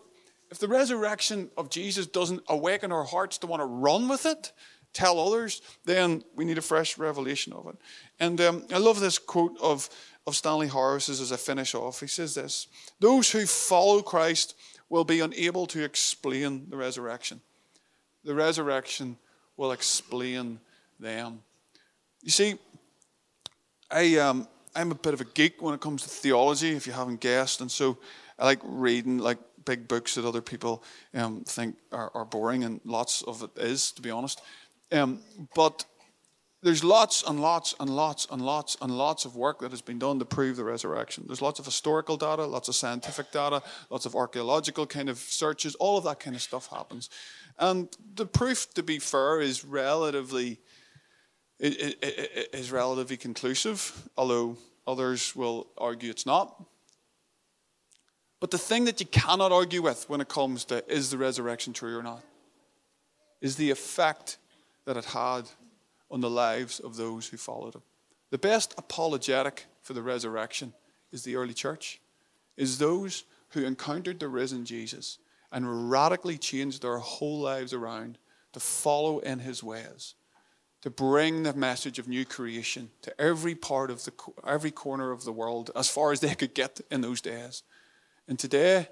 if 0.50 0.58
the 0.58 0.68
resurrection 0.68 1.50
of 1.56 1.70
Jesus 1.70 2.06
doesn't 2.06 2.42
awaken 2.48 2.90
our 2.90 3.04
hearts 3.04 3.38
to 3.38 3.46
want 3.46 3.60
to 3.60 3.66
run 3.66 4.08
with 4.08 4.26
it, 4.26 4.52
tell 4.92 5.20
others, 5.20 5.62
then 5.84 6.24
we 6.34 6.44
need 6.44 6.58
a 6.58 6.62
fresh 6.62 6.98
revelation 6.98 7.52
of 7.52 7.68
it. 7.68 7.76
And 8.18 8.40
um, 8.40 8.64
I 8.72 8.78
love 8.78 8.98
this 8.98 9.18
quote 9.18 9.56
of, 9.60 9.88
of 10.26 10.34
Stanley 10.34 10.68
Hauerwas 10.68 11.08
as 11.08 11.30
I 11.30 11.36
finish 11.36 11.74
off. 11.74 12.00
He 12.00 12.06
says 12.06 12.34
this 12.34 12.66
Those 12.98 13.30
who 13.30 13.46
follow 13.46 14.02
Christ 14.02 14.56
will 14.88 15.04
be 15.04 15.20
unable 15.20 15.66
to 15.66 15.84
explain 15.84 16.66
the 16.68 16.76
resurrection. 16.76 17.40
The 18.24 18.34
resurrection 18.34 19.18
will 19.56 19.72
explain 19.72 20.60
them. 20.98 21.42
You 22.22 22.30
see, 22.30 22.58
I, 23.90 24.16
um, 24.16 24.48
I'm 24.74 24.90
a 24.90 24.96
bit 24.96 25.14
of 25.14 25.20
a 25.20 25.24
geek 25.24 25.62
when 25.62 25.74
it 25.74 25.80
comes 25.80 26.02
to 26.02 26.08
theology, 26.08 26.72
if 26.72 26.86
you 26.86 26.92
haven't 26.92 27.20
guessed, 27.20 27.60
and 27.60 27.70
so 27.70 27.98
I 28.38 28.44
like 28.44 28.60
reading 28.64 29.18
like 29.18 29.38
big 29.64 29.88
books 29.88 30.14
that 30.14 30.24
other 30.24 30.42
people 30.42 30.82
um, 31.14 31.44
think 31.44 31.76
are, 31.92 32.10
are, 32.14 32.24
boring, 32.24 32.64
and 32.64 32.80
lots 32.84 33.22
of 33.22 33.42
it 33.42 33.50
is, 33.56 33.92
to 33.92 34.02
be 34.02 34.10
honest. 34.10 34.40
Um, 34.92 35.20
but 35.54 35.84
there's 36.62 36.82
lots 36.82 37.22
and 37.22 37.40
lots 37.40 37.74
and 37.78 37.90
lots 37.90 38.26
and 38.30 38.42
lots 38.42 38.76
and 38.80 38.96
lots 38.96 39.24
of 39.24 39.36
work 39.36 39.60
that 39.60 39.70
has 39.70 39.82
been 39.82 39.98
done 39.98 40.18
to 40.18 40.24
prove 40.24 40.56
the 40.56 40.64
resurrection. 40.64 41.24
There's 41.26 41.42
lots 41.42 41.58
of 41.58 41.64
historical 41.64 42.16
data, 42.16 42.44
lots 42.44 42.68
of 42.68 42.74
scientific 42.74 43.30
data, 43.30 43.62
lots 43.90 44.06
of 44.06 44.14
archaeological 44.14 44.86
kind 44.86 45.08
of 45.08 45.18
searches, 45.18 45.74
all 45.76 45.98
of 45.98 46.04
that 46.04 46.20
kind 46.20 46.34
of 46.34 46.42
stuff 46.42 46.68
happens. 46.68 47.10
And 47.58 47.88
the 48.14 48.26
proof, 48.26 48.72
to 48.74 48.82
be 48.82 48.98
fair, 48.98 49.40
is 49.40 49.64
relatively 49.64 50.58
it, 51.58 51.80
it, 51.80 51.98
it 52.02 52.50
is 52.52 52.70
relatively 52.70 53.16
conclusive, 53.16 54.08
although 54.16 54.56
others 54.86 55.34
will 55.34 55.66
argue 55.78 56.10
it's 56.10 56.26
not. 56.26 56.62
But 58.40 58.50
the 58.50 58.58
thing 58.58 58.84
that 58.84 59.00
you 59.00 59.06
cannot 59.06 59.52
argue 59.52 59.82
with 59.82 60.08
when 60.08 60.20
it 60.20 60.28
comes 60.28 60.64
to 60.66 60.84
is 60.92 61.10
the 61.10 61.18
resurrection 61.18 61.72
true 61.72 61.98
or 61.98 62.02
not 62.02 62.22
is 63.40 63.56
the 63.56 63.70
effect 63.70 64.38
that 64.84 64.96
it 64.96 65.04
had 65.04 65.42
on 66.10 66.20
the 66.20 66.30
lives 66.30 66.80
of 66.80 66.96
those 66.96 67.28
who 67.28 67.36
followed 67.36 67.74
him. 67.74 67.82
The 68.30 68.38
best 68.38 68.74
apologetic 68.78 69.66
for 69.82 69.92
the 69.92 70.02
resurrection 70.02 70.72
is 71.12 71.22
the 71.22 71.36
early 71.36 71.54
church, 71.54 72.00
is 72.56 72.78
those 72.78 73.24
who 73.50 73.64
encountered 73.64 74.20
the 74.20 74.28
risen 74.28 74.64
Jesus 74.64 75.18
and 75.52 75.90
radically 75.90 76.38
changed 76.38 76.82
their 76.82 76.98
whole 76.98 77.40
lives 77.40 77.72
around 77.72 78.18
to 78.52 78.60
follow 78.60 79.18
in 79.20 79.38
his 79.38 79.62
ways 79.62 80.14
to 80.86 80.90
bring 80.90 81.42
the 81.42 81.52
message 81.52 81.98
of 81.98 82.06
new 82.06 82.24
creation 82.24 82.88
to 83.02 83.20
every 83.20 83.56
part 83.56 83.90
of 83.90 84.04
the 84.04 84.12
every 84.46 84.70
corner 84.70 85.10
of 85.10 85.24
the 85.24 85.32
world 85.32 85.68
as 85.74 85.88
far 85.88 86.12
as 86.12 86.20
they 86.20 86.32
could 86.32 86.54
get 86.54 86.80
in 86.92 87.00
those 87.00 87.20
days. 87.20 87.64
And 88.28 88.38
today 88.38 88.86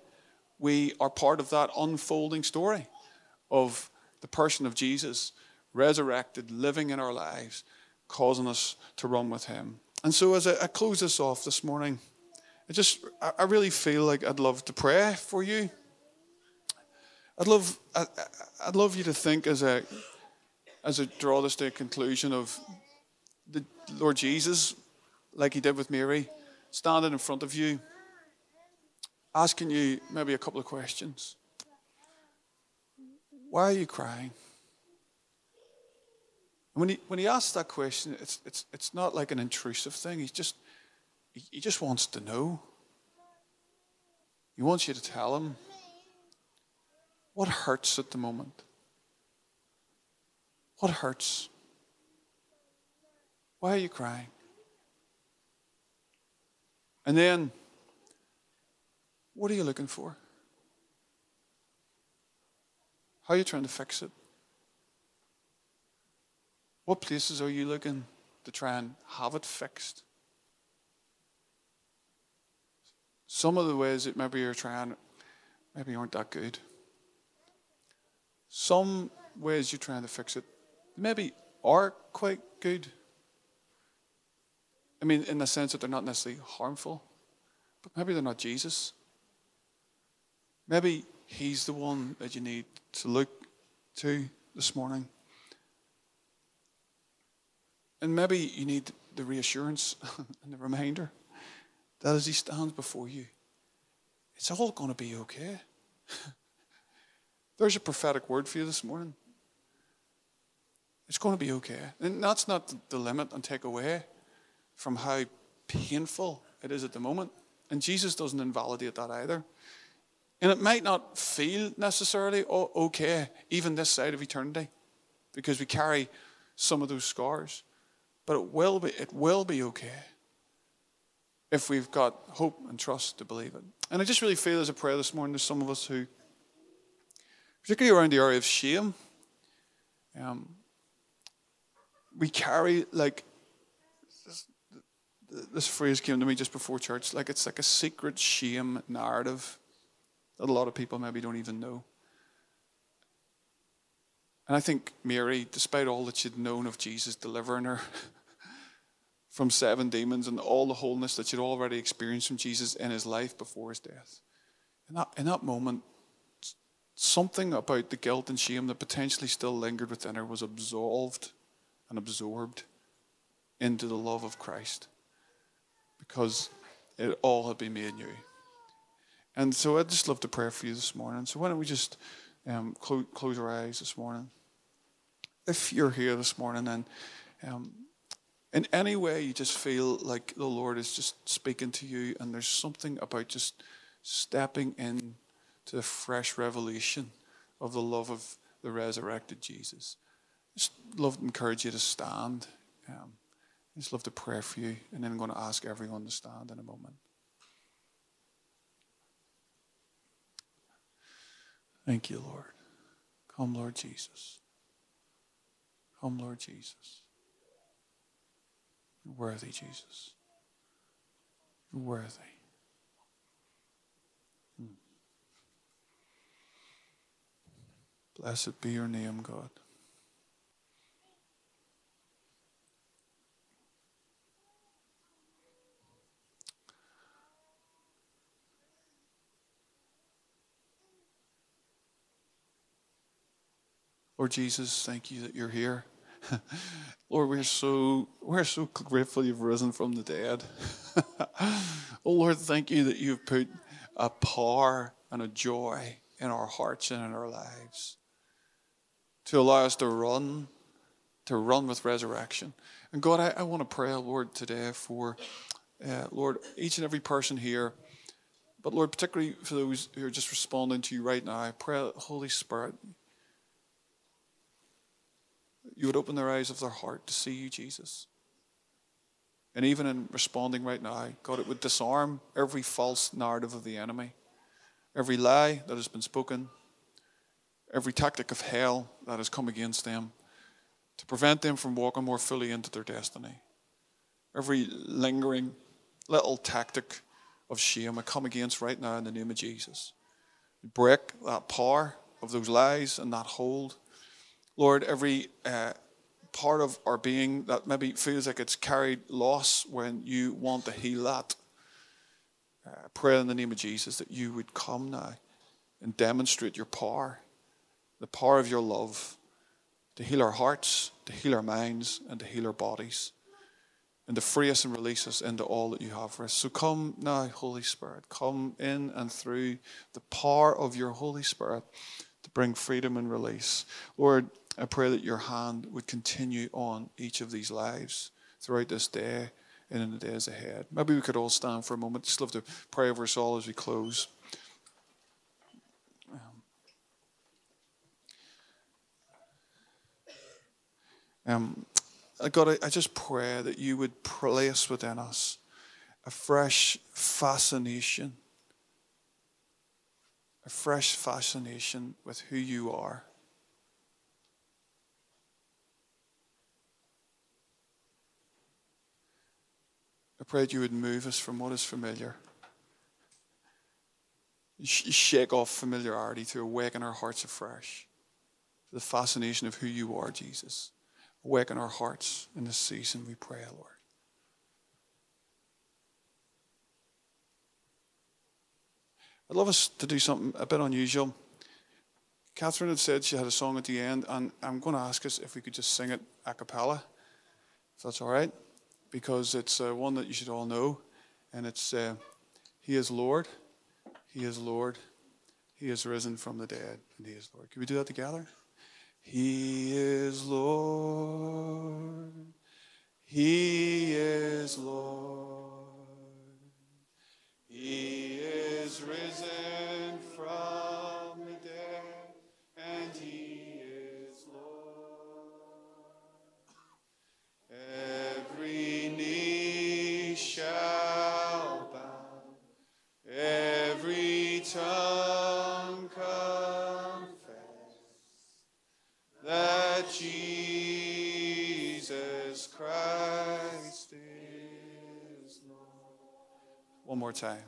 we 0.58 0.94
are 0.98 1.08
part 1.08 1.38
of 1.38 1.50
that 1.50 1.70
unfolding 1.78 2.42
story 2.42 2.88
of 3.48 3.92
the 4.22 4.26
person 4.26 4.66
of 4.66 4.74
Jesus 4.74 5.30
resurrected, 5.72 6.50
living 6.50 6.90
in 6.90 6.98
our 6.98 7.12
lives, 7.12 7.62
causing 8.08 8.48
us 8.48 8.74
to 8.96 9.06
run 9.06 9.30
with 9.30 9.44
him. 9.44 9.78
And 10.02 10.12
so 10.12 10.34
as 10.34 10.48
I, 10.48 10.66
close 10.66 10.98
this 10.98 11.20
off 11.20 11.44
this 11.44 11.62
morning, 11.62 12.00
I 12.68 12.72
just 12.72 13.04
I 13.38 13.44
really 13.44 13.70
feel 13.70 14.02
like 14.02 14.24
I'd 14.24 14.40
love 14.40 14.64
to 14.64 14.72
pray 14.72 15.14
for 15.16 15.44
you. 15.44 15.70
I'd 17.38 17.46
love 17.46 17.78
I'd 17.94 18.74
love 18.74 18.96
you 18.96 19.04
to 19.04 19.14
think 19.14 19.46
as 19.46 19.62
a 19.62 19.84
as 20.84 21.00
I 21.00 21.08
draw 21.18 21.40
this 21.40 21.56
to 21.56 21.66
a 21.66 21.70
conclusion 21.70 22.32
of 22.32 22.58
the 23.50 23.64
Lord 23.98 24.16
Jesus, 24.16 24.74
like 25.32 25.54
he 25.54 25.60
did 25.60 25.76
with 25.76 25.90
Mary, 25.90 26.28
standing 26.70 27.12
in 27.12 27.18
front 27.18 27.42
of 27.42 27.54
you, 27.54 27.80
asking 29.34 29.70
you 29.70 29.98
maybe 30.12 30.34
a 30.34 30.38
couple 30.38 30.60
of 30.60 30.66
questions. 30.66 31.36
Why 33.50 33.62
are 33.64 33.72
you 33.72 33.86
crying? 33.86 34.30
And 36.74 36.80
when 36.80 36.88
he, 36.90 36.98
when 37.08 37.18
he 37.18 37.26
asks 37.26 37.52
that 37.52 37.68
question, 37.68 38.16
it's, 38.20 38.40
it's, 38.44 38.66
it's 38.72 38.92
not 38.92 39.14
like 39.14 39.30
an 39.30 39.38
intrusive 39.38 39.94
thing. 39.94 40.18
He's 40.18 40.32
just, 40.32 40.56
he 41.32 41.60
just 41.60 41.80
wants 41.80 42.06
to 42.08 42.20
know. 42.20 42.60
He 44.56 44.62
wants 44.62 44.86
you 44.86 44.94
to 44.94 45.02
tell 45.02 45.36
him 45.36 45.56
what 47.32 47.48
hurts 47.48 47.98
at 47.98 48.10
the 48.10 48.18
moment. 48.18 48.62
What 50.84 50.92
hurts? 50.92 51.48
Why 53.58 53.72
are 53.72 53.78
you 53.78 53.88
crying? 53.88 54.26
And 57.06 57.16
then, 57.16 57.50
what 59.32 59.50
are 59.50 59.54
you 59.54 59.64
looking 59.64 59.86
for? 59.86 60.14
How 63.22 63.32
are 63.32 63.38
you 63.38 63.44
trying 63.44 63.62
to 63.62 63.68
fix 63.70 64.02
it? 64.02 64.10
What 66.84 67.00
places 67.00 67.40
are 67.40 67.48
you 67.48 67.64
looking 67.64 68.04
to 68.44 68.50
try 68.50 68.76
and 68.76 68.94
have 69.06 69.34
it 69.34 69.46
fixed? 69.46 70.02
Some 73.26 73.56
of 73.56 73.68
the 73.68 73.76
ways 73.76 74.04
that 74.04 74.18
maybe 74.18 74.40
you're 74.40 74.52
trying 74.52 74.94
maybe 75.74 75.94
aren't 75.94 76.12
that 76.12 76.30
good. 76.30 76.58
Some 78.50 79.10
ways 79.40 79.72
you're 79.72 79.78
trying 79.78 80.02
to 80.02 80.08
fix 80.08 80.36
it 80.36 80.44
maybe 80.96 81.32
are 81.64 81.90
quite 82.12 82.40
good. 82.60 82.86
I 85.00 85.04
mean, 85.04 85.24
in 85.24 85.38
the 85.38 85.46
sense 85.46 85.72
that 85.72 85.80
they're 85.80 85.90
not 85.90 86.04
necessarily 86.04 86.40
harmful, 86.44 87.02
but 87.82 87.96
maybe 87.96 88.12
they're 88.12 88.22
not 88.22 88.38
Jesus. 88.38 88.92
Maybe 90.68 91.04
He's 91.26 91.66
the 91.66 91.72
one 91.72 92.16
that 92.18 92.34
you 92.34 92.40
need 92.40 92.66
to 92.92 93.08
look 93.08 93.28
to 93.96 94.28
this 94.54 94.76
morning. 94.76 95.08
And 98.02 98.14
maybe 98.14 98.38
you 98.38 98.66
need 98.66 98.90
the 99.16 99.24
reassurance 99.24 99.96
and 100.44 100.52
the 100.52 100.58
reminder 100.58 101.10
that 102.00 102.14
as 102.14 102.26
He 102.26 102.32
stands 102.32 102.72
before 102.72 103.08
you, 103.08 103.26
it's 104.36 104.50
all 104.50 104.70
going 104.70 104.90
to 104.90 104.94
be 104.94 105.16
okay. 105.16 105.60
There's 107.58 107.76
a 107.76 107.80
prophetic 107.80 108.28
word 108.28 108.48
for 108.48 108.58
you 108.58 108.66
this 108.66 108.84
morning. 108.84 109.14
It's 111.08 111.18
going 111.18 111.36
to 111.36 111.44
be 111.44 111.52
okay. 111.52 111.80
And 112.00 112.22
that's 112.22 112.48
not 112.48 112.74
the 112.88 112.98
limit 112.98 113.32
and 113.32 113.44
take 113.44 113.64
away 113.64 114.04
from 114.74 114.96
how 114.96 115.24
painful 115.68 116.42
it 116.62 116.72
is 116.72 116.84
at 116.84 116.92
the 116.92 117.00
moment. 117.00 117.30
And 117.70 117.80
Jesus 117.82 118.14
doesn't 118.14 118.40
invalidate 118.40 118.94
that 118.94 119.10
either. 119.10 119.44
And 120.40 120.50
it 120.50 120.60
might 120.60 120.82
not 120.82 121.16
feel 121.16 121.72
necessarily 121.76 122.44
okay, 122.44 123.30
even 123.50 123.74
this 123.74 123.90
side 123.90 124.14
of 124.14 124.22
eternity, 124.22 124.68
because 125.32 125.58
we 125.58 125.66
carry 125.66 126.08
some 126.56 126.82
of 126.82 126.88
those 126.88 127.04
scars. 127.04 127.62
But 128.26 128.36
it 128.36 128.52
will 128.52 128.80
be, 128.80 128.90
it 128.90 129.12
will 129.12 129.44
be 129.44 129.62
okay 129.64 130.02
if 131.50 131.70
we've 131.70 131.90
got 131.90 132.18
hope 132.30 132.60
and 132.68 132.78
trust 132.78 133.18
to 133.18 133.24
believe 133.24 133.54
it. 133.54 133.62
And 133.90 134.02
I 134.02 134.04
just 134.04 134.22
really 134.22 134.34
feel 134.34 134.60
as 134.60 134.68
a 134.68 134.74
prayer 134.74 134.96
this 134.96 135.14
morning, 135.14 135.32
there's 135.32 135.42
some 135.42 135.62
of 135.62 135.70
us 135.70 135.86
who, 135.86 136.06
particularly 137.62 137.96
around 137.96 138.12
the 138.12 138.18
area 138.18 138.38
of 138.38 138.44
shame, 138.44 138.94
um, 140.20 140.48
we 142.18 142.28
carry 142.28 142.86
like 142.92 143.24
this, 145.52 145.66
phrase 145.66 146.00
came 146.00 146.20
to 146.20 146.26
me 146.26 146.34
just 146.34 146.52
before 146.52 146.78
church 146.78 147.12
like 147.12 147.28
it's 147.28 147.46
like 147.46 147.58
a 147.58 147.62
secret 147.62 148.18
shame 148.18 148.82
narrative 148.88 149.58
that 150.38 150.48
a 150.48 150.52
lot 150.52 150.68
of 150.68 150.74
people 150.74 150.98
maybe 150.98 151.20
don't 151.20 151.36
even 151.36 151.58
know 151.58 151.82
and 154.46 154.56
i 154.56 154.60
think 154.60 154.92
mary 155.02 155.46
despite 155.50 155.88
all 155.88 156.04
that 156.04 156.16
she'd 156.16 156.38
known 156.38 156.66
of 156.66 156.78
jesus 156.78 157.16
delivering 157.16 157.64
her 157.64 157.80
from 159.34 159.50
seven 159.50 159.88
demons 159.88 160.28
and 160.28 160.38
all 160.38 160.64
the 160.64 160.74
wholeness 160.74 161.16
that 161.16 161.26
she'd 161.26 161.40
already 161.40 161.76
experienced 161.76 162.28
from 162.28 162.36
Jesus 162.36 162.76
in 162.76 162.92
his 162.92 163.04
life 163.04 163.36
before 163.36 163.70
his 163.70 163.80
death. 163.80 164.20
In 164.88 164.94
that, 164.94 165.08
in 165.16 165.26
that 165.26 165.42
moment, 165.42 165.82
something 166.94 167.52
about 167.52 167.90
the 167.90 167.96
guilt 167.96 168.30
and 168.30 168.38
shame 168.38 168.68
that 168.68 168.78
potentially 168.78 169.26
still 169.26 169.58
lingered 169.58 169.90
within 169.90 170.14
her 170.14 170.24
was 170.24 170.40
absolved 170.40 171.32
and 171.88 171.98
absorbed 171.98 172.64
into 173.60 173.86
the 173.86 173.96
love 173.96 174.24
of 174.24 174.38
Christ 174.38 174.88
because 175.98 176.50
it 176.98 177.18
all 177.22 177.48
had 177.48 177.58
been 177.58 177.72
made 177.72 177.94
new. 177.94 178.06
And 179.36 179.54
so 179.54 179.78
I'd 179.78 179.88
just 179.88 180.08
love 180.08 180.20
to 180.20 180.28
pray 180.28 180.50
for 180.50 180.66
you 180.66 180.74
this 180.74 180.94
morning. 180.94 181.26
So 181.26 181.40
why 181.40 181.48
don't 181.48 181.58
we 181.58 181.66
just 181.66 181.96
um, 182.46 182.74
close, 182.78 183.04
close 183.14 183.38
our 183.38 183.50
eyes 183.50 183.80
this 183.80 183.96
morning? 183.96 184.30
If 185.46 185.72
you're 185.72 185.90
here 185.90 186.14
this 186.14 186.38
morning 186.38 186.68
and 186.68 186.84
um, 187.42 187.72
in 188.52 188.66
any 188.72 188.94
way 188.94 189.22
you 189.22 189.32
just 189.32 189.58
feel 189.58 189.96
like 189.96 190.34
the 190.36 190.46
Lord 190.46 190.78
is 190.78 190.94
just 190.94 191.28
speaking 191.28 191.72
to 191.72 191.86
you, 191.86 192.14
and 192.20 192.32
there's 192.32 192.46
something 192.46 192.98
about 193.02 193.28
just 193.28 193.62
stepping 194.02 194.74
in 194.78 195.16
to 195.66 195.76
the 195.76 195.82
fresh 195.82 196.38
revelation 196.38 197.10
of 197.60 197.72
the 197.72 197.82
love 197.82 198.10
of 198.10 198.36
the 198.62 198.70
resurrected 198.70 199.40
Jesus. 199.40 199.96
Just 200.56 200.72
love 200.96 201.18
to 201.18 201.24
encourage 201.24 201.64
you 201.64 201.70
to 201.70 201.78
stand. 201.78 202.46
Um, 202.88 203.12
I 203.76 203.80
just 203.80 203.92
love 203.92 204.02
to 204.04 204.10
pray 204.10 204.40
for 204.40 204.60
you, 204.60 204.76
and 204.92 205.02
then 205.02 205.10
I'm 205.10 205.18
going 205.18 205.30
to 205.30 205.38
ask 205.38 205.64
everyone 205.64 206.04
to 206.04 206.10
stand 206.10 206.50
in 206.50 206.58
a 206.58 206.62
moment. 206.62 206.94
Thank 211.86 212.08
you, 212.08 212.20
Lord. 212.20 212.44
Come, 213.36 213.54
Lord 213.54 213.74
Jesus. 213.74 214.38
Come, 216.00 216.18
Lord 216.18 216.38
Jesus. 216.38 217.02
You're 219.04 219.14
worthy, 219.14 219.48
Jesus. 219.48 220.12
You're 221.72 221.82
worthy. 221.82 222.30
Hmm. 224.58 224.74
Blessed 228.18 228.60
be 228.60 228.70
your 228.70 228.88
name, 228.88 229.20
God. 229.22 229.50
Lord 244.24 244.32
Jesus, 244.32 244.86
thank 244.86 245.10
you 245.10 245.20
that 245.20 245.34
you're 245.34 245.50
here. 245.50 245.84
Lord, 247.10 247.28
we're 247.28 247.42
so 247.42 248.08
we're 248.22 248.42
so 248.44 248.64
grateful 248.72 249.22
you've 249.22 249.42
risen 249.42 249.70
from 249.70 249.92
the 249.92 250.02
dead. 250.02 250.42
oh 251.40 252.10
Lord, 252.10 252.38
thank 252.38 252.70
you 252.70 252.84
that 252.84 252.96
you've 252.96 253.26
put 253.26 253.50
a 253.98 254.08
power 254.08 254.94
and 255.10 255.20
a 255.20 255.28
joy 255.28 255.98
in 256.18 256.30
our 256.30 256.46
hearts 256.46 256.90
and 256.90 257.04
in 257.04 257.12
our 257.12 257.28
lives 257.28 257.98
to 259.26 259.38
allow 259.38 259.66
us 259.66 259.76
to 259.76 259.88
run, 259.88 260.48
to 261.26 261.36
run 261.36 261.66
with 261.66 261.84
resurrection. 261.84 262.54
And 262.94 263.02
God, 263.02 263.20
I, 263.20 263.34
I 263.36 263.42
want 263.42 263.60
to 263.60 263.76
pray, 263.76 263.92
Lord, 263.92 264.34
today 264.34 264.70
for 264.72 265.18
uh, 265.86 266.06
Lord 266.10 266.38
each 266.56 266.78
and 266.78 266.86
every 266.86 267.00
person 267.00 267.36
here. 267.36 267.74
But 268.62 268.72
Lord, 268.72 268.90
particularly 268.90 269.36
for 269.42 269.52
those 269.52 269.90
who 269.94 270.06
are 270.06 270.10
just 270.10 270.30
responding 270.30 270.80
to 270.80 270.94
you 270.94 271.02
right 271.02 271.22
now, 271.22 271.36
I 271.36 271.50
pray, 271.50 271.90
Holy 271.96 272.30
Spirit, 272.30 272.74
you 275.76 275.86
would 275.86 275.96
open 275.96 276.14
their 276.14 276.30
eyes 276.30 276.50
of 276.50 276.60
their 276.60 276.70
heart 276.70 277.06
to 277.06 277.12
see 277.12 277.32
you, 277.32 277.50
Jesus. 277.50 278.06
And 279.54 279.64
even 279.64 279.86
in 279.86 280.08
responding 280.10 280.64
right 280.64 280.82
now, 280.82 281.08
God, 281.22 281.38
it 281.38 281.46
would 281.46 281.60
disarm 281.60 282.20
every 282.36 282.62
false 282.62 283.12
narrative 283.12 283.54
of 283.54 283.64
the 283.64 283.76
enemy, 283.76 284.12
every 284.96 285.16
lie 285.16 285.62
that 285.66 285.76
has 285.76 285.88
been 285.88 286.02
spoken, 286.02 286.48
every 287.72 287.92
tactic 287.92 288.30
of 288.30 288.40
hell 288.40 288.90
that 289.06 289.18
has 289.18 289.28
come 289.28 289.48
against 289.48 289.84
them 289.84 290.12
to 290.98 291.06
prevent 291.06 291.42
them 291.42 291.56
from 291.56 291.74
walking 291.74 292.04
more 292.04 292.18
fully 292.18 292.50
into 292.50 292.70
their 292.70 292.84
destiny. 292.84 293.40
Every 294.36 294.66
lingering 294.70 295.54
little 296.08 296.36
tactic 296.36 297.00
of 297.50 297.60
shame 297.60 297.98
I 297.98 298.02
come 298.02 298.26
against 298.26 298.60
right 298.60 298.80
now 298.80 298.96
in 298.98 299.04
the 299.04 299.12
name 299.12 299.30
of 299.30 299.36
Jesus. 299.36 299.92
Break 300.62 301.00
that 301.24 301.48
power 301.48 301.94
of 302.22 302.32
those 302.32 302.48
lies 302.48 302.98
and 302.98 303.12
that 303.12 303.26
hold 303.26 303.76
Lord, 304.56 304.84
every 304.84 305.28
uh, 305.44 305.72
part 306.32 306.60
of 306.60 306.78
our 306.86 306.98
being 306.98 307.44
that 307.44 307.66
maybe 307.66 307.92
feels 307.92 308.26
like 308.26 308.40
it's 308.40 308.56
carried 308.56 309.00
loss 309.08 309.66
when 309.68 310.02
you 310.04 310.34
want 310.34 310.64
to 310.66 310.72
heal 310.72 311.04
that, 311.04 311.34
uh, 312.66 312.88
pray 312.92 313.18
in 313.18 313.26
the 313.26 313.34
name 313.34 313.52
of 313.52 313.58
Jesus 313.58 313.98
that 313.98 314.10
you 314.10 314.32
would 314.32 314.54
come 314.54 314.90
now 314.90 315.14
and 315.80 315.96
demonstrate 315.96 316.56
your 316.56 316.66
power, 316.66 317.20
the 318.00 318.06
power 318.06 318.38
of 318.38 318.48
your 318.48 318.60
love 318.60 319.16
to 319.96 320.02
heal 320.02 320.22
our 320.22 320.32
hearts, 320.32 320.90
to 321.06 321.12
heal 321.12 321.34
our 321.34 321.42
minds, 321.42 322.00
and 322.08 322.18
to 322.18 322.26
heal 322.26 322.46
our 322.46 322.52
bodies, 322.52 323.12
and 324.08 324.16
to 324.16 324.20
free 324.20 324.50
us 324.50 324.64
and 324.64 324.74
release 324.74 325.06
us 325.06 325.20
into 325.20 325.44
all 325.44 325.70
that 325.70 325.80
you 325.80 325.90
have 325.90 326.12
for 326.12 326.24
us. 326.24 326.32
So 326.32 326.48
come 326.48 326.94
now, 326.98 327.28
Holy 327.28 327.62
Spirit, 327.62 328.08
come 328.08 328.56
in 328.58 328.90
and 328.94 329.10
through 329.10 329.58
the 329.92 330.00
power 330.00 330.56
of 330.56 330.74
your 330.74 330.90
Holy 330.90 331.22
Spirit 331.22 331.62
to 332.22 332.30
bring 332.30 332.54
freedom 332.54 332.96
and 332.96 333.10
release. 333.10 333.66
Lord, 333.96 334.30
I 334.56 334.66
pray 334.66 334.90
that 334.90 335.02
your 335.02 335.16
hand 335.16 335.66
would 335.72 335.86
continue 335.86 336.48
on 336.52 336.90
each 336.96 337.20
of 337.20 337.30
these 337.30 337.50
lives 337.50 338.10
throughout 338.40 338.68
this 338.68 338.88
day 338.88 339.30
and 339.70 339.82
in 339.82 339.90
the 339.90 339.98
days 339.98 340.28
ahead. 340.28 340.66
Maybe 340.70 340.94
we 340.94 341.00
could 341.00 341.16
all 341.16 341.30
stand 341.30 341.64
for 341.64 341.74
a 341.74 341.78
moment. 341.78 342.04
Just 342.04 342.20
love 342.20 342.30
to 342.32 342.42
pray 342.70 342.90
over 342.90 343.02
us 343.02 343.16
all 343.16 343.36
as 343.36 343.46
we 343.46 343.52
close. 343.52 344.08
Um, 351.26 351.64
God, 352.32 352.48
I, 352.48 352.66
I 352.66 352.68
just 352.68 352.94
pray 352.94 353.40
that 353.42 353.58
you 353.58 353.76
would 353.76 354.02
place 354.02 354.68
within 354.68 354.98
us 354.98 355.38
a 356.06 356.10
fresh 356.10 356.78
fascination, 356.92 358.14
a 360.44 360.50
fresh 360.50 360.96
fascination 360.96 361.94
with 362.04 362.20
who 362.20 362.36
you 362.36 362.70
are. 362.70 363.04
I 370.24 370.26
pray 370.26 370.40
that 370.40 370.54
you 370.54 370.60
would 370.60 370.72
move 370.72 371.06
us 371.06 371.18
from 371.18 371.38
what 371.38 371.52
is 371.52 371.62
familiar. 371.62 372.16
Shake 374.62 375.34
off 375.34 375.50
familiarity 375.50 376.24
to 376.24 376.40
awaken 376.40 376.82
our 376.82 376.92
hearts 376.92 377.24
afresh 377.24 377.86
to 378.70 378.74
the 378.74 378.80
fascination 378.80 379.46
of 379.46 379.56
who 379.56 379.66
you 379.66 379.94
are, 379.98 380.10
Jesus. 380.10 380.70
Awaken 381.26 381.58
our 381.58 381.68
hearts 381.68 382.28
in 382.34 382.44
this 382.44 382.56
season, 382.56 383.04
we 383.06 383.14
pray, 383.16 383.42
Lord. 383.54 383.72
I'd 389.30 389.36
love 389.36 389.48
us 389.48 389.68
to 389.68 389.86
do 389.86 389.98
something 389.98 390.32
a 390.40 390.46
bit 390.46 390.60
unusual. 390.60 391.14
Catherine 392.34 392.70
had 392.70 392.78
said 392.78 393.04
she 393.04 393.16
had 393.18 393.26
a 393.26 393.30
song 393.30 393.58
at 393.58 393.64
the 393.64 393.78
end, 393.78 394.06
and 394.08 394.32
I'm 394.42 394.58
going 394.58 394.74
to 394.74 394.80
ask 394.80 395.04
us 395.04 395.18
if 395.18 395.34
we 395.34 395.42
could 395.42 395.52
just 395.52 395.74
sing 395.74 395.90
it 395.90 396.00
a 396.24 396.32
cappella, 396.32 396.82
if 397.76 397.82
that's 397.82 398.00
all 398.00 398.08
right 398.08 398.32
because 398.94 399.34
it's 399.34 399.60
uh, 399.60 399.74
one 399.74 399.94
that 399.94 400.06
you 400.06 400.12
should 400.12 400.28
all 400.28 400.46
know. 400.46 400.78
And 401.32 401.46
it's 401.46 401.74
uh, 401.74 401.96
He 402.60 402.76
is 402.76 402.92
Lord, 402.92 403.26
He 404.12 404.22
is 404.24 404.38
Lord, 404.38 404.78
He 405.56 405.68
is 405.68 405.84
risen 405.84 406.16
from 406.16 406.38
the 406.38 406.46
dead, 406.46 406.78
and 406.96 407.04
He 407.04 407.12
is 407.12 407.28
Lord. 407.34 407.50
Can 407.50 407.58
we 407.58 407.66
do 407.66 407.74
that 407.74 407.88
together? 407.88 408.24
He 409.02 409.76
is 409.76 410.24
Lord, 410.24 412.12
He 413.04 413.94
is 413.94 414.56
Lord, 414.58 415.64
He 417.48 418.18
is 418.18 418.80
risen 418.80 419.98
from 420.14 420.73
time. 447.14 447.38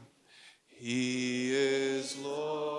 He 0.68 1.52
is 1.52 2.16
Lord. 2.18 2.75